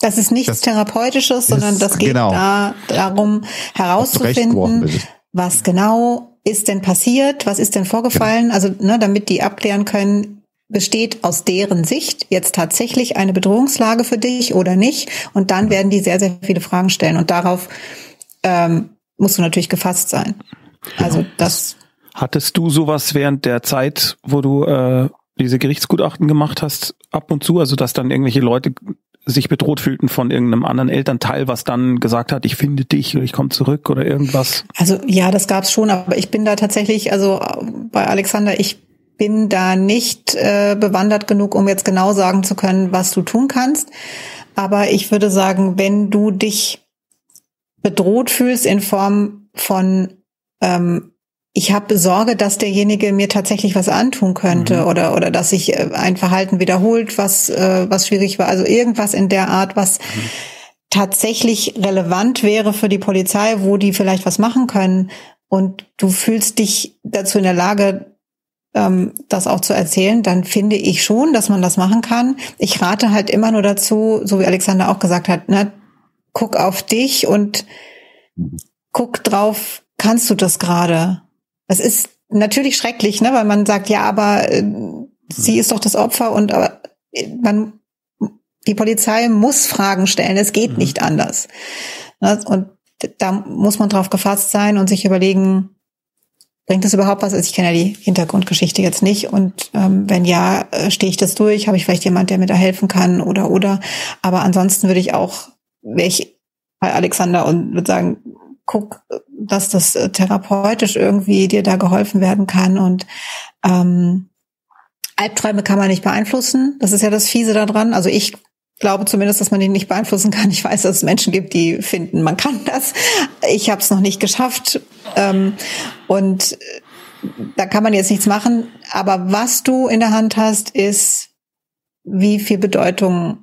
das 0.00 0.16
ist 0.16 0.30
nichts 0.30 0.46
das 0.46 0.60
Therapeutisches, 0.62 1.48
sondern 1.48 1.78
das 1.78 1.98
geht 1.98 2.08
genau. 2.08 2.30
da 2.30 2.74
darum 2.86 3.42
herauszufinden, 3.74 4.88
was 5.32 5.62
genau 5.62 6.38
ist 6.44 6.68
denn 6.68 6.80
passiert, 6.80 7.44
was 7.44 7.58
ist 7.58 7.74
denn 7.74 7.84
vorgefallen, 7.84 8.44
genau. 8.44 8.54
also 8.54 8.68
ne, 8.80 8.98
damit 8.98 9.28
die 9.28 9.42
abklären 9.42 9.84
können, 9.84 10.37
besteht 10.68 11.24
aus 11.24 11.44
deren 11.44 11.84
Sicht 11.84 12.26
jetzt 12.28 12.54
tatsächlich 12.54 13.16
eine 13.16 13.32
Bedrohungslage 13.32 14.04
für 14.04 14.18
dich 14.18 14.54
oder 14.54 14.76
nicht? 14.76 15.10
Und 15.32 15.50
dann 15.50 15.70
werden 15.70 15.90
die 15.90 16.00
sehr, 16.00 16.20
sehr 16.20 16.38
viele 16.42 16.60
Fragen 16.60 16.90
stellen. 16.90 17.16
Und 17.16 17.30
darauf 17.30 17.68
ähm, 18.42 18.90
musst 19.16 19.38
du 19.38 19.42
natürlich 19.42 19.68
gefasst 19.68 20.10
sein. 20.10 20.34
Also 20.98 21.24
das. 21.36 21.76
Hattest 22.14 22.56
du 22.56 22.70
sowas 22.70 23.14
während 23.14 23.44
der 23.44 23.62
Zeit, 23.62 24.18
wo 24.22 24.40
du 24.40 24.64
äh, 24.64 25.08
diese 25.38 25.58
Gerichtsgutachten 25.58 26.28
gemacht 26.28 26.62
hast, 26.62 26.94
ab 27.10 27.30
und 27.30 27.44
zu, 27.44 27.60
also 27.60 27.76
dass 27.76 27.92
dann 27.92 28.10
irgendwelche 28.10 28.40
Leute 28.40 28.74
sich 29.24 29.48
bedroht 29.48 29.80
fühlten 29.80 30.08
von 30.08 30.30
irgendeinem 30.30 30.64
anderen 30.64 30.88
Elternteil, 30.88 31.48
was 31.48 31.64
dann 31.64 32.00
gesagt 32.00 32.32
hat, 32.32 32.44
ich 32.44 32.56
finde 32.56 32.84
dich 32.86 33.14
oder 33.14 33.24
ich 33.24 33.32
komme 33.32 33.50
zurück 33.50 33.90
oder 33.90 34.04
irgendwas? 34.04 34.64
Also 34.76 34.98
ja, 35.06 35.30
das 35.30 35.46
gab's 35.46 35.70
schon, 35.70 35.90
aber 35.90 36.16
ich 36.16 36.30
bin 36.30 36.44
da 36.44 36.56
tatsächlich, 36.56 37.12
also 37.12 37.40
bei 37.92 38.06
Alexander, 38.06 38.58
ich 38.58 38.87
bin 39.18 39.48
da 39.48 39.76
nicht 39.76 40.34
äh, 40.34 40.76
bewandert 40.78 41.26
genug, 41.26 41.54
um 41.54 41.68
jetzt 41.68 41.84
genau 41.84 42.12
sagen 42.12 42.44
zu 42.44 42.54
können, 42.54 42.92
was 42.92 43.10
du 43.10 43.22
tun 43.22 43.48
kannst. 43.48 43.90
Aber 44.54 44.90
ich 44.90 45.10
würde 45.10 45.30
sagen, 45.30 45.78
wenn 45.78 46.10
du 46.10 46.30
dich 46.30 46.86
bedroht 47.82 48.30
fühlst 48.30 48.64
in 48.64 48.80
Form 48.80 49.50
von 49.54 50.14
ähm, 50.60 51.12
ich 51.52 51.72
habe 51.72 51.98
Sorge, 51.98 52.36
dass 52.36 52.58
derjenige 52.58 53.12
mir 53.12 53.28
tatsächlich 53.28 53.74
was 53.74 53.88
antun 53.88 54.34
könnte 54.34 54.82
mhm. 54.82 54.86
oder 54.86 55.16
oder 55.16 55.30
dass 55.30 55.50
sich 55.50 55.74
äh, 55.74 55.90
ein 55.92 56.16
Verhalten 56.16 56.60
wiederholt, 56.60 57.18
was 57.18 57.50
äh, 57.50 57.86
was 57.88 58.06
schwierig 58.06 58.38
war. 58.38 58.46
Also 58.46 58.64
irgendwas 58.64 59.14
in 59.14 59.28
der 59.28 59.48
Art, 59.48 59.74
was 59.74 59.98
mhm. 59.98 60.30
tatsächlich 60.90 61.74
relevant 61.76 62.44
wäre 62.44 62.72
für 62.72 62.88
die 62.88 62.98
Polizei, 62.98 63.56
wo 63.58 63.76
die 63.76 63.92
vielleicht 63.92 64.24
was 64.24 64.38
machen 64.38 64.68
können. 64.68 65.10
Und 65.48 65.86
du 65.96 66.10
fühlst 66.10 66.58
dich 66.58 67.00
dazu 67.02 67.38
in 67.38 67.44
der 67.44 67.54
Lage, 67.54 68.17
das 68.72 69.46
auch 69.46 69.60
zu 69.60 69.72
erzählen, 69.72 70.22
dann 70.22 70.44
finde 70.44 70.76
ich 70.76 71.02
schon, 71.02 71.32
dass 71.32 71.48
man 71.48 71.62
das 71.62 71.76
machen 71.76 72.00
kann. 72.00 72.36
Ich 72.58 72.80
rate 72.80 73.10
halt 73.10 73.30
immer 73.30 73.50
nur 73.50 73.62
dazu, 73.62 74.20
so 74.24 74.38
wie 74.38 74.46
Alexander 74.46 74.90
auch 74.90 74.98
gesagt 74.98 75.28
hat, 75.28 75.48
ne, 75.48 75.72
guck 76.32 76.56
auf 76.56 76.82
dich 76.82 77.26
und 77.26 77.64
guck 78.92 79.24
drauf, 79.24 79.82
kannst 79.96 80.28
du 80.30 80.34
das 80.34 80.58
gerade? 80.58 81.22
Es 81.66 81.80
ist 81.80 82.10
natürlich 82.28 82.76
schrecklich, 82.76 83.20
ne, 83.20 83.32
weil 83.32 83.44
man 83.44 83.66
sagt, 83.66 83.88
ja, 83.88 84.02
aber 84.02 84.50
äh, 84.50 84.64
sie 85.32 85.58
ist 85.58 85.72
doch 85.72 85.80
das 85.80 85.96
Opfer 85.96 86.32
und 86.32 86.52
aber 86.52 86.82
äh, 87.12 87.28
man 87.42 87.80
die 88.66 88.74
Polizei 88.74 89.28
muss 89.28 89.66
Fragen 89.66 90.06
stellen, 90.06 90.36
es 90.36 90.52
geht 90.52 90.72
mhm. 90.72 90.78
nicht 90.78 91.02
anders. 91.02 91.48
Ne, 92.20 92.38
und 92.46 92.68
da 93.18 93.32
muss 93.32 93.78
man 93.78 93.88
drauf 93.88 94.10
gefasst 94.10 94.50
sein 94.50 94.76
und 94.76 94.88
sich 94.88 95.04
überlegen, 95.04 95.70
Bringt 96.68 96.84
das 96.84 96.92
überhaupt 96.92 97.22
was? 97.22 97.32
Also 97.32 97.48
ich 97.48 97.54
kenne 97.54 97.68
ja 97.68 97.82
die 97.82 97.96
Hintergrundgeschichte 97.98 98.82
jetzt 98.82 99.02
nicht. 99.02 99.32
Und 99.32 99.70
ähm, 99.72 100.08
wenn 100.08 100.26
ja, 100.26 100.66
äh, 100.70 100.90
stehe 100.90 101.08
ich 101.08 101.16
das 101.16 101.34
durch? 101.34 101.66
Habe 101.66 101.78
ich 101.78 101.86
vielleicht 101.86 102.04
jemand, 102.04 102.28
der 102.28 102.36
mir 102.36 102.46
da 102.46 102.54
helfen 102.54 102.88
kann 102.88 103.22
oder 103.22 103.50
oder? 103.50 103.80
Aber 104.20 104.42
ansonsten 104.42 104.86
würde 104.86 105.00
ich 105.00 105.14
auch, 105.14 105.48
wäre 105.80 106.06
ich 106.06 106.36
bei 106.78 106.92
Alexander 106.92 107.46
und 107.46 107.72
würde 107.72 107.90
sagen, 107.90 108.18
guck, 108.66 109.00
dass 109.30 109.70
das 109.70 109.96
äh, 109.96 110.10
therapeutisch 110.10 110.96
irgendwie 110.96 111.48
dir 111.48 111.62
da 111.62 111.76
geholfen 111.76 112.20
werden 112.20 112.46
kann. 112.46 112.76
Und 112.76 113.06
ähm, 113.64 114.28
Albträume 115.16 115.62
kann 115.62 115.78
man 115.78 115.88
nicht 115.88 116.04
beeinflussen. 116.04 116.76
Das 116.80 116.92
ist 116.92 117.00
ja 117.00 117.08
das 117.08 117.28
Fiese 117.28 117.54
daran. 117.54 117.94
Also 117.94 118.10
ich 118.10 118.34
glaube 118.78 119.04
zumindest, 119.04 119.40
dass 119.40 119.50
man 119.50 119.60
ihn 119.60 119.72
nicht 119.72 119.88
beeinflussen 119.88 120.30
kann. 120.30 120.50
Ich 120.50 120.64
weiß, 120.64 120.82
dass 120.82 120.96
es 120.96 121.02
Menschen 121.02 121.32
gibt, 121.32 121.52
die 121.52 121.82
finden, 121.82 122.22
man 122.22 122.36
kann 122.36 122.60
das. 122.64 122.92
Ich 123.50 123.70
habe 123.70 123.80
es 123.80 123.90
noch 123.90 124.00
nicht 124.00 124.20
geschafft. 124.20 124.80
Ähm, 125.16 125.54
und 126.06 126.58
da 127.56 127.66
kann 127.66 127.82
man 127.82 127.92
jetzt 127.92 128.10
nichts 128.10 128.26
machen. 128.26 128.68
Aber 128.92 129.32
was 129.32 129.62
du 129.62 129.88
in 129.88 130.00
der 130.00 130.12
Hand 130.12 130.36
hast, 130.36 130.70
ist, 130.70 131.30
wie 132.04 132.38
viel 132.38 132.58
Bedeutung 132.58 133.38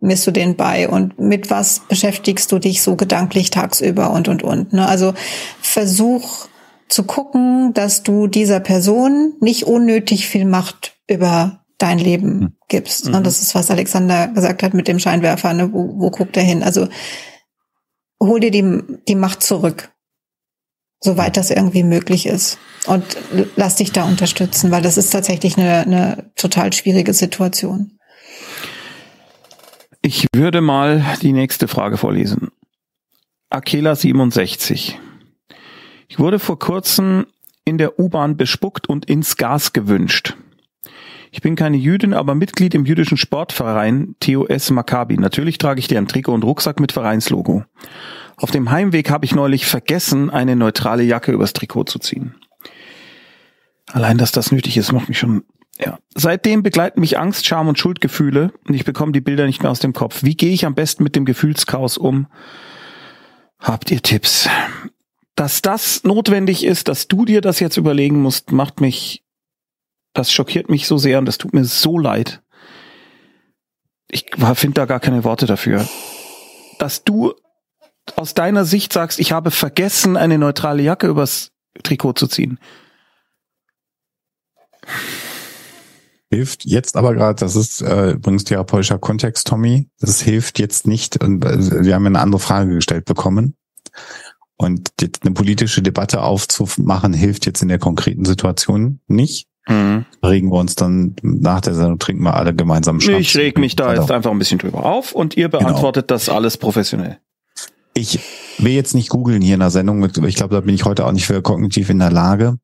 misst 0.00 0.26
du 0.26 0.30
denen 0.30 0.56
bei 0.56 0.88
und 0.88 1.18
mit 1.18 1.50
was 1.50 1.80
beschäftigst 1.88 2.52
du 2.52 2.58
dich 2.58 2.82
so 2.82 2.96
gedanklich 2.96 3.50
tagsüber 3.50 4.10
und, 4.10 4.28
und, 4.28 4.42
und. 4.42 4.72
Ne? 4.72 4.86
Also 4.86 5.14
versuch 5.60 6.46
zu 6.88 7.04
gucken, 7.04 7.72
dass 7.72 8.02
du 8.02 8.26
dieser 8.26 8.60
Person 8.60 9.34
nicht 9.40 9.64
unnötig 9.64 10.28
viel 10.28 10.44
Macht 10.44 10.96
über 11.08 11.61
dein 11.82 11.98
Leben 11.98 12.40
hm. 12.40 12.52
gibst. 12.68 13.08
Mhm. 13.08 13.16
Und 13.16 13.26
das 13.26 13.42
ist, 13.42 13.54
was 13.54 13.70
Alexander 13.70 14.28
gesagt 14.28 14.62
hat 14.62 14.74
mit 14.74 14.88
dem 14.88 14.98
Scheinwerfer. 14.98 15.52
Ne? 15.52 15.72
Wo, 15.72 15.94
wo 15.98 16.10
guckt 16.10 16.36
er 16.36 16.42
hin? 16.42 16.62
Also 16.62 16.88
hol 18.20 18.40
dir 18.40 18.52
die, 18.52 18.82
die 19.08 19.16
Macht 19.16 19.42
zurück, 19.42 19.90
soweit 21.00 21.36
das 21.36 21.50
irgendwie 21.50 21.82
möglich 21.82 22.26
ist. 22.26 22.58
Und 22.86 23.04
lass 23.56 23.76
dich 23.76 23.92
da 23.92 24.04
unterstützen, 24.04 24.70
weil 24.70 24.82
das 24.82 24.96
ist 24.96 25.10
tatsächlich 25.10 25.56
eine, 25.56 25.80
eine 25.80 26.32
total 26.36 26.72
schwierige 26.72 27.14
Situation. 27.14 27.98
Ich 30.02 30.26
würde 30.34 30.60
mal 30.60 31.04
die 31.22 31.32
nächste 31.32 31.68
Frage 31.68 31.96
vorlesen. 31.96 32.48
Akela 33.50 33.94
67. 33.94 34.98
Ich 36.08 36.18
wurde 36.18 36.38
vor 36.38 36.58
kurzem 36.58 37.26
in 37.64 37.78
der 37.78 38.00
U-Bahn 38.00 38.36
bespuckt 38.36 38.88
und 38.88 39.04
ins 39.04 39.36
Gas 39.36 39.72
gewünscht. 39.72 40.36
Ich 41.34 41.40
bin 41.40 41.56
keine 41.56 41.78
Jüdin, 41.78 42.12
aber 42.12 42.34
Mitglied 42.34 42.74
im 42.74 42.84
jüdischen 42.84 43.16
Sportverein 43.16 44.16
TOS 44.20 44.70
Maccabi. 44.70 45.16
Natürlich 45.16 45.56
trage 45.56 45.80
ich 45.80 45.88
deren 45.88 46.06
Trikot 46.06 46.34
und 46.34 46.44
Rucksack 46.44 46.78
mit 46.78 46.92
Vereinslogo. 46.92 47.64
Auf 48.36 48.50
dem 48.50 48.70
Heimweg 48.70 49.10
habe 49.10 49.24
ich 49.24 49.34
neulich 49.34 49.64
vergessen, 49.64 50.28
eine 50.28 50.56
neutrale 50.56 51.02
Jacke 51.02 51.32
übers 51.32 51.54
Trikot 51.54 51.84
zu 51.84 51.98
ziehen. 51.98 52.34
Allein, 53.90 54.18
dass 54.18 54.30
das 54.30 54.52
nötig 54.52 54.76
ist, 54.76 54.92
macht 54.92 55.08
mich 55.08 55.18
schon, 55.18 55.44
ja. 55.80 55.98
Seitdem 56.14 56.62
begleiten 56.62 57.00
mich 57.00 57.18
Angst, 57.18 57.46
Scham 57.46 57.66
und 57.66 57.78
Schuldgefühle 57.78 58.52
und 58.68 58.74
ich 58.74 58.84
bekomme 58.84 59.12
die 59.12 59.22
Bilder 59.22 59.46
nicht 59.46 59.62
mehr 59.62 59.70
aus 59.70 59.80
dem 59.80 59.94
Kopf. 59.94 60.22
Wie 60.22 60.36
gehe 60.36 60.52
ich 60.52 60.66
am 60.66 60.74
besten 60.74 61.02
mit 61.02 61.16
dem 61.16 61.24
Gefühlschaos 61.24 61.96
um? 61.96 62.26
Habt 63.58 63.90
ihr 63.90 64.02
Tipps? 64.02 64.50
Dass 65.34 65.62
das 65.62 66.04
notwendig 66.04 66.62
ist, 66.62 66.88
dass 66.88 67.08
du 67.08 67.24
dir 67.24 67.40
das 67.40 67.58
jetzt 67.58 67.78
überlegen 67.78 68.20
musst, 68.20 68.52
macht 68.52 68.82
mich 68.82 69.22
das 70.12 70.32
schockiert 70.32 70.68
mich 70.68 70.86
so 70.86 70.98
sehr 70.98 71.18
und 71.18 71.26
das 71.26 71.38
tut 71.38 71.54
mir 71.54 71.64
so 71.64 71.98
leid. 71.98 72.42
Ich 74.10 74.26
finde 74.54 74.74
da 74.74 74.84
gar 74.84 75.00
keine 75.00 75.24
Worte 75.24 75.46
dafür. 75.46 75.88
Dass 76.78 77.04
du 77.04 77.34
aus 78.16 78.34
deiner 78.34 78.64
Sicht 78.64 78.92
sagst, 78.92 79.18
ich 79.18 79.32
habe 79.32 79.50
vergessen, 79.50 80.16
eine 80.16 80.38
neutrale 80.38 80.82
Jacke 80.82 81.06
übers 81.06 81.52
Trikot 81.82 82.14
zu 82.14 82.26
ziehen. 82.26 82.58
Hilft 86.30 86.64
jetzt 86.64 86.96
aber 86.96 87.14
gerade, 87.14 87.38
das 87.38 87.56
ist 87.56 87.82
äh, 87.82 88.12
übrigens 88.12 88.44
therapeutischer 88.44 88.98
Kontext, 88.98 89.46
Tommy. 89.46 89.90
Das 90.00 90.20
hilft 90.20 90.58
jetzt 90.58 90.86
nicht. 90.86 91.22
Und 91.22 91.44
äh, 91.44 91.84
wir 91.84 91.94
haben 91.94 92.06
eine 92.06 92.20
andere 92.20 92.40
Frage 92.40 92.74
gestellt 92.74 93.04
bekommen. 93.04 93.54
Und 94.56 94.90
jetzt 95.00 95.24
eine 95.24 95.34
politische 95.34 95.82
Debatte 95.82 96.22
aufzumachen, 96.22 97.12
hilft 97.12 97.46
jetzt 97.46 97.62
in 97.62 97.68
der 97.68 97.78
konkreten 97.78 98.24
Situation 98.24 99.00
nicht. 99.06 99.48
Mhm. 99.68 100.06
Regen 100.24 100.50
wir 100.50 100.58
uns 100.58 100.74
dann 100.74 101.14
nach 101.22 101.60
der 101.60 101.74
Sendung, 101.74 101.98
trinken 101.98 102.24
wir 102.24 102.34
alle 102.34 102.54
gemeinsam 102.54 103.00
Schnaps. 103.00 103.20
Ich 103.20 103.36
reg 103.36 103.58
mich 103.58 103.76
da 103.76 103.94
jetzt 103.94 104.10
einfach 104.10 104.30
ein 104.30 104.38
bisschen 104.38 104.58
drüber 104.58 104.84
auf 104.84 105.12
und 105.12 105.36
ihr 105.36 105.48
genau. 105.48 105.64
beantwortet 105.64 106.08
genau. 106.08 106.18
das 106.18 106.28
alles 106.28 106.56
professionell. 106.56 107.18
Ich 107.94 108.18
will 108.58 108.72
jetzt 108.72 108.94
nicht 108.94 109.10
googeln 109.10 109.42
hier 109.42 109.54
in 109.54 109.60
der 109.60 109.70
Sendung, 109.70 110.02
ich 110.04 110.34
glaube, 110.34 110.54
da 110.54 110.60
bin 110.60 110.74
ich 110.74 110.84
heute 110.84 111.06
auch 111.06 111.12
nicht 111.12 111.26
für 111.26 111.42
kognitiv 111.42 111.90
in 111.90 111.98
der 111.98 112.10
Lage. 112.10 112.58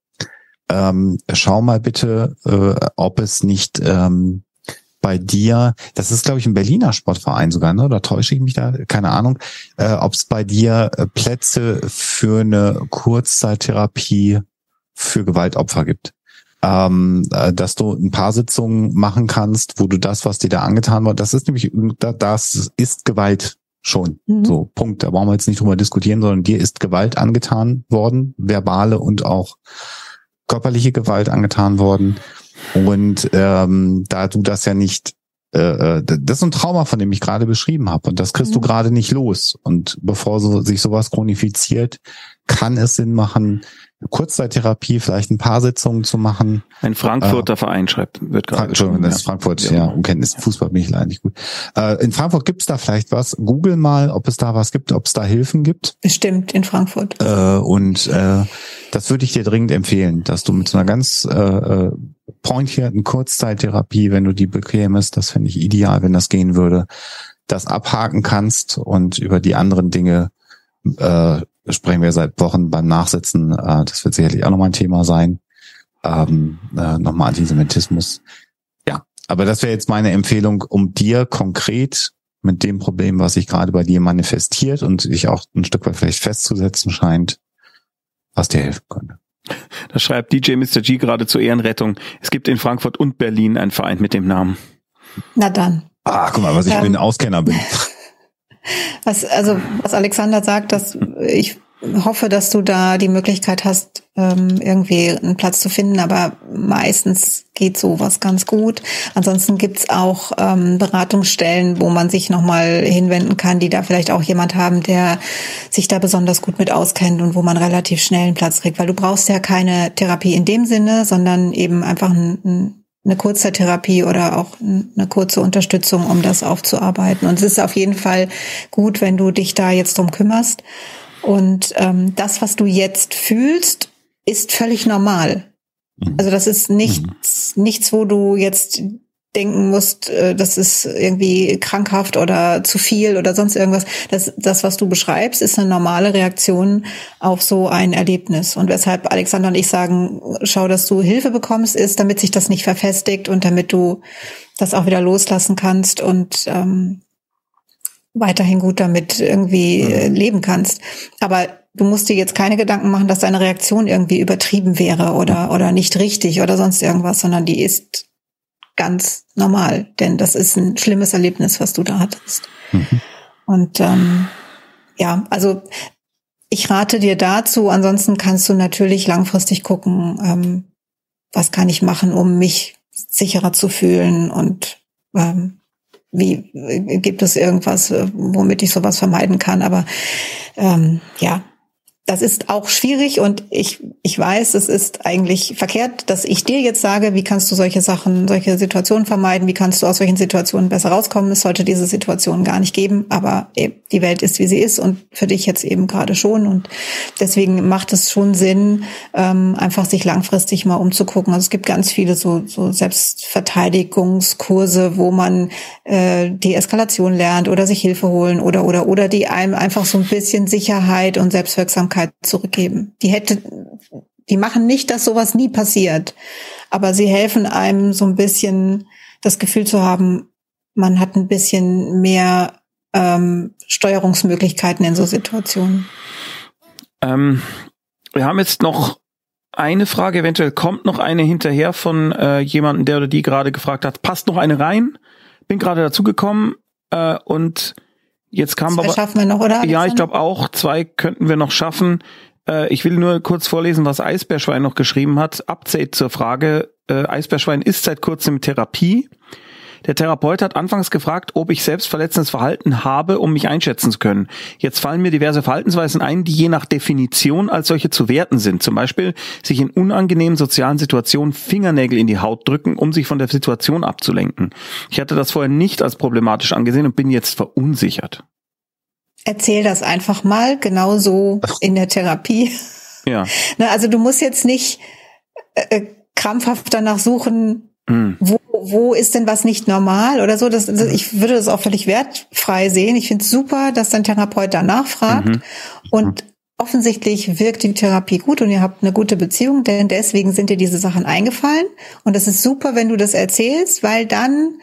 Ähm, 0.70 1.18
schau 1.32 1.62
mal 1.62 1.80
bitte, 1.80 2.36
äh, 2.44 2.86
ob 2.96 3.20
es 3.20 3.42
nicht 3.42 3.80
ähm, 3.82 4.42
bei 5.01 5.18
dir, 5.18 5.74
das 5.94 6.11
ist 6.11 6.24
glaube 6.24 6.40
ich 6.40 6.46
ein 6.46 6.55
Berliner 6.55 6.92
Sportverein 6.92 7.51
sogar, 7.51 7.72
ne? 7.74 7.84
oder 7.84 8.03
täusche 8.03 8.34
ich 8.34 8.40
mich 8.40 8.55
da? 8.55 8.72
Keine 8.88 9.11
Ahnung, 9.11 9.38
äh, 9.76 9.92
ob 9.92 10.14
es 10.14 10.24
bei 10.24 10.44
dir 10.44 10.90
äh, 10.96 11.07
Plätze 11.07 11.80
für 11.86 12.40
eine 12.40 12.86
Kurzzeittherapie 12.90 14.40
für 14.94 15.24
Gewaltopfer 15.24 15.84
gibt 15.84 16.12
ähm, 16.62 17.28
äh, 17.32 17.52
dass 17.52 17.74
du 17.74 17.92
ein 17.92 18.11
paar 18.11 18.32
Sitzungen 18.32 18.94
machen 18.94 19.26
kannst, 19.26 19.74
wo 19.78 19.86
du 19.86 19.98
das, 19.98 20.24
was 20.24 20.38
dir 20.38 20.48
da 20.48 20.61
angetan 20.61 21.04
wird, 21.04 21.20
das 21.20 21.34
ist 21.34 21.46
nämlich, 21.46 21.70
das 21.98 22.70
ist 22.76 23.04
Gewalt 23.04 23.59
schon. 23.82 24.20
Mhm. 24.26 24.44
So, 24.44 24.70
Punkt. 24.74 25.02
Da 25.02 25.11
brauchen 25.11 25.28
wir 25.28 25.32
jetzt 25.32 25.48
nicht 25.48 25.61
drüber 25.61 25.76
diskutieren, 25.76 26.20
sondern 26.20 26.42
dir 26.42 26.59
ist 26.59 26.80
Gewalt 26.80 27.16
angetan 27.16 27.84
worden, 27.88 28.34
verbale 28.36 28.98
und 28.98 29.24
auch 29.24 29.56
körperliche 30.46 30.92
Gewalt 30.92 31.28
angetan 31.28 31.78
worden. 31.78 32.16
Und 32.74 33.30
ähm, 33.32 34.04
da 34.09 34.28
du 34.28 34.42
das 34.42 34.64
ja 34.64 34.74
nicht, 34.74 35.14
äh, 35.55 35.99
äh 35.99 36.03
das 36.05 36.38
ist 36.38 36.42
ein 36.42 36.51
Trauma, 36.51 36.84
von 36.84 36.99
dem 36.99 37.12
ich 37.12 37.20
gerade 37.20 37.46
beschrieben 37.46 37.90
habe. 37.90 38.09
Und 38.11 38.20
das 38.20 38.32
kriegst 38.32 38.53
mhm. 38.53 38.55
du 38.55 38.61
gerade 38.61 38.90
nicht 38.90 39.11
los. 39.11 39.57
Und 39.62 39.99
bevor 40.01 40.40
so, 40.40 40.61
sich 40.62 40.80
sowas 40.80 41.11
chronifiziert, 41.11 41.99
kann 42.46 42.76
es 42.76 42.94
Sinn 42.94 43.12
machen, 43.12 43.61
Kurzzeittherapie, 44.11 45.01
vielleicht 45.01 45.30
ein 45.30 45.38
paar 45.38 45.61
Sitzungen 45.61 46.05
zu 46.05 46.18
machen. 46.18 46.62
Ein 46.82 46.94
Frankfurter 46.94 47.55
äh, 47.55 47.57
Verein 47.57 47.88
schreibt, 47.88 48.20
wird 48.22 48.46
gerade. 48.46 48.68
Entschuldigung, 48.68 49.03
das 49.03 49.16
ist 49.16 49.22
Frankfurt, 49.22 49.61
ja, 49.62 49.72
ja 49.72 49.84
Umkenntnis. 49.86 50.34
Fußball 50.34 50.70
bin 50.70 50.82
ich 50.82 50.90
leider 50.90 51.07
nicht 51.07 51.22
gut. 51.22 51.36
Äh, 51.76 52.03
in 52.03 52.12
Frankfurt 52.12 52.44
gibt's 52.44 52.66
da 52.66 52.78
vielleicht 52.78 53.11
was. 53.11 53.36
Google 53.36 53.76
mal, 53.76 54.11
ob 54.11 54.28
es 54.28 54.36
da 54.36 54.55
was 54.55 54.70
gibt, 54.70 54.92
ob 54.92 55.07
es 55.07 55.14
da 55.14 55.24
Hilfen 55.24 55.64
gibt. 55.64 55.96
Bestimmt 56.01 56.53
in 56.53 56.62
Frankfurt. 56.62 57.16
Äh, 57.20 57.59
und 57.59 58.07
äh, 58.07 58.44
das 58.92 59.11
würde 59.11 59.24
ich 59.24 59.32
dir 59.32 59.42
dringend 59.42 59.72
empfehlen, 59.72 60.22
dass 60.22 60.44
du 60.44 60.53
mit 60.53 60.68
so 60.68 60.78
einer 60.78 60.84
ganz 60.84 61.26
äh, 61.28 61.36
äh 61.36 61.92
pointierten 62.43 63.05
Kurzzeittherapie, 63.05 64.11
wenn 64.11 64.24
du 64.24 64.32
die 64.32 64.47
bekämest, 64.47 65.16
das 65.16 65.30
finde 65.30 65.49
ich 65.49 65.61
ideal, 65.61 66.03
wenn 66.03 66.12
das 66.12 66.28
gehen 66.28 66.55
würde, 66.55 66.86
das 67.47 67.66
abhaken 67.66 68.22
kannst 68.22 68.78
und 68.78 69.18
über 69.18 69.41
die 69.41 69.55
anderen 69.55 69.91
Dinge 69.91 70.30
äh, 70.97 71.41
sprechen 71.68 72.03
wir 72.03 72.12
seit 72.12 72.39
Wochen 72.41 72.70
beim 72.70 72.86
Nachsitzen. 72.86 73.53
Äh, 73.53 73.84
das 73.84 74.05
wird 74.05 74.14
sicherlich 74.14 74.45
auch 74.45 74.51
nochmal 74.51 74.70
ein 74.70 74.72
Thema 74.72 75.05
sein. 75.05 75.41
Ähm, 76.05 76.59
äh, 76.76 76.99
nochmal 76.99 77.28
Antisemitismus. 77.28 78.22
aber 79.26 79.45
das 79.45 79.62
wäre 79.62 79.72
jetzt 79.72 79.89
meine 79.89 80.11
Empfehlung, 80.12 80.62
um 80.62 80.95
dir 80.95 81.26
konkret 81.26 82.12
mit 82.41 82.62
dem 82.62 82.78
Problem, 82.78 83.18
was 83.18 83.34
sich 83.34 83.47
gerade 83.47 83.72
bei 83.72 83.82
dir 83.82 84.01
manifestiert 84.01 84.82
und 84.82 85.03
sich 85.03 85.28
auch 85.28 85.45
ein 85.55 85.64
Stück 85.64 85.84
weit 85.86 85.97
vielleicht 85.97 86.22
festzusetzen 86.22 86.91
scheint, 86.91 87.39
was 88.34 88.49
dir 88.49 88.61
helfen 88.61 88.84
könnte. 88.89 89.18
Da 89.92 89.99
schreibt 89.99 90.32
DJ 90.32 90.57
Mr. 90.57 90.80
G 90.80 90.99
gerade 90.99 91.26
zur 91.26 91.40
Ehrenrettung. 91.40 91.96
Es 92.20 92.30
gibt 92.30 92.49
in 92.49 92.59
Frankfurt 92.59 92.99
und 92.99 93.18
Berlin 93.18 93.57
einen 93.57 93.70
Verein 93.70 94.01
mit 94.01 94.14
dem 94.14 94.26
Namen. 94.26 94.57
Na 95.34 95.51
dann. 95.51 95.84
Ah, 96.05 96.30
guck 96.30 96.42
mal, 96.42 96.55
was 96.55 96.66
ich 96.66 96.72
ähm, 96.72 96.80
für 96.80 96.86
ein 96.86 96.96
Auskenner 96.96 97.42
bin. 97.42 97.59
Was, 99.05 99.24
also, 99.24 99.59
was 99.82 99.94
Alexander 99.94 100.44
sagt, 100.44 100.72
dass 100.72 100.99
ich 101.20 101.59
hoffe, 102.04 102.28
dass 102.28 102.50
du 102.50 102.62
da 102.62 102.98
die 102.98 103.08
Möglichkeit 103.08 103.64
hast, 103.64 104.02
ähm, 104.16 104.60
irgendwie 104.60 105.10
einen 105.10 105.36
Platz 105.36 105.60
zu 105.60 105.68
finden, 105.68 106.00
aber 106.00 106.32
meistens 106.52 107.44
geht 107.54 107.78
sowas 107.78 108.20
ganz 108.20 108.46
gut. 108.46 108.82
Ansonsten 109.14 109.58
gibt's 109.58 109.88
auch 109.88 110.32
ähm, 110.38 110.78
Beratungsstellen, 110.78 111.80
wo 111.80 111.88
man 111.88 112.10
sich 112.10 112.30
nochmal 112.30 112.84
hinwenden 112.84 113.36
kann, 113.36 113.60
die 113.60 113.68
da 113.68 113.82
vielleicht 113.82 114.10
auch 114.10 114.22
jemand 114.22 114.54
haben, 114.54 114.82
der 114.82 115.18
sich 115.70 115.86
da 115.86 115.98
besonders 115.98 116.42
gut 116.42 116.58
mit 116.58 116.72
auskennt 116.72 117.22
und 117.22 117.34
wo 117.34 117.42
man 117.42 117.56
relativ 117.56 118.02
schnell 118.02 118.26
einen 118.26 118.34
Platz 118.34 118.60
kriegt, 118.60 118.78
weil 118.78 118.86
du 118.86 118.94
brauchst 118.94 119.28
ja 119.28 119.38
keine 119.38 119.94
Therapie 119.94 120.34
in 120.34 120.44
dem 120.44 120.66
Sinne, 120.66 121.04
sondern 121.04 121.52
eben 121.52 121.84
einfach 121.84 122.10
ein, 122.10 122.38
ein 122.44 122.74
eine 123.04 123.16
Kurzzeittherapie 123.16 124.04
oder 124.04 124.36
auch 124.36 124.58
eine 124.60 125.06
kurze 125.06 125.40
Unterstützung, 125.40 126.06
um 126.06 126.20
das 126.20 126.42
aufzuarbeiten. 126.42 127.26
Und 127.26 127.38
es 127.38 127.42
ist 127.42 127.58
auf 127.58 127.74
jeden 127.74 127.94
Fall 127.94 128.28
gut, 128.70 129.00
wenn 129.00 129.16
du 129.16 129.30
dich 129.30 129.54
da 129.54 129.70
jetzt 129.70 129.96
drum 129.96 130.10
kümmerst. 130.10 130.62
Und 131.28 131.74
ähm, 131.76 132.14
das, 132.14 132.40
was 132.40 132.56
du 132.56 132.64
jetzt 132.64 133.12
fühlst, 133.12 133.90
ist 134.24 134.50
völlig 134.50 134.86
normal. 134.86 135.52
Mhm. 135.98 136.14
Also 136.16 136.30
das 136.30 136.46
ist 136.46 136.70
nichts, 136.70 137.54
mhm. 137.54 137.64
nichts, 137.64 137.92
wo 137.92 138.06
du 138.06 138.34
jetzt 138.34 138.80
denken 139.36 139.68
musst, 139.68 140.08
äh, 140.08 140.34
das 140.34 140.56
ist 140.56 140.86
irgendwie 140.86 141.60
krankhaft 141.60 142.16
oder 142.16 142.64
zu 142.64 142.78
viel 142.78 143.18
oder 143.18 143.34
sonst 143.34 143.56
irgendwas. 143.56 143.84
Das, 144.10 144.32
das, 144.38 144.64
was 144.64 144.78
du 144.78 144.88
beschreibst, 144.88 145.42
ist 145.42 145.58
eine 145.58 145.68
normale 145.68 146.14
Reaktion 146.14 146.86
auf 147.18 147.42
so 147.42 147.68
ein 147.68 147.92
Erlebnis. 147.92 148.56
Und 148.56 148.70
weshalb 148.70 149.12
Alexander 149.12 149.48
und 149.48 149.54
ich 149.54 149.68
sagen, 149.68 150.22
schau, 150.44 150.66
dass 150.66 150.86
du 150.86 151.02
Hilfe 151.02 151.30
bekommst, 151.30 151.76
ist, 151.76 152.00
damit 152.00 152.20
sich 152.20 152.30
das 152.30 152.48
nicht 152.48 152.64
verfestigt 152.64 153.28
und 153.28 153.44
damit 153.44 153.74
du 153.74 154.00
das 154.56 154.72
auch 154.72 154.86
wieder 154.86 155.02
loslassen 155.02 155.56
kannst 155.56 156.00
und 156.00 156.44
ähm, 156.46 157.02
weiterhin 158.14 158.59
gut 158.59 158.80
damit 158.80 159.20
irgendwie 159.20 159.80
äh, 159.80 160.09
mhm. 160.09 160.14
leben 160.14 160.40
kannst. 160.40 160.80
Aber 161.20 161.48
du 161.74 161.84
musst 161.84 162.09
dir 162.09 162.16
jetzt 162.16 162.34
keine 162.34 162.56
Gedanken 162.56 162.90
machen, 162.90 163.09
dass 163.09 163.20
deine 163.20 163.40
Reaktion 163.40 163.86
irgendwie 163.86 164.20
übertrieben 164.20 164.78
wäre 164.78 165.12
oder, 165.12 165.50
oder 165.52 165.72
nicht 165.72 165.96
richtig 165.98 166.40
oder 166.40 166.56
sonst 166.56 166.82
irgendwas, 166.82 167.20
sondern 167.20 167.44
die 167.44 167.62
ist 167.62 168.06
ganz 168.76 169.24
normal, 169.34 169.92
denn 169.98 170.18
das 170.18 170.34
ist 170.34 170.56
ein 170.56 170.76
schlimmes 170.76 171.12
Erlebnis, 171.12 171.61
was 171.61 171.72
du 171.72 171.82
da 171.82 171.98
hattest. 171.98 172.48
Mhm. 172.72 173.00
Und 173.44 173.80
ähm, 173.80 174.28
ja, 174.98 175.24
also 175.30 175.62
ich 176.50 176.70
rate 176.70 176.98
dir 176.98 177.16
dazu. 177.16 177.68
Ansonsten 177.68 178.16
kannst 178.16 178.48
du 178.48 178.54
natürlich 178.54 179.06
langfristig 179.06 179.62
gucken, 179.62 180.18
ähm, 180.22 180.64
was 181.32 181.50
kann 181.50 181.68
ich 181.68 181.82
machen, 181.82 182.12
um 182.12 182.38
mich 182.38 182.76
sicherer 182.90 183.52
zu 183.52 183.68
fühlen 183.68 184.30
und 184.30 184.80
ähm, 185.14 185.57
wie 186.11 186.50
gibt 187.00 187.22
es 187.22 187.36
irgendwas, 187.36 187.90
äh, 187.90 188.06
womit 188.14 188.62
ich 188.62 188.70
sowas 188.70 188.98
vermeiden 188.98 189.38
kann. 189.38 189.62
Aber 189.62 189.84
ähm, 190.56 191.00
ja, 191.18 191.42
das 192.09 192.22
ist 192.22 192.48
auch 192.48 192.68
schwierig 192.68 193.20
und 193.20 193.44
ich, 193.50 193.80
ich 194.02 194.18
weiß, 194.18 194.54
es 194.54 194.70
ist 194.70 195.04
eigentlich 195.04 195.56
verkehrt, 195.59 196.09
dass 196.09 196.24
ich 196.24 196.42
dir 196.42 196.59
jetzt 196.59 196.80
sage, 196.80 197.12
wie 197.12 197.22
kannst 197.22 197.52
du 197.52 197.54
solche 197.54 197.82
Sachen, 197.82 198.26
solche 198.26 198.56
Situationen 198.56 199.04
vermeiden, 199.04 199.46
wie 199.46 199.52
kannst 199.52 199.82
du 199.82 199.86
aus 199.86 199.98
solchen 199.98 200.16
Situationen 200.16 200.70
besser 200.70 200.88
rauskommen. 200.88 201.30
Es 201.32 201.42
sollte 201.42 201.64
diese 201.64 201.86
Situation 201.86 202.44
gar 202.44 202.61
nicht 202.61 202.74
geben, 202.74 203.04
aber 203.11 203.48
die 203.92 204.00
Welt 204.00 204.22
ist, 204.22 204.38
wie 204.38 204.46
sie 204.46 204.56
ist 204.56 204.78
und 204.78 205.04
für 205.12 205.26
dich 205.26 205.44
jetzt 205.44 205.64
eben 205.64 205.86
gerade 205.86 206.14
schon. 206.14 206.46
Und 206.46 206.70
deswegen 207.20 207.68
macht 207.68 207.92
es 207.92 208.11
schon 208.11 208.32
Sinn, 208.32 208.84
ähm, 209.12 209.54
einfach 209.59 209.84
sich 209.84 210.06
langfristig 210.06 210.64
mal 210.64 210.76
umzugucken. 210.76 211.34
Also 211.34 211.44
es 211.44 211.50
gibt 211.50 211.66
ganz 211.66 211.92
viele 211.92 212.14
so, 212.14 212.42
so 212.46 212.72
Selbstverteidigungskurse, 212.72 214.96
wo 214.96 215.11
man 215.11 215.50
äh, 215.84 216.30
die 216.30 216.54
Eskalation 216.54 217.12
lernt 217.12 217.48
oder 217.48 217.66
sich 217.66 217.82
Hilfe 217.82 218.09
holen 218.09 218.40
oder 218.40 218.64
oder 218.64 218.88
oder 218.88 219.09
die 219.09 219.26
einem 219.26 219.54
einfach 219.54 219.84
so 219.84 219.98
ein 219.98 220.04
bisschen 220.04 220.46
Sicherheit 220.46 221.18
und 221.18 221.32
Selbstwirksamkeit 221.32 221.97
Aufmerksamkeit 221.99 222.14
zurückgeben. 222.22 222.96
Die 223.03 223.09
hätte, 223.09 223.42
die 224.28 224.36
machen 224.36 224.66
nicht, 224.66 224.90
dass 224.90 225.05
sowas 225.05 225.34
nie 225.34 225.49
passiert, 225.49 226.14
aber 226.70 226.94
sie 226.94 227.07
helfen 227.07 227.46
einem 227.46 227.92
so 227.92 228.05
ein 228.05 228.14
bisschen 228.14 228.86
das 229.22 229.38
Gefühl 229.38 229.66
zu 229.66 229.82
haben, 229.82 230.30
man 230.74 231.01
hat 231.01 231.16
ein 231.16 231.28
bisschen 231.28 232.01
mehr 232.01 232.61
ähm, 232.94 233.55
Steuerungsmöglichkeiten 233.66 234.84
in 234.84 234.94
so 234.94 235.07
Situationen. 235.07 235.86
Ähm, 237.03 237.42
wir 238.14 238.24
haben 238.24 238.38
jetzt 238.38 238.62
noch 238.62 239.01
eine 239.53 239.86
Frage, 239.86 240.20
eventuell 240.20 240.53
kommt 240.53 240.84
noch 240.84 241.01
eine 241.01 241.22
hinterher 241.22 241.72
von 241.72 242.12
äh, 242.12 242.38
jemandem, 242.40 242.84
der 242.84 242.99
oder 242.99 243.09
die 243.09 243.22
gerade 243.22 243.51
gefragt 243.51 243.84
hat, 243.84 244.03
passt 244.03 244.28
noch 244.28 244.36
eine 244.36 244.61
rein? 244.61 244.99
Bin 245.49 245.59
gerade 245.59 245.82
dazugekommen 245.82 246.55
äh, 246.90 247.18
und 247.24 247.74
Jetzt 248.30 248.56
kam 248.56 248.74
Zwei 248.74 248.84
aber, 248.84 248.92
schaffen 248.92 249.18
wir 249.18 249.26
noch, 249.26 249.40
oder? 249.40 249.64
Ja, 249.64 249.86
ich 249.86 249.94
glaube 249.94 250.14
auch. 250.14 250.48
Zwei 250.50 250.84
könnten 250.84 251.28
wir 251.28 251.36
noch 251.36 251.50
schaffen. 251.50 252.02
Äh, 252.48 252.72
ich 252.72 252.84
will 252.84 252.94
nur 252.94 253.20
kurz 253.20 253.46
vorlesen, 253.46 253.84
was 253.84 254.00
Eisbärschwein 254.00 254.62
noch 254.62 254.74
geschrieben 254.74 255.18
hat. 255.18 255.48
Update 255.48 255.94
zur 255.94 256.10
Frage. 256.10 256.70
Äh, 256.88 257.06
Eisbärschwein 257.06 257.62
ist 257.62 257.84
seit 257.84 258.00
kurzem 258.02 258.40
Therapie. 258.40 259.08
Der 259.86 259.94
Therapeut 259.94 260.42
hat 260.42 260.56
anfangs 260.56 260.90
gefragt, 260.90 261.32
ob 261.34 261.50
ich 261.50 261.62
selbstverletzendes 261.62 262.30
Verhalten 262.30 262.84
habe, 262.84 263.18
um 263.18 263.32
mich 263.32 263.48
einschätzen 263.48 263.90
zu 263.90 263.98
können. 263.98 264.28
Jetzt 264.58 264.80
fallen 264.80 265.02
mir 265.02 265.10
diverse 265.10 265.42
Verhaltensweisen 265.42 266.00
ein, 266.00 266.24
die 266.24 266.32
je 266.32 266.48
nach 266.48 266.64
Definition 266.64 267.50
als 267.50 267.68
solche 267.68 267.90
zu 267.90 268.08
werten 268.08 268.38
sind. 268.38 268.62
Zum 268.62 268.74
Beispiel 268.74 269.14
sich 269.42 269.60
in 269.60 269.70
unangenehmen 269.70 270.36
sozialen 270.36 270.78
Situationen 270.78 271.32
Fingernägel 271.32 271.98
in 271.98 272.06
die 272.06 272.18
Haut 272.18 272.46
drücken, 272.48 272.76
um 272.76 272.92
sich 272.92 273.06
von 273.06 273.18
der 273.18 273.28
Situation 273.28 273.84
abzulenken. 273.84 274.50
Ich 274.90 275.00
hatte 275.00 275.14
das 275.14 275.30
vorher 275.30 275.48
nicht 275.48 275.82
als 275.82 275.96
problematisch 275.96 276.52
angesehen 276.52 276.86
und 276.86 276.96
bin 276.96 277.10
jetzt 277.10 277.36
verunsichert. 277.36 278.24
Erzähl 279.24 279.62
das 279.62 279.82
einfach 279.82 280.24
mal, 280.24 280.58
genauso 280.58 281.40
in 281.60 281.74
der 281.74 281.88
Therapie. 281.88 282.52
Ja. 283.06 283.26
Na, 283.58 283.68
also 283.68 283.88
du 283.88 283.98
musst 283.98 284.20
jetzt 284.20 284.44
nicht 284.44 284.80
äh, 285.54 285.82
krampfhaft 286.14 286.72
danach 286.72 286.98
suchen, 286.98 287.67
mhm. 287.89 288.16
wo 288.20 288.39
wo 288.61 288.93
ist 288.95 289.14
denn 289.14 289.26
was 289.26 289.45
nicht 289.45 289.68
normal 289.68 290.20
oder 290.20 290.36
so? 290.36 290.49
Das, 290.49 290.66
das, 290.66 290.82
ich 290.93 291.20
würde 291.20 291.34
das 291.34 291.49
auch 291.49 291.61
völlig 291.61 291.86
wertfrei 291.86 292.68
sehen. 292.68 292.97
Ich 292.97 293.09
finde 293.09 293.24
es 293.24 293.30
super, 293.30 293.72
dass 293.72 293.91
dein 293.91 294.05
Therapeut 294.05 294.53
danach 294.53 294.86
fragt. 294.86 295.28
Mhm. 295.28 295.43
Und 295.91 296.24
offensichtlich 296.59 297.39
wirkt 297.39 297.62
die 297.62 297.72
Therapie 297.72 298.18
gut 298.18 298.43
und 298.43 298.51
ihr 298.51 298.61
habt 298.61 298.82
eine 298.82 298.93
gute 298.93 299.16
Beziehung, 299.16 299.62
denn 299.62 299.86
deswegen 299.86 300.32
sind 300.32 300.51
dir 300.51 300.57
diese 300.57 300.78
Sachen 300.78 301.07
eingefallen. 301.07 301.66
Und 302.05 302.16
das 302.16 302.26
ist 302.26 302.43
super, 302.43 302.74
wenn 302.74 302.89
du 302.89 302.97
das 302.97 303.14
erzählst, 303.14 303.82
weil 303.82 304.07
dann 304.07 304.59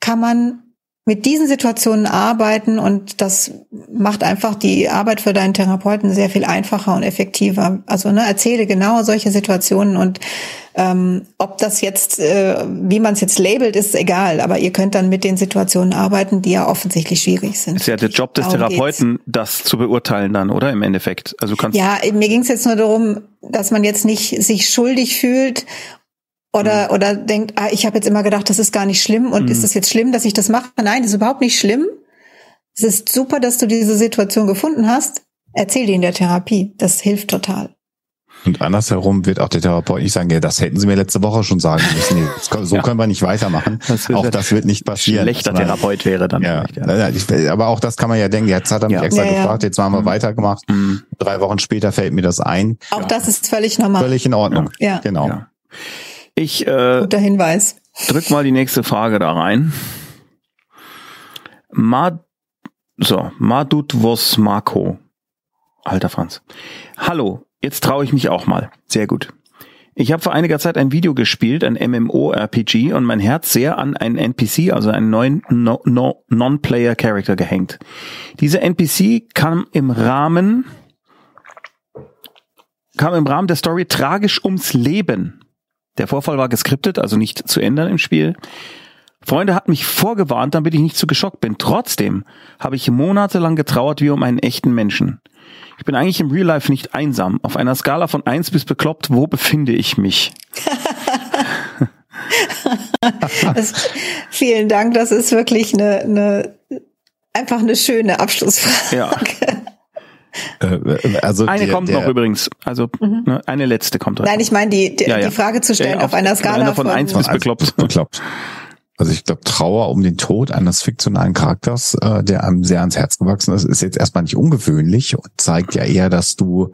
kann 0.00 0.20
man 0.20 0.62
mit 1.08 1.24
diesen 1.24 1.48
Situationen 1.48 2.04
arbeiten 2.04 2.78
und 2.78 3.22
das 3.22 3.50
macht 3.90 4.22
einfach 4.22 4.54
die 4.54 4.90
Arbeit 4.90 5.22
für 5.22 5.32
deinen 5.32 5.54
Therapeuten 5.54 6.12
sehr 6.12 6.28
viel 6.28 6.44
einfacher 6.44 6.94
und 6.94 7.02
effektiver. 7.02 7.82
Also 7.86 8.12
ne, 8.12 8.26
erzähle 8.28 8.66
genau 8.66 9.02
solche 9.02 9.30
Situationen 9.30 9.96
und 9.96 10.20
ähm, 10.74 11.22
ob 11.38 11.56
das 11.56 11.80
jetzt, 11.80 12.18
äh, 12.18 12.62
wie 12.68 13.00
man 13.00 13.14
es 13.14 13.22
jetzt 13.22 13.38
labelt, 13.38 13.74
ist 13.74 13.94
egal, 13.94 14.42
aber 14.42 14.58
ihr 14.58 14.70
könnt 14.70 14.94
dann 14.94 15.08
mit 15.08 15.24
den 15.24 15.38
Situationen 15.38 15.94
arbeiten, 15.94 16.42
die 16.42 16.50
ja 16.50 16.68
offensichtlich 16.68 17.22
schwierig 17.22 17.58
sind. 17.58 17.76
Ist 17.76 17.86
ja 17.86 17.96
der 17.96 18.10
Job 18.10 18.34
des 18.34 18.46
Therapeuten, 18.48 19.12
geht's. 19.12 19.24
das 19.26 19.64
zu 19.64 19.78
beurteilen 19.78 20.34
dann, 20.34 20.50
oder 20.50 20.70
im 20.70 20.82
Endeffekt? 20.82 21.34
Also 21.40 21.56
kannst 21.56 21.76
ja, 21.76 21.96
mir 22.12 22.28
ging 22.28 22.42
es 22.42 22.48
jetzt 22.48 22.66
nur 22.66 22.76
darum, 22.76 23.22
dass 23.40 23.70
man 23.70 23.82
jetzt 23.82 24.04
nicht 24.04 24.42
sich 24.42 24.68
schuldig 24.68 25.18
fühlt 25.18 25.64
oder, 26.52 26.88
mhm. 26.88 26.94
oder 26.94 27.14
denkt, 27.14 27.52
ah, 27.56 27.68
ich 27.70 27.86
habe 27.86 27.96
jetzt 27.96 28.06
immer 28.06 28.22
gedacht, 28.22 28.48
das 28.48 28.58
ist 28.58 28.72
gar 28.72 28.86
nicht 28.86 29.02
schlimm 29.02 29.32
und 29.32 29.44
mhm. 29.44 29.50
ist 29.50 29.64
das 29.64 29.74
jetzt 29.74 29.90
schlimm, 29.90 30.12
dass 30.12 30.24
ich 30.24 30.32
das 30.32 30.48
mache? 30.48 30.70
Nein, 30.76 31.02
das 31.02 31.10
ist 31.10 31.16
überhaupt 31.16 31.40
nicht 31.40 31.58
schlimm. 31.58 31.86
Es 32.76 32.84
ist 32.84 33.08
super, 33.10 33.40
dass 33.40 33.58
du 33.58 33.66
diese 33.66 33.96
Situation 33.96 34.46
gefunden 34.46 34.88
hast. 34.88 35.22
Erzähl 35.52 35.86
die 35.86 35.94
in 35.94 36.02
der 36.02 36.14
Therapie. 36.14 36.74
Das 36.78 37.00
hilft 37.00 37.30
total. 37.30 37.74
Und 38.44 38.62
andersherum 38.62 39.26
wird 39.26 39.40
auch 39.40 39.48
der 39.48 39.60
Therapeut 39.60 40.02
nicht 40.02 40.12
sagen, 40.12 40.30
ja, 40.30 40.38
das 40.38 40.60
hätten 40.60 40.78
Sie 40.78 40.86
mir 40.86 40.94
letzte 40.94 41.22
Woche 41.22 41.42
schon 41.42 41.58
sagen 41.58 41.82
müssen. 41.94 42.28
so 42.66 42.76
ja. 42.76 42.82
können 42.82 42.98
wir 42.98 43.06
nicht 43.06 43.22
weitermachen. 43.22 43.80
Das 43.88 44.08
auch 44.10 44.28
das 44.30 44.52
wird 44.52 44.64
nicht 44.64 44.84
passieren. 44.84 45.24
Schlechter 45.24 45.52
Therapeut 45.52 46.04
wäre 46.04 46.28
dann. 46.28 46.42
Ja. 46.42 46.64
ja. 46.74 47.52
aber 47.52 47.66
auch 47.66 47.80
das 47.80 47.96
kann 47.96 48.08
man 48.08 48.18
ja 48.18 48.28
denken. 48.28 48.48
Jetzt 48.48 48.70
hat 48.70 48.82
er 48.82 48.88
mich 48.88 48.96
ja. 48.96 49.02
extra 49.02 49.24
gefragt, 49.24 49.64
jetzt 49.64 49.78
haben 49.78 49.92
wir 49.92 50.02
mhm. 50.02 50.06
weitergemacht. 50.06 50.68
Mhm. 50.68 51.02
Drei 51.18 51.40
Wochen 51.40 51.58
später 51.58 51.90
fällt 51.90 52.12
mir 52.12 52.22
das 52.22 52.38
ein. 52.38 52.78
Auch 52.90 53.04
das 53.04 53.26
ist 53.26 53.48
völlig 53.48 53.78
normal. 53.78 54.02
Völlig 54.02 54.24
in 54.24 54.34
Ordnung. 54.34 54.70
Ja. 54.78 54.98
Genau. 54.98 55.42
Ich 56.38 56.64
äh, 56.68 57.00
Guter 57.00 57.18
Hinweis. 57.18 57.80
drück 58.06 58.30
mal 58.30 58.44
die 58.44 58.52
nächste 58.52 58.84
Frage 58.84 59.18
da 59.18 59.32
rein. 59.32 59.72
Mad 61.72 62.20
so, 62.96 63.32
Madut 63.38 63.92
Vos 64.02 64.38
Marco. 64.38 64.98
Alter 65.84 66.08
Franz. 66.08 66.42
Hallo, 66.96 67.44
jetzt 67.60 67.82
traue 67.82 68.04
ich 68.04 68.12
mich 68.12 68.28
auch 68.28 68.46
mal. 68.46 68.70
Sehr 68.86 69.08
gut. 69.08 69.30
Ich 69.96 70.12
habe 70.12 70.22
vor 70.22 70.32
einiger 70.32 70.60
Zeit 70.60 70.78
ein 70.78 70.92
Video 70.92 71.12
gespielt, 71.12 71.64
ein 71.64 71.74
MMO-RPG, 71.74 72.92
und 72.92 73.02
mein 73.02 73.18
Herz 73.18 73.52
sehr 73.52 73.76
an 73.76 73.96
einen 73.96 74.16
NPC, 74.16 74.72
also 74.72 74.90
einen 74.90 75.10
neuen 75.10 75.42
no, 75.48 75.80
no, 75.84 76.24
Non-Player-Character 76.28 77.34
gehängt. 77.34 77.80
Dieser 78.38 78.62
NPC 78.62 79.34
kam 79.34 79.66
im 79.72 79.90
Rahmen 79.90 80.66
kam 82.96 83.14
im 83.14 83.26
Rahmen 83.26 83.48
der 83.48 83.56
Story 83.56 83.86
tragisch 83.86 84.44
ums 84.44 84.72
Leben. 84.72 85.40
Der 85.98 86.06
Vorfall 86.06 86.38
war 86.38 86.48
geskriptet, 86.48 86.98
also 86.98 87.16
nicht 87.16 87.48
zu 87.48 87.60
ändern 87.60 87.90
im 87.90 87.98
Spiel. 87.98 88.34
Freunde 89.20 89.54
hat 89.54 89.68
mich 89.68 89.84
vorgewarnt, 89.84 90.54
damit 90.54 90.74
ich 90.74 90.80
nicht 90.80 90.96
zu 90.96 91.06
geschockt 91.06 91.40
bin. 91.40 91.58
Trotzdem 91.58 92.24
habe 92.58 92.76
ich 92.76 92.90
monatelang 92.90 93.56
getrauert 93.56 94.00
wie 94.00 94.10
um 94.10 94.22
einen 94.22 94.38
echten 94.38 94.72
Menschen. 94.72 95.20
Ich 95.78 95.84
bin 95.84 95.94
eigentlich 95.94 96.20
im 96.20 96.30
Real 96.30 96.46
Life 96.46 96.70
nicht 96.70 96.94
einsam. 96.94 97.40
Auf 97.42 97.56
einer 97.56 97.74
Skala 97.74 98.06
von 98.06 98.26
eins 98.26 98.50
bis 98.50 98.64
bekloppt, 98.64 99.10
wo 99.10 99.26
befinde 99.26 99.72
ich 99.72 99.98
mich? 99.98 100.32
das, 103.54 103.90
vielen 104.30 104.68
Dank, 104.68 104.94
das 104.94 105.12
ist 105.12 105.32
wirklich 105.32 105.74
eine, 105.74 106.00
eine 106.00 106.58
einfach 107.32 107.60
eine 107.60 107.76
schöne 107.76 108.20
Abschlussfrage. 108.20 108.96
Ja. 108.96 109.10
Äh, 110.60 111.18
also 111.22 111.46
eine 111.46 111.66
der, 111.66 111.74
kommt 111.74 111.88
der, 111.88 112.00
noch 112.00 112.08
übrigens. 112.08 112.50
Also 112.64 112.88
mhm. 113.00 113.22
ne, 113.26 113.42
eine 113.46 113.66
letzte 113.66 113.98
kommt. 113.98 114.20
Nein, 114.20 114.40
ich 114.40 114.52
meine 114.52 114.70
die, 114.70 114.96
die, 114.96 115.04
ja, 115.04 115.18
ja. 115.18 115.28
die 115.28 115.34
Frage 115.34 115.60
zu 115.60 115.74
stellen 115.74 115.98
ja, 115.98 115.98
auf, 115.98 116.04
auf, 116.04 116.14
einer 116.14 116.36
Skala 116.36 116.66
von, 116.66 116.86
von 116.86 116.88
eins 116.88 117.12
bis 117.12 117.28
bekloppt. 117.28 117.76
bekloppt. 117.76 118.20
Also 118.98 119.12
ich 119.12 119.24
glaube, 119.24 119.42
Trauer 119.44 119.90
um 119.90 120.02
den 120.02 120.16
Tod 120.16 120.50
eines 120.50 120.82
fiktionalen 120.82 121.32
Charakters, 121.32 121.94
äh, 121.94 122.24
der 122.24 122.44
einem 122.44 122.64
sehr 122.64 122.80
ans 122.80 122.96
Herz 122.96 123.18
gewachsen 123.18 123.54
ist, 123.54 123.64
ist 123.64 123.80
jetzt 123.80 123.96
erstmal 123.96 124.24
nicht 124.24 124.36
ungewöhnlich 124.36 125.16
und 125.16 125.28
zeigt 125.36 125.76
ja 125.76 125.84
eher, 125.84 126.10
dass 126.10 126.34
du 126.34 126.72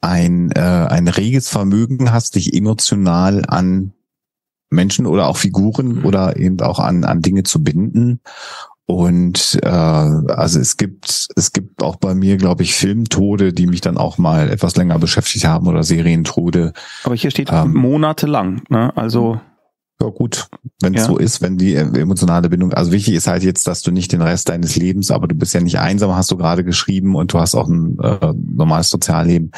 ein, 0.00 0.50
äh, 0.52 0.60
ein 0.60 1.06
reges 1.06 1.50
Vermögen 1.50 2.12
hast, 2.12 2.36
dich 2.36 2.54
emotional 2.54 3.44
an 3.46 3.92
Menschen 4.70 5.06
oder 5.06 5.28
auch 5.28 5.36
Figuren 5.36 5.96
mhm. 6.00 6.04
oder 6.06 6.36
eben 6.36 6.60
auch 6.60 6.78
an, 6.78 7.04
an 7.04 7.20
Dinge 7.20 7.42
zu 7.42 7.62
binden. 7.62 8.20
Und 8.86 9.58
äh, 9.62 9.68
also 9.68 10.60
es 10.60 10.76
gibt 10.76 11.28
es 11.34 11.52
gibt 11.52 11.82
auch 11.82 11.96
bei 11.96 12.14
mir, 12.14 12.36
glaube 12.36 12.62
ich, 12.62 12.74
Filmtode, 12.74 13.54
die 13.54 13.66
mich 13.66 13.80
dann 13.80 13.96
auch 13.96 14.18
mal 14.18 14.50
etwas 14.50 14.76
länger 14.76 14.98
beschäftigt 14.98 15.46
haben 15.46 15.66
oder 15.66 15.82
Serientode. 15.82 16.74
Aber 17.04 17.14
hier 17.14 17.30
steht 17.30 17.50
ähm, 17.50 17.72
monatelang, 17.72 18.62
ne? 18.68 18.94
Also 18.94 19.40
ja 20.02 20.08
gut, 20.08 20.48
wenn 20.82 20.94
es 20.94 21.02
ja. 21.02 21.06
so 21.06 21.16
ist, 21.16 21.40
wenn 21.40 21.56
die 21.56 21.74
emotionale 21.74 22.48
Bindung, 22.50 22.74
also 22.74 22.92
wichtig 22.92 23.14
ist 23.14 23.26
halt 23.26 23.42
jetzt, 23.42 23.66
dass 23.66 23.80
du 23.80 23.90
nicht 23.90 24.12
den 24.12 24.20
Rest 24.20 24.48
deines 24.48 24.76
Lebens, 24.76 25.10
aber 25.10 25.28
du 25.28 25.34
bist 25.34 25.54
ja 25.54 25.60
nicht 25.60 25.78
einsam, 25.78 26.14
hast 26.14 26.30
du 26.30 26.36
gerade 26.36 26.64
geschrieben 26.64 27.14
und 27.14 27.32
du 27.32 27.38
hast 27.38 27.54
auch 27.54 27.68
ein 27.68 27.98
äh, 28.00 28.34
normales 28.34 28.90
Sozialleben, 28.90 29.52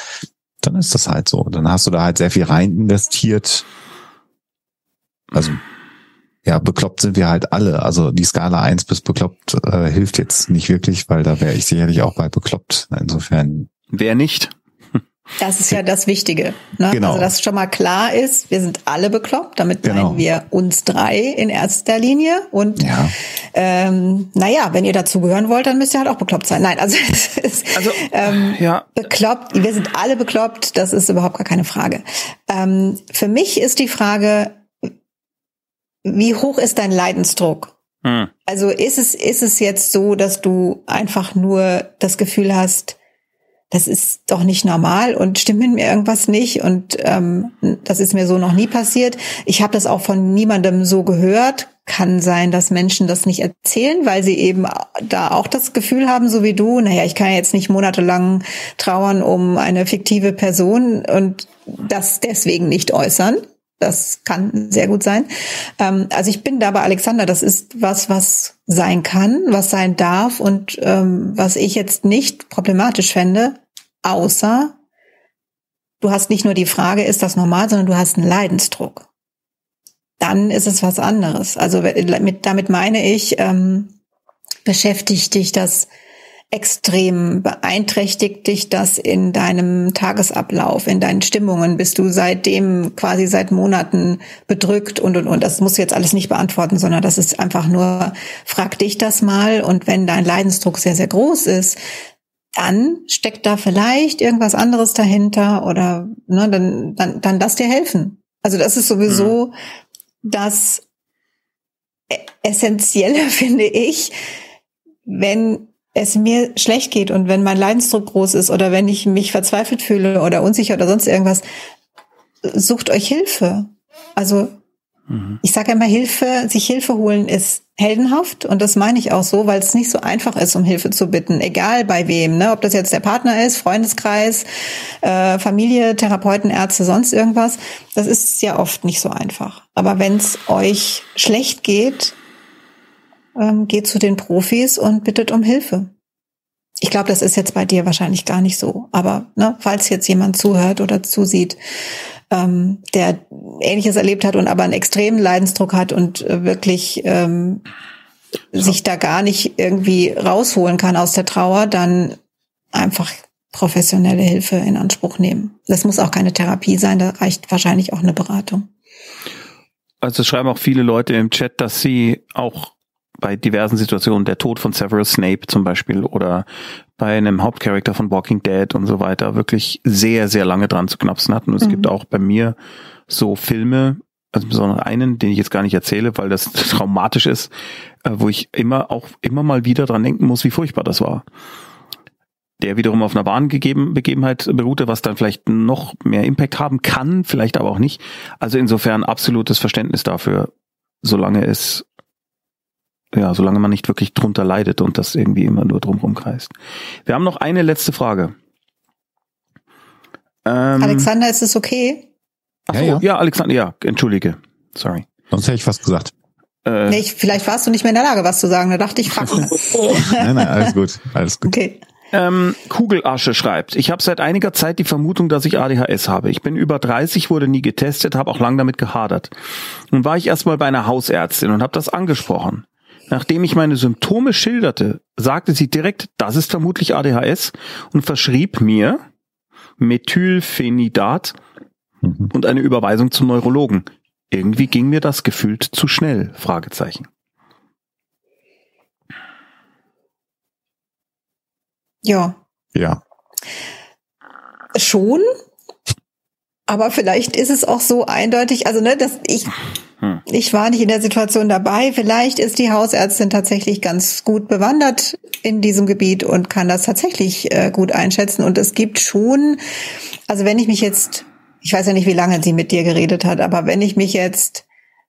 dann 0.60 0.76
ist 0.76 0.94
das 0.94 1.08
halt 1.08 1.28
so. 1.28 1.42
Dann 1.44 1.68
hast 1.68 1.86
du 1.86 1.90
da 1.90 2.02
halt 2.02 2.18
sehr 2.18 2.30
viel 2.30 2.44
rein 2.44 2.72
investiert. 2.72 3.64
Also 5.32 5.50
ja, 6.46 6.60
bekloppt 6.60 7.00
sind 7.00 7.16
wir 7.16 7.28
halt 7.28 7.52
alle. 7.52 7.82
Also 7.82 8.12
die 8.12 8.24
Skala 8.24 8.62
eins 8.62 8.84
bis 8.84 9.00
bekloppt 9.00 9.56
äh, 9.66 9.90
hilft 9.90 10.18
jetzt 10.18 10.48
nicht 10.48 10.68
wirklich, 10.68 11.08
weil 11.08 11.24
da 11.24 11.40
wäre 11.40 11.54
ich 11.54 11.66
sicherlich 11.66 12.02
auch 12.02 12.14
bei 12.14 12.28
bekloppt. 12.28 12.88
Insofern. 12.98 13.68
Wer 13.90 14.14
nicht? 14.14 14.50
Das 15.40 15.58
ist 15.58 15.72
ja 15.72 15.82
das 15.82 16.06
Wichtige. 16.06 16.54
Ne? 16.78 16.90
Genau. 16.92 17.08
Also, 17.08 17.20
dass 17.20 17.42
schon 17.42 17.54
mal 17.56 17.66
klar 17.66 18.14
ist, 18.14 18.50
wir 18.50 18.60
sind 18.60 18.80
alle 18.84 19.10
bekloppt. 19.10 19.58
Damit 19.58 19.82
genau. 19.82 20.10
meinen 20.10 20.18
wir 20.18 20.44
uns 20.50 20.84
drei 20.84 21.18
in 21.18 21.48
erster 21.48 21.98
Linie. 21.98 22.42
Und 22.52 22.82
ja. 22.82 23.08
ähm, 23.54 24.30
naja, 24.34 24.68
wenn 24.72 24.84
ihr 24.84 24.92
dazu 24.92 25.20
gehören 25.20 25.48
wollt, 25.48 25.66
dann 25.66 25.78
müsst 25.78 25.94
ihr 25.94 25.98
halt 25.98 26.08
auch 26.08 26.16
bekloppt 26.16 26.46
sein. 26.46 26.62
Nein, 26.62 26.78
also, 26.78 26.96
es 27.10 27.38
ist, 27.38 27.76
also 27.76 27.90
ähm, 28.12 28.54
ja. 28.60 28.84
bekloppt. 28.94 29.60
Wir 29.60 29.74
sind 29.74 29.90
alle 29.96 30.16
bekloppt. 30.16 30.76
Das 30.76 30.92
ist 30.92 31.08
überhaupt 31.08 31.38
gar 31.38 31.44
keine 31.44 31.64
Frage. 31.64 32.04
Ähm, 32.48 32.98
für 33.12 33.26
mich 33.26 33.60
ist 33.60 33.80
die 33.80 33.88
Frage, 33.88 34.52
wie 36.14 36.34
hoch 36.34 36.58
ist 36.58 36.78
dein 36.78 36.90
Leidensdruck? 36.90 37.76
Hm. 38.04 38.28
Also 38.44 38.70
ist 38.70 38.98
es, 38.98 39.14
ist 39.14 39.42
es 39.42 39.58
jetzt 39.58 39.92
so, 39.92 40.14
dass 40.14 40.40
du 40.40 40.82
einfach 40.86 41.34
nur 41.34 41.90
das 41.98 42.18
Gefühl 42.18 42.54
hast, 42.54 42.96
das 43.70 43.88
ist 43.88 44.20
doch 44.28 44.44
nicht 44.44 44.64
normal 44.64 45.16
und 45.16 45.40
stimmt 45.40 45.58
mit 45.58 45.72
mir 45.72 45.86
irgendwas 45.86 46.28
nicht 46.28 46.62
und 46.62 46.96
ähm, 47.00 47.50
das 47.82 47.98
ist 47.98 48.14
mir 48.14 48.28
so 48.28 48.38
noch 48.38 48.52
nie 48.52 48.68
passiert. 48.68 49.16
Ich 49.44 49.60
habe 49.60 49.72
das 49.72 49.86
auch 49.86 50.00
von 50.00 50.34
niemandem 50.34 50.84
so 50.84 51.02
gehört. 51.02 51.68
Kann 51.84 52.20
sein, 52.20 52.50
dass 52.50 52.70
Menschen 52.70 53.06
das 53.06 53.26
nicht 53.26 53.40
erzählen, 53.40 54.06
weil 54.06 54.22
sie 54.22 54.38
eben 54.38 54.66
da 55.02 55.30
auch 55.30 55.46
das 55.46 55.72
Gefühl 55.72 56.08
haben, 56.08 56.28
so 56.28 56.42
wie 56.42 56.54
du, 56.54 56.80
naja, 56.80 57.04
ich 57.04 57.14
kann 57.14 57.32
jetzt 57.32 57.54
nicht 57.54 57.68
monatelang 57.68 58.42
trauern 58.76 59.22
um 59.22 59.56
eine 59.56 59.86
fiktive 59.86 60.32
Person 60.32 61.04
und 61.04 61.48
das 61.66 62.20
deswegen 62.20 62.68
nicht 62.68 62.92
äußern. 62.92 63.36
Das 63.78 64.20
kann 64.24 64.70
sehr 64.70 64.88
gut 64.88 65.02
sein. 65.02 65.26
Ähm, 65.78 66.08
also 66.10 66.30
ich 66.30 66.42
bin 66.42 66.60
da 66.60 66.70
bei 66.70 66.82
Alexander. 66.82 67.26
Das 67.26 67.42
ist 67.42 67.80
was, 67.80 68.08
was 68.08 68.54
sein 68.66 69.02
kann, 69.02 69.42
was 69.48 69.70
sein 69.70 69.96
darf 69.96 70.40
und 70.40 70.78
ähm, 70.80 71.32
was 71.34 71.56
ich 71.56 71.74
jetzt 71.74 72.04
nicht 72.04 72.48
problematisch 72.48 73.12
fände, 73.12 73.54
außer 74.02 74.74
du 76.00 76.10
hast 76.10 76.30
nicht 76.30 76.44
nur 76.44 76.54
die 76.54 76.66
Frage, 76.66 77.04
ist 77.04 77.22
das 77.22 77.36
normal, 77.36 77.68
sondern 77.68 77.86
du 77.86 77.96
hast 77.96 78.16
einen 78.16 78.26
Leidensdruck. 78.26 79.08
Dann 80.18 80.50
ist 80.50 80.66
es 80.66 80.82
was 80.82 80.98
anderes. 80.98 81.58
Also 81.58 81.82
mit, 81.82 82.46
damit 82.46 82.70
meine 82.70 83.04
ich, 83.12 83.38
ähm, 83.38 84.00
beschäftigt 84.64 85.34
dich 85.34 85.52
das 85.52 85.88
extrem 86.50 87.42
beeinträchtigt 87.42 88.46
dich 88.46 88.68
das 88.68 88.98
in 88.98 89.32
deinem 89.32 89.94
Tagesablauf, 89.94 90.86
in 90.86 91.00
deinen 91.00 91.22
Stimmungen? 91.22 91.76
Bist 91.76 91.98
du 91.98 92.08
seitdem 92.08 92.94
quasi 92.94 93.26
seit 93.26 93.50
Monaten 93.50 94.20
bedrückt 94.46 95.00
und 95.00 95.16
und 95.16 95.26
und? 95.26 95.42
Das 95.42 95.60
muss 95.60 95.76
jetzt 95.76 95.92
alles 95.92 96.12
nicht 96.12 96.28
beantworten, 96.28 96.78
sondern 96.78 97.02
das 97.02 97.18
ist 97.18 97.40
einfach 97.40 97.66
nur, 97.66 98.12
frag 98.44 98.78
dich 98.78 98.96
das 98.96 99.22
mal 99.22 99.62
und 99.62 99.86
wenn 99.86 100.06
dein 100.06 100.24
Leidensdruck 100.24 100.78
sehr, 100.78 100.94
sehr 100.94 101.08
groß 101.08 101.46
ist, 101.46 101.78
dann 102.54 103.00
steckt 103.06 103.44
da 103.44 103.56
vielleicht 103.56 104.20
irgendwas 104.20 104.54
anderes 104.54 104.94
dahinter 104.94 105.66
oder 105.66 106.08
ne, 106.26 106.48
dann, 106.48 106.94
dann, 106.94 107.20
dann 107.20 107.38
lass 107.40 107.56
dir 107.56 107.66
helfen. 107.66 108.22
Also 108.42 108.56
das 108.56 108.76
ist 108.76 108.88
sowieso 108.88 109.48
mhm. 109.48 109.52
das 110.22 110.88
Essentielle, 112.42 113.18
finde 113.28 113.64
ich, 113.64 114.12
wenn 115.04 115.68
es 115.96 116.14
mir 116.14 116.52
schlecht 116.56 116.90
geht 116.90 117.10
und 117.10 117.26
wenn 117.26 117.42
mein 117.42 117.56
Leidensdruck 117.56 118.06
groß 118.06 118.34
ist 118.34 118.50
oder 118.50 118.70
wenn 118.70 118.86
ich 118.86 119.06
mich 119.06 119.32
verzweifelt 119.32 119.80
fühle 119.80 120.20
oder 120.20 120.42
unsicher 120.42 120.74
oder 120.74 120.86
sonst 120.86 121.06
irgendwas, 121.06 121.40
sucht 122.42 122.90
euch 122.90 123.08
Hilfe. 123.08 123.64
Also 124.14 124.48
mhm. 125.08 125.38
ich 125.42 125.52
sage 125.52 125.72
immer, 125.72 125.86
Hilfe, 125.86 126.48
sich 126.48 126.66
Hilfe 126.66 126.94
holen 126.94 127.28
ist 127.28 127.62
heldenhaft 127.78 128.44
und 128.44 128.60
das 128.60 128.76
meine 128.76 128.98
ich 128.98 129.12
auch 129.12 129.22
so, 129.22 129.46
weil 129.46 129.58
es 129.58 129.74
nicht 129.74 129.90
so 129.90 130.00
einfach 130.00 130.36
ist, 130.36 130.54
um 130.54 130.64
Hilfe 130.64 130.90
zu 130.90 131.06
bitten, 131.06 131.40
egal 131.40 131.86
bei 131.86 132.08
wem, 132.08 132.36
ne? 132.36 132.52
ob 132.52 132.60
das 132.60 132.74
jetzt 132.74 132.92
der 132.92 133.00
Partner 133.00 133.44
ist, 133.44 133.56
Freundeskreis, 133.56 134.44
äh, 135.00 135.38
Familie, 135.38 135.96
Therapeuten, 135.96 136.50
Ärzte, 136.50 136.84
sonst 136.84 137.14
irgendwas. 137.14 137.56
Das 137.94 138.06
ist 138.06 138.42
ja 138.42 138.58
oft 138.58 138.84
nicht 138.84 139.00
so 139.00 139.08
einfach. 139.08 139.62
Aber 139.74 139.98
wenn 139.98 140.16
es 140.16 140.38
euch 140.48 141.02
schlecht 141.16 141.62
geht, 141.62 142.14
ähm, 143.40 143.68
geht 143.68 143.86
zu 143.86 143.98
den 143.98 144.16
Profis 144.16 144.78
und 144.78 145.04
bittet 145.04 145.30
um 145.30 145.42
Hilfe. 145.42 145.90
Ich 146.80 146.90
glaube, 146.90 147.08
das 147.08 147.22
ist 147.22 147.36
jetzt 147.36 147.54
bei 147.54 147.64
dir 147.64 147.86
wahrscheinlich 147.86 148.24
gar 148.24 148.40
nicht 148.40 148.58
so. 148.58 148.88
Aber 148.92 149.26
ne, 149.34 149.56
falls 149.60 149.88
jetzt 149.88 150.08
jemand 150.08 150.36
zuhört 150.36 150.80
oder 150.80 151.02
zusieht, 151.02 151.56
ähm, 152.30 152.82
der 152.92 153.18
Ähnliches 153.60 153.96
erlebt 153.96 154.24
hat 154.24 154.36
und 154.36 154.48
aber 154.48 154.64
einen 154.64 154.72
extremen 154.72 155.18
Leidensdruck 155.18 155.72
hat 155.72 155.92
und 155.92 156.22
äh, 156.22 156.44
wirklich 156.44 157.02
ähm, 157.04 157.62
sich 158.52 158.82
da 158.82 158.96
gar 158.96 159.22
nicht 159.22 159.58
irgendwie 159.58 160.10
rausholen 160.10 160.76
kann 160.76 160.96
aus 160.96 161.12
der 161.12 161.24
Trauer, 161.24 161.66
dann 161.66 162.16
einfach 162.72 163.10
professionelle 163.52 164.22
Hilfe 164.22 164.56
in 164.56 164.76
Anspruch 164.76 165.18
nehmen. 165.18 165.58
Das 165.66 165.84
muss 165.84 165.98
auch 165.98 166.10
keine 166.10 166.32
Therapie 166.32 166.76
sein, 166.76 166.98
da 166.98 167.10
reicht 167.10 167.50
wahrscheinlich 167.50 167.92
auch 167.92 168.00
eine 168.00 168.12
Beratung. 168.12 168.68
Also 170.00 170.24
schreiben 170.24 170.48
auch 170.48 170.58
viele 170.58 170.82
Leute 170.82 171.14
im 171.14 171.30
Chat, 171.30 171.60
dass 171.60 171.80
sie 171.80 172.24
auch 172.34 172.75
bei 173.20 173.36
diversen 173.36 173.76
Situationen, 173.76 174.24
der 174.24 174.38
Tod 174.38 174.58
von 174.58 174.72
Severus 174.72 175.12
Snape 175.12 175.46
zum 175.46 175.64
Beispiel 175.64 176.04
oder 176.04 176.44
bei 176.96 177.16
einem 177.16 177.42
Hauptcharakter 177.42 177.94
von 177.94 178.10
Walking 178.10 178.42
Dead 178.42 178.74
und 178.74 178.86
so 178.86 179.00
weiter, 179.00 179.34
wirklich 179.34 179.80
sehr, 179.84 180.28
sehr 180.28 180.44
lange 180.44 180.68
dran 180.68 180.88
zu 180.88 180.98
knapsen 180.98 181.34
hatten. 181.34 181.50
Und 181.50 181.56
es 181.56 181.66
mhm. 181.66 181.70
gibt 181.70 181.86
auch 181.86 182.04
bei 182.04 182.18
mir 182.18 182.56
so 183.06 183.36
Filme, 183.36 183.96
also 184.32 184.48
besonders 184.48 184.80
einen, 184.80 185.18
den 185.18 185.30
ich 185.30 185.38
jetzt 185.38 185.50
gar 185.50 185.62
nicht 185.62 185.74
erzähle, 185.74 186.16
weil 186.18 186.28
das 186.28 186.52
traumatisch 186.52 187.26
ist, 187.26 187.52
äh, 188.04 188.10
wo 188.14 188.28
ich 188.28 188.48
immer 188.52 188.90
auch 188.90 189.08
immer 189.20 189.42
mal 189.42 189.64
wieder 189.64 189.86
dran 189.86 190.02
denken 190.02 190.26
muss, 190.26 190.44
wie 190.44 190.50
furchtbar 190.50 190.84
das 190.84 191.00
war. 191.00 191.24
Der 192.62 192.78
wiederum 192.78 193.02
auf 193.02 193.14
einer 193.14 193.26
wahren 193.26 193.48
gegeben, 193.48 193.92
Begebenheit 193.92 194.48
beruhte, 194.50 194.88
was 194.88 195.02
dann 195.02 195.16
vielleicht 195.16 195.46
noch 195.46 195.94
mehr 196.04 196.24
Impact 196.24 196.58
haben 196.58 196.80
kann, 196.80 197.24
vielleicht 197.24 197.58
aber 197.58 197.70
auch 197.70 197.78
nicht. 197.78 198.00
Also 198.38 198.58
insofern 198.58 199.04
absolutes 199.04 199.58
Verständnis 199.58 200.04
dafür, 200.04 200.54
solange 201.02 201.44
es 201.44 201.86
ja, 203.16 203.34
solange 203.34 203.58
man 203.58 203.70
nicht 203.70 203.88
wirklich 203.88 204.14
drunter 204.14 204.44
leidet 204.44 204.80
und 204.80 204.98
das 204.98 205.14
irgendwie 205.14 205.44
immer 205.44 205.64
nur 205.64 205.80
drumherum 205.80 206.14
kreist. 206.14 206.50
Wir 207.04 207.14
haben 207.14 207.24
noch 207.24 207.36
eine 207.36 207.62
letzte 207.62 207.92
Frage. 207.92 208.34
Ähm, 210.44 210.82
Alexander, 210.82 211.28
ist 211.28 211.42
es 211.42 211.56
okay? 211.56 212.08
Ach 212.68 212.74
Ja, 212.74 212.80
so, 212.80 212.86
ja. 212.86 212.98
ja. 213.00 213.18
Alexander, 213.18 213.54
ja, 213.54 213.74
entschuldige. 213.82 214.36
Sorry. 214.74 215.06
Sonst 215.30 215.46
hätte 215.48 215.56
ich 215.56 215.66
was 215.66 215.80
gesagt. 215.80 216.12
Äh, 216.64 216.90
Nee, 216.90 216.98
ich, 216.98 217.14
vielleicht 217.14 217.46
warst 217.46 217.66
du 217.66 217.70
nicht 217.70 217.84
mehr 217.84 217.90
in 217.90 217.96
der 217.96 218.04
Lage, 218.04 218.24
was 218.24 218.40
zu 218.40 218.46
sagen. 218.46 218.70
Da 218.70 218.78
dachte 218.78 219.00
ich, 219.00 219.10
frag 219.10 219.32
mal. 219.32 219.48
Nein, 220.12 220.34
nein, 220.34 220.48
alles 220.48 220.74
gut. 220.74 220.98
Alles 221.14 221.40
gut. 221.40 221.48
Okay. 221.56 221.80
Ähm, 222.12 222.54
Kugelasche 222.68 223.34
schreibt, 223.34 223.74
ich 223.74 223.90
habe 223.90 224.00
seit 224.00 224.20
einiger 224.20 224.52
Zeit 224.52 224.78
die 224.78 224.84
Vermutung, 224.84 225.28
dass 225.28 225.44
ich 225.44 225.58
ADHS 225.58 226.08
habe. 226.08 226.30
Ich 226.30 226.40
bin 226.40 226.56
über 226.56 226.78
30, 226.78 227.30
wurde 227.30 227.48
nie 227.48 227.62
getestet, 227.62 228.14
habe 228.14 228.30
auch 228.30 228.38
lang 228.38 228.56
damit 228.56 228.78
gehadert. 228.78 229.30
Nun 229.90 230.04
war 230.04 230.16
ich 230.16 230.28
erstmal 230.28 230.56
bei 230.56 230.66
einer 230.66 230.86
Hausärztin 230.86 231.50
und 231.50 231.62
habe 231.62 231.72
das 231.72 231.88
angesprochen. 231.88 232.64
Nachdem 233.08 233.44
ich 233.44 233.54
meine 233.54 233.76
Symptome 233.76 234.32
schilderte, 234.32 235.00
sagte 235.16 235.52
sie 235.52 235.68
direkt, 235.70 236.08
das 236.16 236.36
ist 236.36 236.50
vermutlich 236.50 236.94
ADHS 236.94 237.52
und 237.92 238.02
verschrieb 238.04 238.60
mir 238.60 238.98
Methylphenidat 239.78 241.34
Mhm. 242.02 242.28
und 242.34 242.44
eine 242.46 242.60
Überweisung 242.60 243.10
zum 243.10 243.28
Neurologen. 243.28 243.84
Irgendwie 244.30 244.66
ging 244.66 244.88
mir 244.88 245.00
das 245.00 245.22
gefühlt 245.22 245.62
zu 245.62 245.88
schnell, 245.88 246.32
Fragezeichen. 246.34 247.08
Ja, 252.02 252.34
Ja. 252.74 253.02
schon. 254.76 255.20
Aber 256.66 256.90
vielleicht 256.90 257.36
ist 257.36 257.50
es 257.50 257.64
auch 257.64 257.80
so 257.80 258.06
eindeutig, 258.06 258.66
also 258.66 258.80
ne, 258.80 258.96
dass 258.96 259.18
ich 259.26 259.46
Hm. 259.98 260.20
ich 260.26 260.52
war 260.52 260.68
nicht 260.68 260.82
in 260.82 260.88
der 260.88 261.00
Situation 261.00 261.48
dabei. 261.48 261.92
Vielleicht 261.92 262.38
ist 262.38 262.58
die 262.58 262.70
Hausärztin 262.70 263.30
tatsächlich 263.30 263.80
ganz 263.80 264.24
gut 264.24 264.46
bewandert 264.46 265.18
in 265.42 265.62
diesem 265.62 265.86
Gebiet 265.86 266.22
und 266.22 266.50
kann 266.50 266.68
das 266.68 266.82
tatsächlich 266.82 267.54
äh, 267.54 267.70
gut 267.70 267.92
einschätzen. 267.92 268.42
Und 268.42 268.58
es 268.58 268.74
gibt 268.74 268.98
schon, 268.98 269.58
also 270.26 270.44
wenn 270.44 270.58
ich 270.58 270.66
mich 270.66 270.80
jetzt, 270.80 271.24
ich 271.62 271.72
weiß 271.72 271.86
ja 271.86 271.92
nicht, 271.94 272.06
wie 272.06 272.12
lange 272.12 272.42
sie 272.42 272.52
mit 272.52 272.72
dir 272.72 272.84
geredet 272.84 273.24
hat, 273.24 273.40
aber 273.40 273.64
wenn 273.64 273.80
ich 273.80 273.96
mich 273.96 274.12
jetzt 274.12 274.66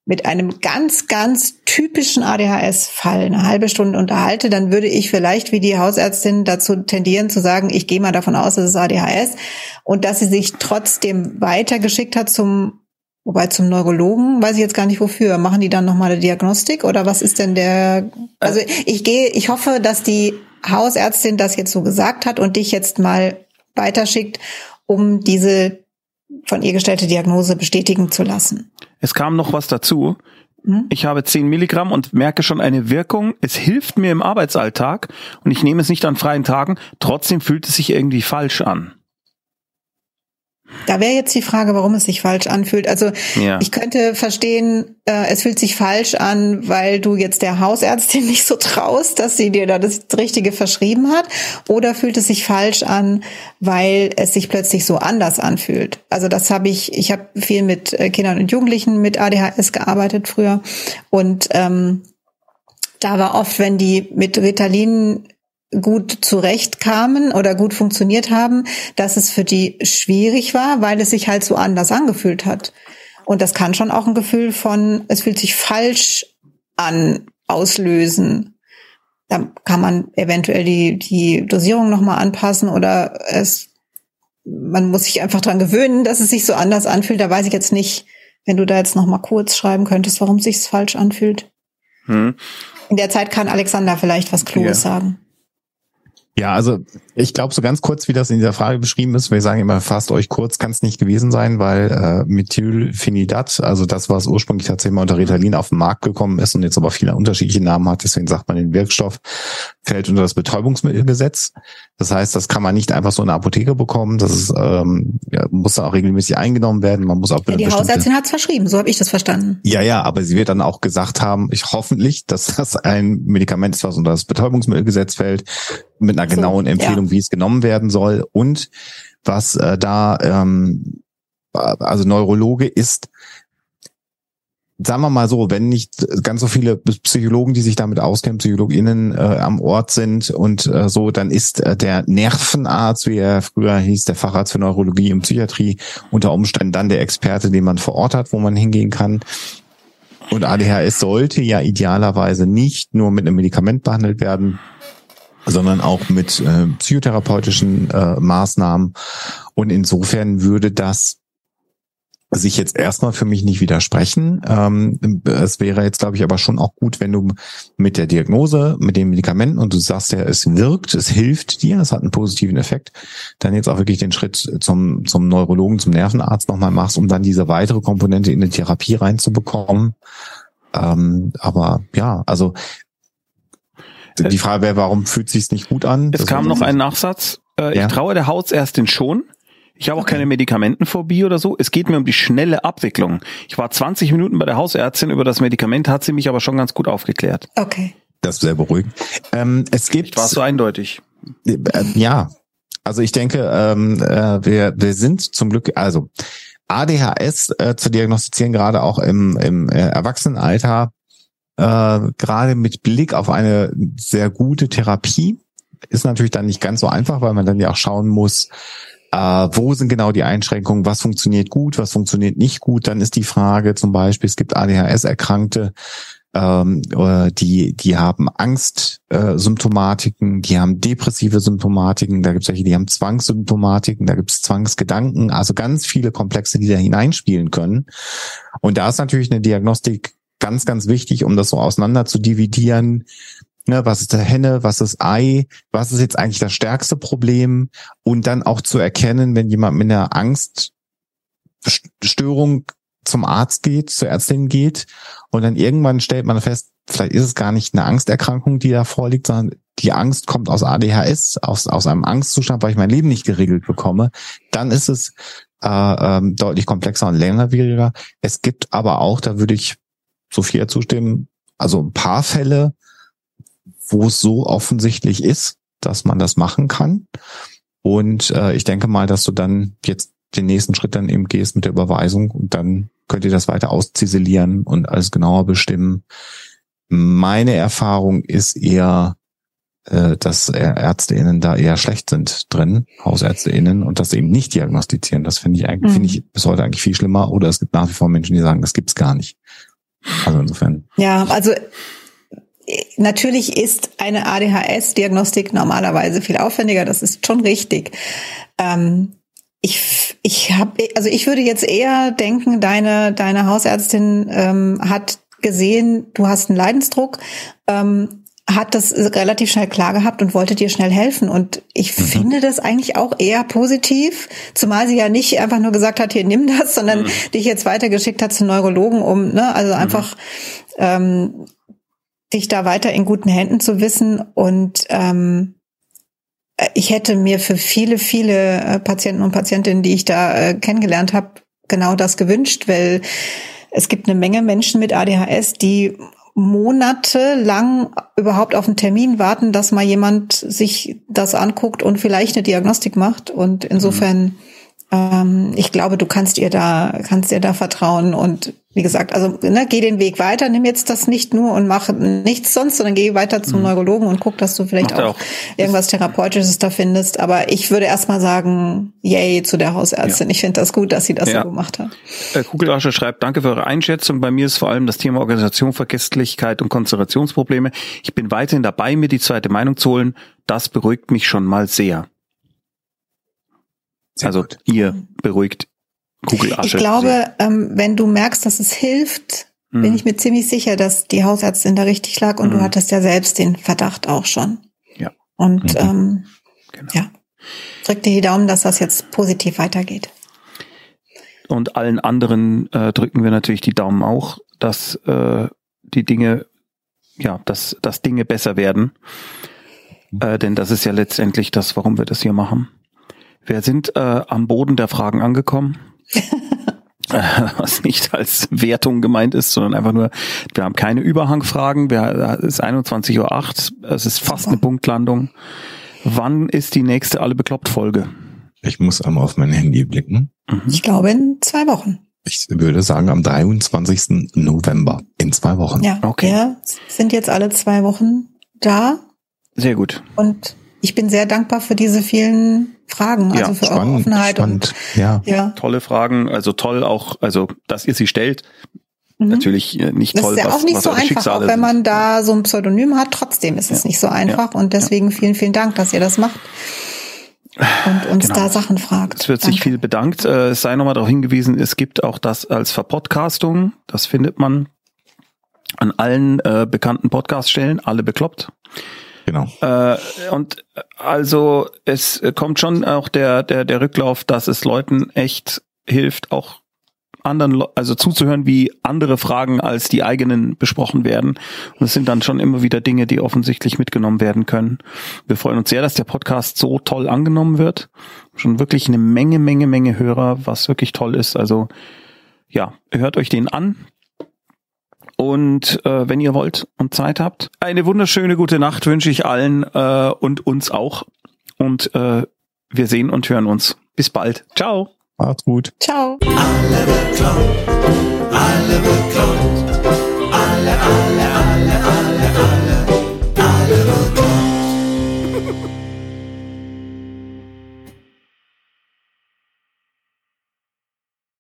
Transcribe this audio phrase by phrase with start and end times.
[0.08, 5.60] mit einem ganz, ganz typischen ADHS-Fall eine halbe Stunde unterhalte, dann würde ich vielleicht wie
[5.60, 9.36] die Hausärztin dazu tendieren zu sagen, ich gehe mal davon aus, es ist ADHS
[9.84, 12.80] und dass sie sich trotzdem weitergeschickt hat zum,
[13.28, 15.38] wobei zum Neurologen, weiß ich jetzt gar nicht wofür.
[15.38, 18.10] Machen die dann nochmal eine Diagnostik oder was ist denn der,
[18.40, 20.34] also ich gehe, ich hoffe, dass die
[20.68, 24.40] Hausärztin das jetzt so gesagt hat und dich jetzt mal weiterschickt,
[24.86, 25.80] um diese
[26.46, 28.72] von ihr gestellte Diagnose bestätigen zu lassen.
[29.02, 30.16] Es kam noch was dazu.
[30.64, 30.86] Hm?
[30.90, 33.34] Ich habe 10 Milligramm und merke schon eine Wirkung.
[33.42, 35.10] Es hilft mir im Arbeitsalltag
[35.44, 36.78] und ich nehme es nicht an freien Tagen.
[37.00, 38.94] Trotzdem fühlt es sich irgendwie falsch an.
[40.86, 42.88] Da wäre jetzt die Frage, warum es sich falsch anfühlt.
[42.88, 43.60] Also Ja.
[43.62, 48.46] ich könnte verstehen, äh, es fühlt sich falsch an, weil du jetzt der Hausärztin nicht
[48.46, 51.26] so traust, dass sie dir da das Richtige verschrieben hat.
[51.68, 53.24] Oder fühlt es sich falsch an,
[53.60, 56.00] weil es sich plötzlich so anders anfühlt.
[56.10, 60.28] Also das habe ich, ich habe viel mit äh, Kindern und Jugendlichen mit ADHS gearbeitet
[60.28, 60.62] früher.
[61.10, 62.04] Und ähm,
[63.00, 65.28] da war oft, wenn die mit Ritalin
[65.82, 68.64] gut zurechtkamen oder gut funktioniert haben,
[68.96, 72.72] dass es für die schwierig war, weil es sich halt so anders angefühlt hat.
[73.26, 76.26] Und das kann schon auch ein Gefühl von, es fühlt sich falsch
[76.78, 78.58] an, auslösen.
[79.28, 83.68] Da kann man eventuell die, die Dosierung nochmal anpassen oder es,
[84.46, 87.20] man muss sich einfach dran gewöhnen, dass es sich so anders anfühlt.
[87.20, 88.06] Da weiß ich jetzt nicht,
[88.46, 91.52] wenn du da jetzt nochmal kurz schreiben könntest, warum es sich falsch anfühlt.
[92.06, 92.36] Hm.
[92.88, 94.92] In der Zeit kann Alexander vielleicht was Kluges Ja.
[94.92, 95.20] sagen.
[96.38, 96.80] Ja, also
[97.20, 99.82] ich glaube so ganz kurz, wie das in dieser Frage beschrieben ist, wir sagen immer,
[99.82, 104.68] fasst euch kurz, kann es nicht gewesen sein, weil äh, Methylphenidat, also das, was ursprünglich
[104.68, 107.90] tatsächlich mal unter Ritalin auf den Markt gekommen ist und jetzt aber viele unterschiedliche Namen
[107.90, 109.20] hat, deswegen sagt man den Wirkstoff,
[109.84, 111.54] fällt unter das Betäubungsmittelgesetz.
[111.98, 115.20] Das heißt, das kann man nicht einfach so in der Apotheke bekommen, das ist, ähm,
[115.32, 118.68] ja, muss auch regelmäßig eingenommen werden, man muss auch Ja, die Hausärztin hat es verschrieben,
[118.68, 119.60] so habe ich das verstanden.
[119.64, 123.74] ja, ja, aber sie wird dann auch gesagt haben, ich hoffentlich, dass das ein Medikament
[123.74, 125.46] ist, was unter das Betäubungsmittelgesetz fällt,
[126.00, 127.07] mit einer So, genauen Empfehlung, ja.
[127.12, 128.26] Wie es genommen werden soll.
[128.32, 128.70] Und
[129.24, 131.02] was äh, da, ähm,
[131.54, 133.10] also Neurologe ist,
[134.80, 139.16] sagen wir mal so, wenn nicht ganz so viele Psychologen, die sich damit auskennen, PsychologInnen
[139.16, 143.78] äh, am Ort sind und äh, so, dann ist äh, der Nervenarzt, wie er früher
[143.78, 145.78] hieß, der Facharzt für Neurologie und Psychiatrie,
[146.12, 149.20] unter Umständen dann der Experte, den man vor Ort hat, wo man hingehen kann.
[150.30, 154.60] Und ADHS sollte ja idealerweise nicht nur mit einem Medikament behandelt werden,
[155.48, 158.94] sondern auch mit äh, psychotherapeutischen äh, Maßnahmen.
[159.56, 161.18] Und insofern würde das
[162.30, 164.42] sich jetzt erstmal für mich nicht widersprechen.
[164.46, 167.30] Ähm, es wäre jetzt, glaube ich, aber schon auch gut, wenn du
[167.78, 171.80] mit der Diagnose, mit den Medikamenten und du sagst ja, es wirkt, es hilft dir,
[171.80, 172.92] es hat einen positiven Effekt,
[173.40, 177.24] dann jetzt auch wirklich den Schritt zum, zum Neurologen, zum Nervenarzt nochmal machst, um dann
[177.24, 179.96] diese weitere Komponente in die Therapie reinzubekommen.
[180.74, 182.54] Ähm, aber ja, also
[184.20, 186.12] die Frage wäre, warum fühlt sich's nicht gut an?
[186.14, 187.40] Es Das kam noch ein Nachsatz.
[187.60, 187.88] Äh, Ja.
[187.88, 189.24] Ich traue der Hausärztin schon.
[189.76, 191.56] Ich habe auch keine Medikamentenphobie oder so.
[191.60, 193.20] Es geht mir um die schnelle Abwicklung.
[193.48, 195.12] Ich war 20 Minuten bei der Hausärztin.
[195.12, 197.48] Über das Medikament hat sie mich aber schon ganz gut aufgeklärt.
[197.56, 197.94] Okay.
[198.22, 198.94] Das ist sehr beruhigend.
[199.34, 201.02] Ähm, es gibt War so eindeutig.
[201.46, 201.58] Äh,
[201.94, 202.30] ja,
[202.84, 206.10] also ich denke, ähm, äh, wir, wir sind zum Glück, also
[206.68, 210.92] ADHS äh, zu diagnostizieren, gerade auch im, im äh, Erwachsenenalter,
[211.58, 215.40] äh, gerade mit Blick auf eine sehr gute Therapie,
[215.90, 218.50] ist natürlich dann nicht ganz so einfach, weil man dann ja auch schauen muss,
[219.12, 222.88] äh, wo sind genau die Einschränkungen, was funktioniert gut, was funktioniert nicht gut.
[222.88, 225.74] Dann ist die Frage zum Beispiel, es gibt ADHS-Erkrankte,
[226.34, 232.64] ähm, äh, die, die haben Angstsymptomatiken, äh, die haben depressive Symptomatiken, da gibt es welche,
[232.64, 237.86] die haben Zwangssymptomatiken, da gibt es Zwangsgedanken, also ganz viele Komplexe, die da hineinspielen können.
[238.62, 243.06] Und da ist natürlich eine Diagnostik ganz, ganz wichtig, um das so auseinander zu dividieren.
[243.66, 247.70] Ne, was ist der Henne, was ist Ei, was ist jetzt eigentlich das stärkste Problem
[248.04, 252.64] und dann auch zu erkennen, wenn jemand mit einer Angststörung
[253.04, 254.86] zum Arzt geht, zur Ärztin geht
[255.32, 258.86] und dann irgendwann stellt man fest, vielleicht ist es gar nicht eine Angsterkrankung, die da
[258.86, 263.10] vorliegt, sondern die Angst kommt aus ADHS, aus, aus einem Angstzustand, weil ich mein Leben
[263.10, 264.12] nicht geregelt bekomme,
[264.52, 265.14] dann ist es
[265.62, 267.94] äh, ähm, deutlich komplexer und längerwieriger.
[268.22, 269.76] Es gibt aber auch, da würde ich
[270.32, 272.74] Sophia zustimmen, also ein paar Fälle,
[273.88, 277.08] wo es so offensichtlich ist, dass man das machen kann.
[277.82, 281.56] Und äh, ich denke mal, dass du dann jetzt den nächsten Schritt dann eben gehst
[281.56, 286.04] mit der Überweisung und dann könnt ihr das weiter ausziselieren und alles genauer bestimmen.
[286.90, 289.16] Meine Erfahrung ist eher,
[289.86, 295.24] äh, dass ÄrzteInnen da eher schlecht sind drin, HausärzteInnen, und das eben nicht diagnostizieren.
[295.24, 295.94] Das finde ich eigentlich, mhm.
[295.94, 297.32] finde ich bis heute eigentlich viel schlimmer.
[297.32, 299.38] Oder es gibt nach wie vor Menschen, die sagen, das gibt's gar nicht.
[300.26, 300.86] Also insofern.
[300.98, 301.54] Ja, also
[302.98, 306.86] natürlich ist eine ADHS-Diagnostik normalerweise viel aufwendiger.
[306.86, 307.92] Das ist schon richtig.
[308.58, 309.14] Ähm,
[309.62, 316.08] ich, ich habe, also ich würde jetzt eher denken, deine, deine Hausärztin ähm, hat gesehen,
[316.14, 317.20] du hast einen Leidensdruck,
[317.68, 321.28] ähm, hat das relativ schnell klar gehabt und wollte dir schnell helfen.
[321.28, 322.04] Und ich mhm.
[322.04, 326.24] finde das eigentlich auch eher positiv, zumal sie ja nicht einfach nur gesagt hat, hier
[326.24, 327.10] nimm das, sondern mhm.
[327.34, 329.80] dich jetzt weitergeschickt hat zu Neurologen, um, ne, also mhm.
[329.80, 330.16] einfach
[330.78, 331.46] ähm,
[332.34, 334.22] dich da weiter in guten Händen zu wissen.
[334.34, 335.56] Und ähm,
[336.74, 341.12] ich hätte mir für viele, viele äh, Patienten und Patientinnen, die ich da äh, kennengelernt
[341.12, 341.32] habe,
[341.68, 343.02] genau das gewünscht, weil
[343.72, 345.98] es gibt eine Menge Menschen mit ADHS, die
[346.38, 352.44] monatelang überhaupt auf einen Termin warten, dass mal jemand sich das anguckt und vielleicht eine
[352.44, 353.30] Diagnostik macht.
[353.32, 354.36] Und insofern mhm
[354.92, 359.40] ähm, ich glaube, du kannst ihr da, kannst ihr da vertrauen und wie gesagt, also
[359.42, 362.94] ne, geh den Weg weiter, nimm jetzt das nicht nur und mach nichts sonst, sondern
[362.94, 363.66] geh weiter zum mhm.
[363.66, 365.20] Neurologen und guck, dass du vielleicht auch, auch,
[365.58, 367.20] irgendwas Therapeutisches da findest.
[367.20, 370.28] Aber ich würde erstmal sagen, yay zu der Hausärztin.
[370.28, 370.32] Ja.
[370.32, 371.42] Ich finde das gut, dass sie das ja.
[371.42, 371.90] so gemacht hat.
[372.36, 374.22] Äh, Kugelasche schreibt, danke für eure Einschätzung.
[374.22, 377.72] Bei mir ist vor allem das Thema Organisation, Vergesslichkeit und Konzentrationsprobleme.
[378.04, 380.16] Ich bin weiterhin dabei, mir die zweite Meinung zu holen.
[380.46, 382.06] Das beruhigt mich schon mal sehr.
[384.14, 384.60] Sehr also gut.
[384.66, 385.68] ihr beruhigt
[386.26, 386.68] Kugelasche.
[386.68, 389.82] Ich glaube, ähm, wenn du merkst, dass es hilft, mhm.
[389.84, 392.58] bin ich mir ziemlich sicher, dass die Hausärztin da richtig lag und mhm.
[392.58, 394.60] du hattest ja selbst den Verdacht auch schon.
[394.96, 395.12] Ja.
[395.36, 395.80] Und mhm.
[395.80, 396.26] ähm,
[396.72, 396.92] genau.
[396.94, 397.12] ja,
[397.86, 400.10] drück dir die Daumen, dass das jetzt positiv weitergeht.
[401.48, 405.48] Und allen anderen äh, drücken wir natürlich die Daumen auch, dass äh,
[405.84, 406.46] die Dinge,
[407.16, 408.92] ja, dass, dass Dinge besser werden.
[410.20, 412.70] Äh, denn das ist ja letztendlich das, warum wir das hier machen.
[413.48, 415.78] Wir sind äh, am Boden der Fragen angekommen.
[417.10, 420.10] was nicht als Wertung gemeint ist, sondern einfach nur,
[420.54, 421.90] wir haben keine Überhangfragen.
[421.90, 423.92] Wir, es ist 21.08 Uhr.
[423.92, 425.30] Es ist fast eine Punktlandung.
[426.04, 428.10] Wann ist die nächste Alle bekloppt Folge?
[428.62, 430.32] Ich muss einmal auf mein Handy blicken.
[430.50, 430.64] Mhm.
[430.68, 432.00] Ich glaube in zwei Wochen.
[432.26, 434.34] Ich würde sagen am 23.
[434.36, 435.02] November.
[435.18, 435.82] In zwei Wochen.
[435.84, 436.28] Ja, okay.
[436.28, 436.58] Wir
[436.90, 438.28] sind jetzt alle zwei Wochen
[438.60, 439.00] da.
[439.56, 440.04] Sehr gut.
[440.18, 444.38] Und ich bin sehr dankbar für diese vielen Fragen, also ja, für spannend, eure Offenheit.
[444.38, 445.22] Spannend, und, ja.
[445.26, 445.50] ja.
[445.52, 448.44] Tolle Fragen, also toll auch, also dass ihr sie stellt.
[449.18, 449.30] Mhm.
[449.30, 450.36] Natürlich äh, nicht toll.
[450.36, 452.96] Das ist ja auch nicht so einfach, Schicksale auch wenn man da so ein Pseudonym
[452.96, 453.12] hat.
[453.12, 453.88] Trotzdem ist es ja.
[453.88, 456.40] nicht so einfach und deswegen vielen, vielen Dank, dass ihr das macht
[457.58, 458.42] und uns genau.
[458.42, 459.22] da Sachen fragt.
[459.22, 459.54] Es wird Danke.
[459.54, 460.26] sich viel bedankt.
[460.26, 463.74] Äh, es sei nochmal darauf hingewiesen, es gibt auch das als Verpodcastung.
[463.88, 464.70] Das findet man
[465.78, 468.50] an allen äh, bekannten Podcaststellen, alle bekloppt.
[469.28, 469.46] Genau.
[469.60, 469.98] Äh,
[470.32, 470.64] und
[470.98, 476.62] also es kommt schon auch der, der, der Rücklauf, dass es Leuten echt hilft, auch
[477.24, 481.38] anderen, also zuzuhören, wie andere Fragen als die eigenen besprochen werden.
[481.78, 484.78] Und es sind dann schon immer wieder Dinge, die offensichtlich mitgenommen werden können.
[485.28, 487.90] Wir freuen uns sehr, dass der Podcast so toll angenommen wird.
[488.34, 491.36] Schon wirklich eine Menge, Menge, Menge Hörer, was wirklich toll ist.
[491.36, 491.68] Also
[492.48, 493.76] ja, hört euch den an.
[495.18, 499.64] Und äh, wenn ihr wollt und Zeit habt, eine wunderschöne gute Nacht wünsche ich allen
[499.64, 501.04] äh, und uns auch.
[501.58, 502.24] Und äh,
[502.70, 503.78] wir sehen und hören uns.
[503.96, 504.46] Bis bald.
[504.56, 504.90] Ciao.
[505.18, 505.74] Macht's gut.
[505.80, 506.20] Ciao.
[506.22, 508.80] Alle bekloppt, alle
[510.32, 511.37] alle, alle, alle.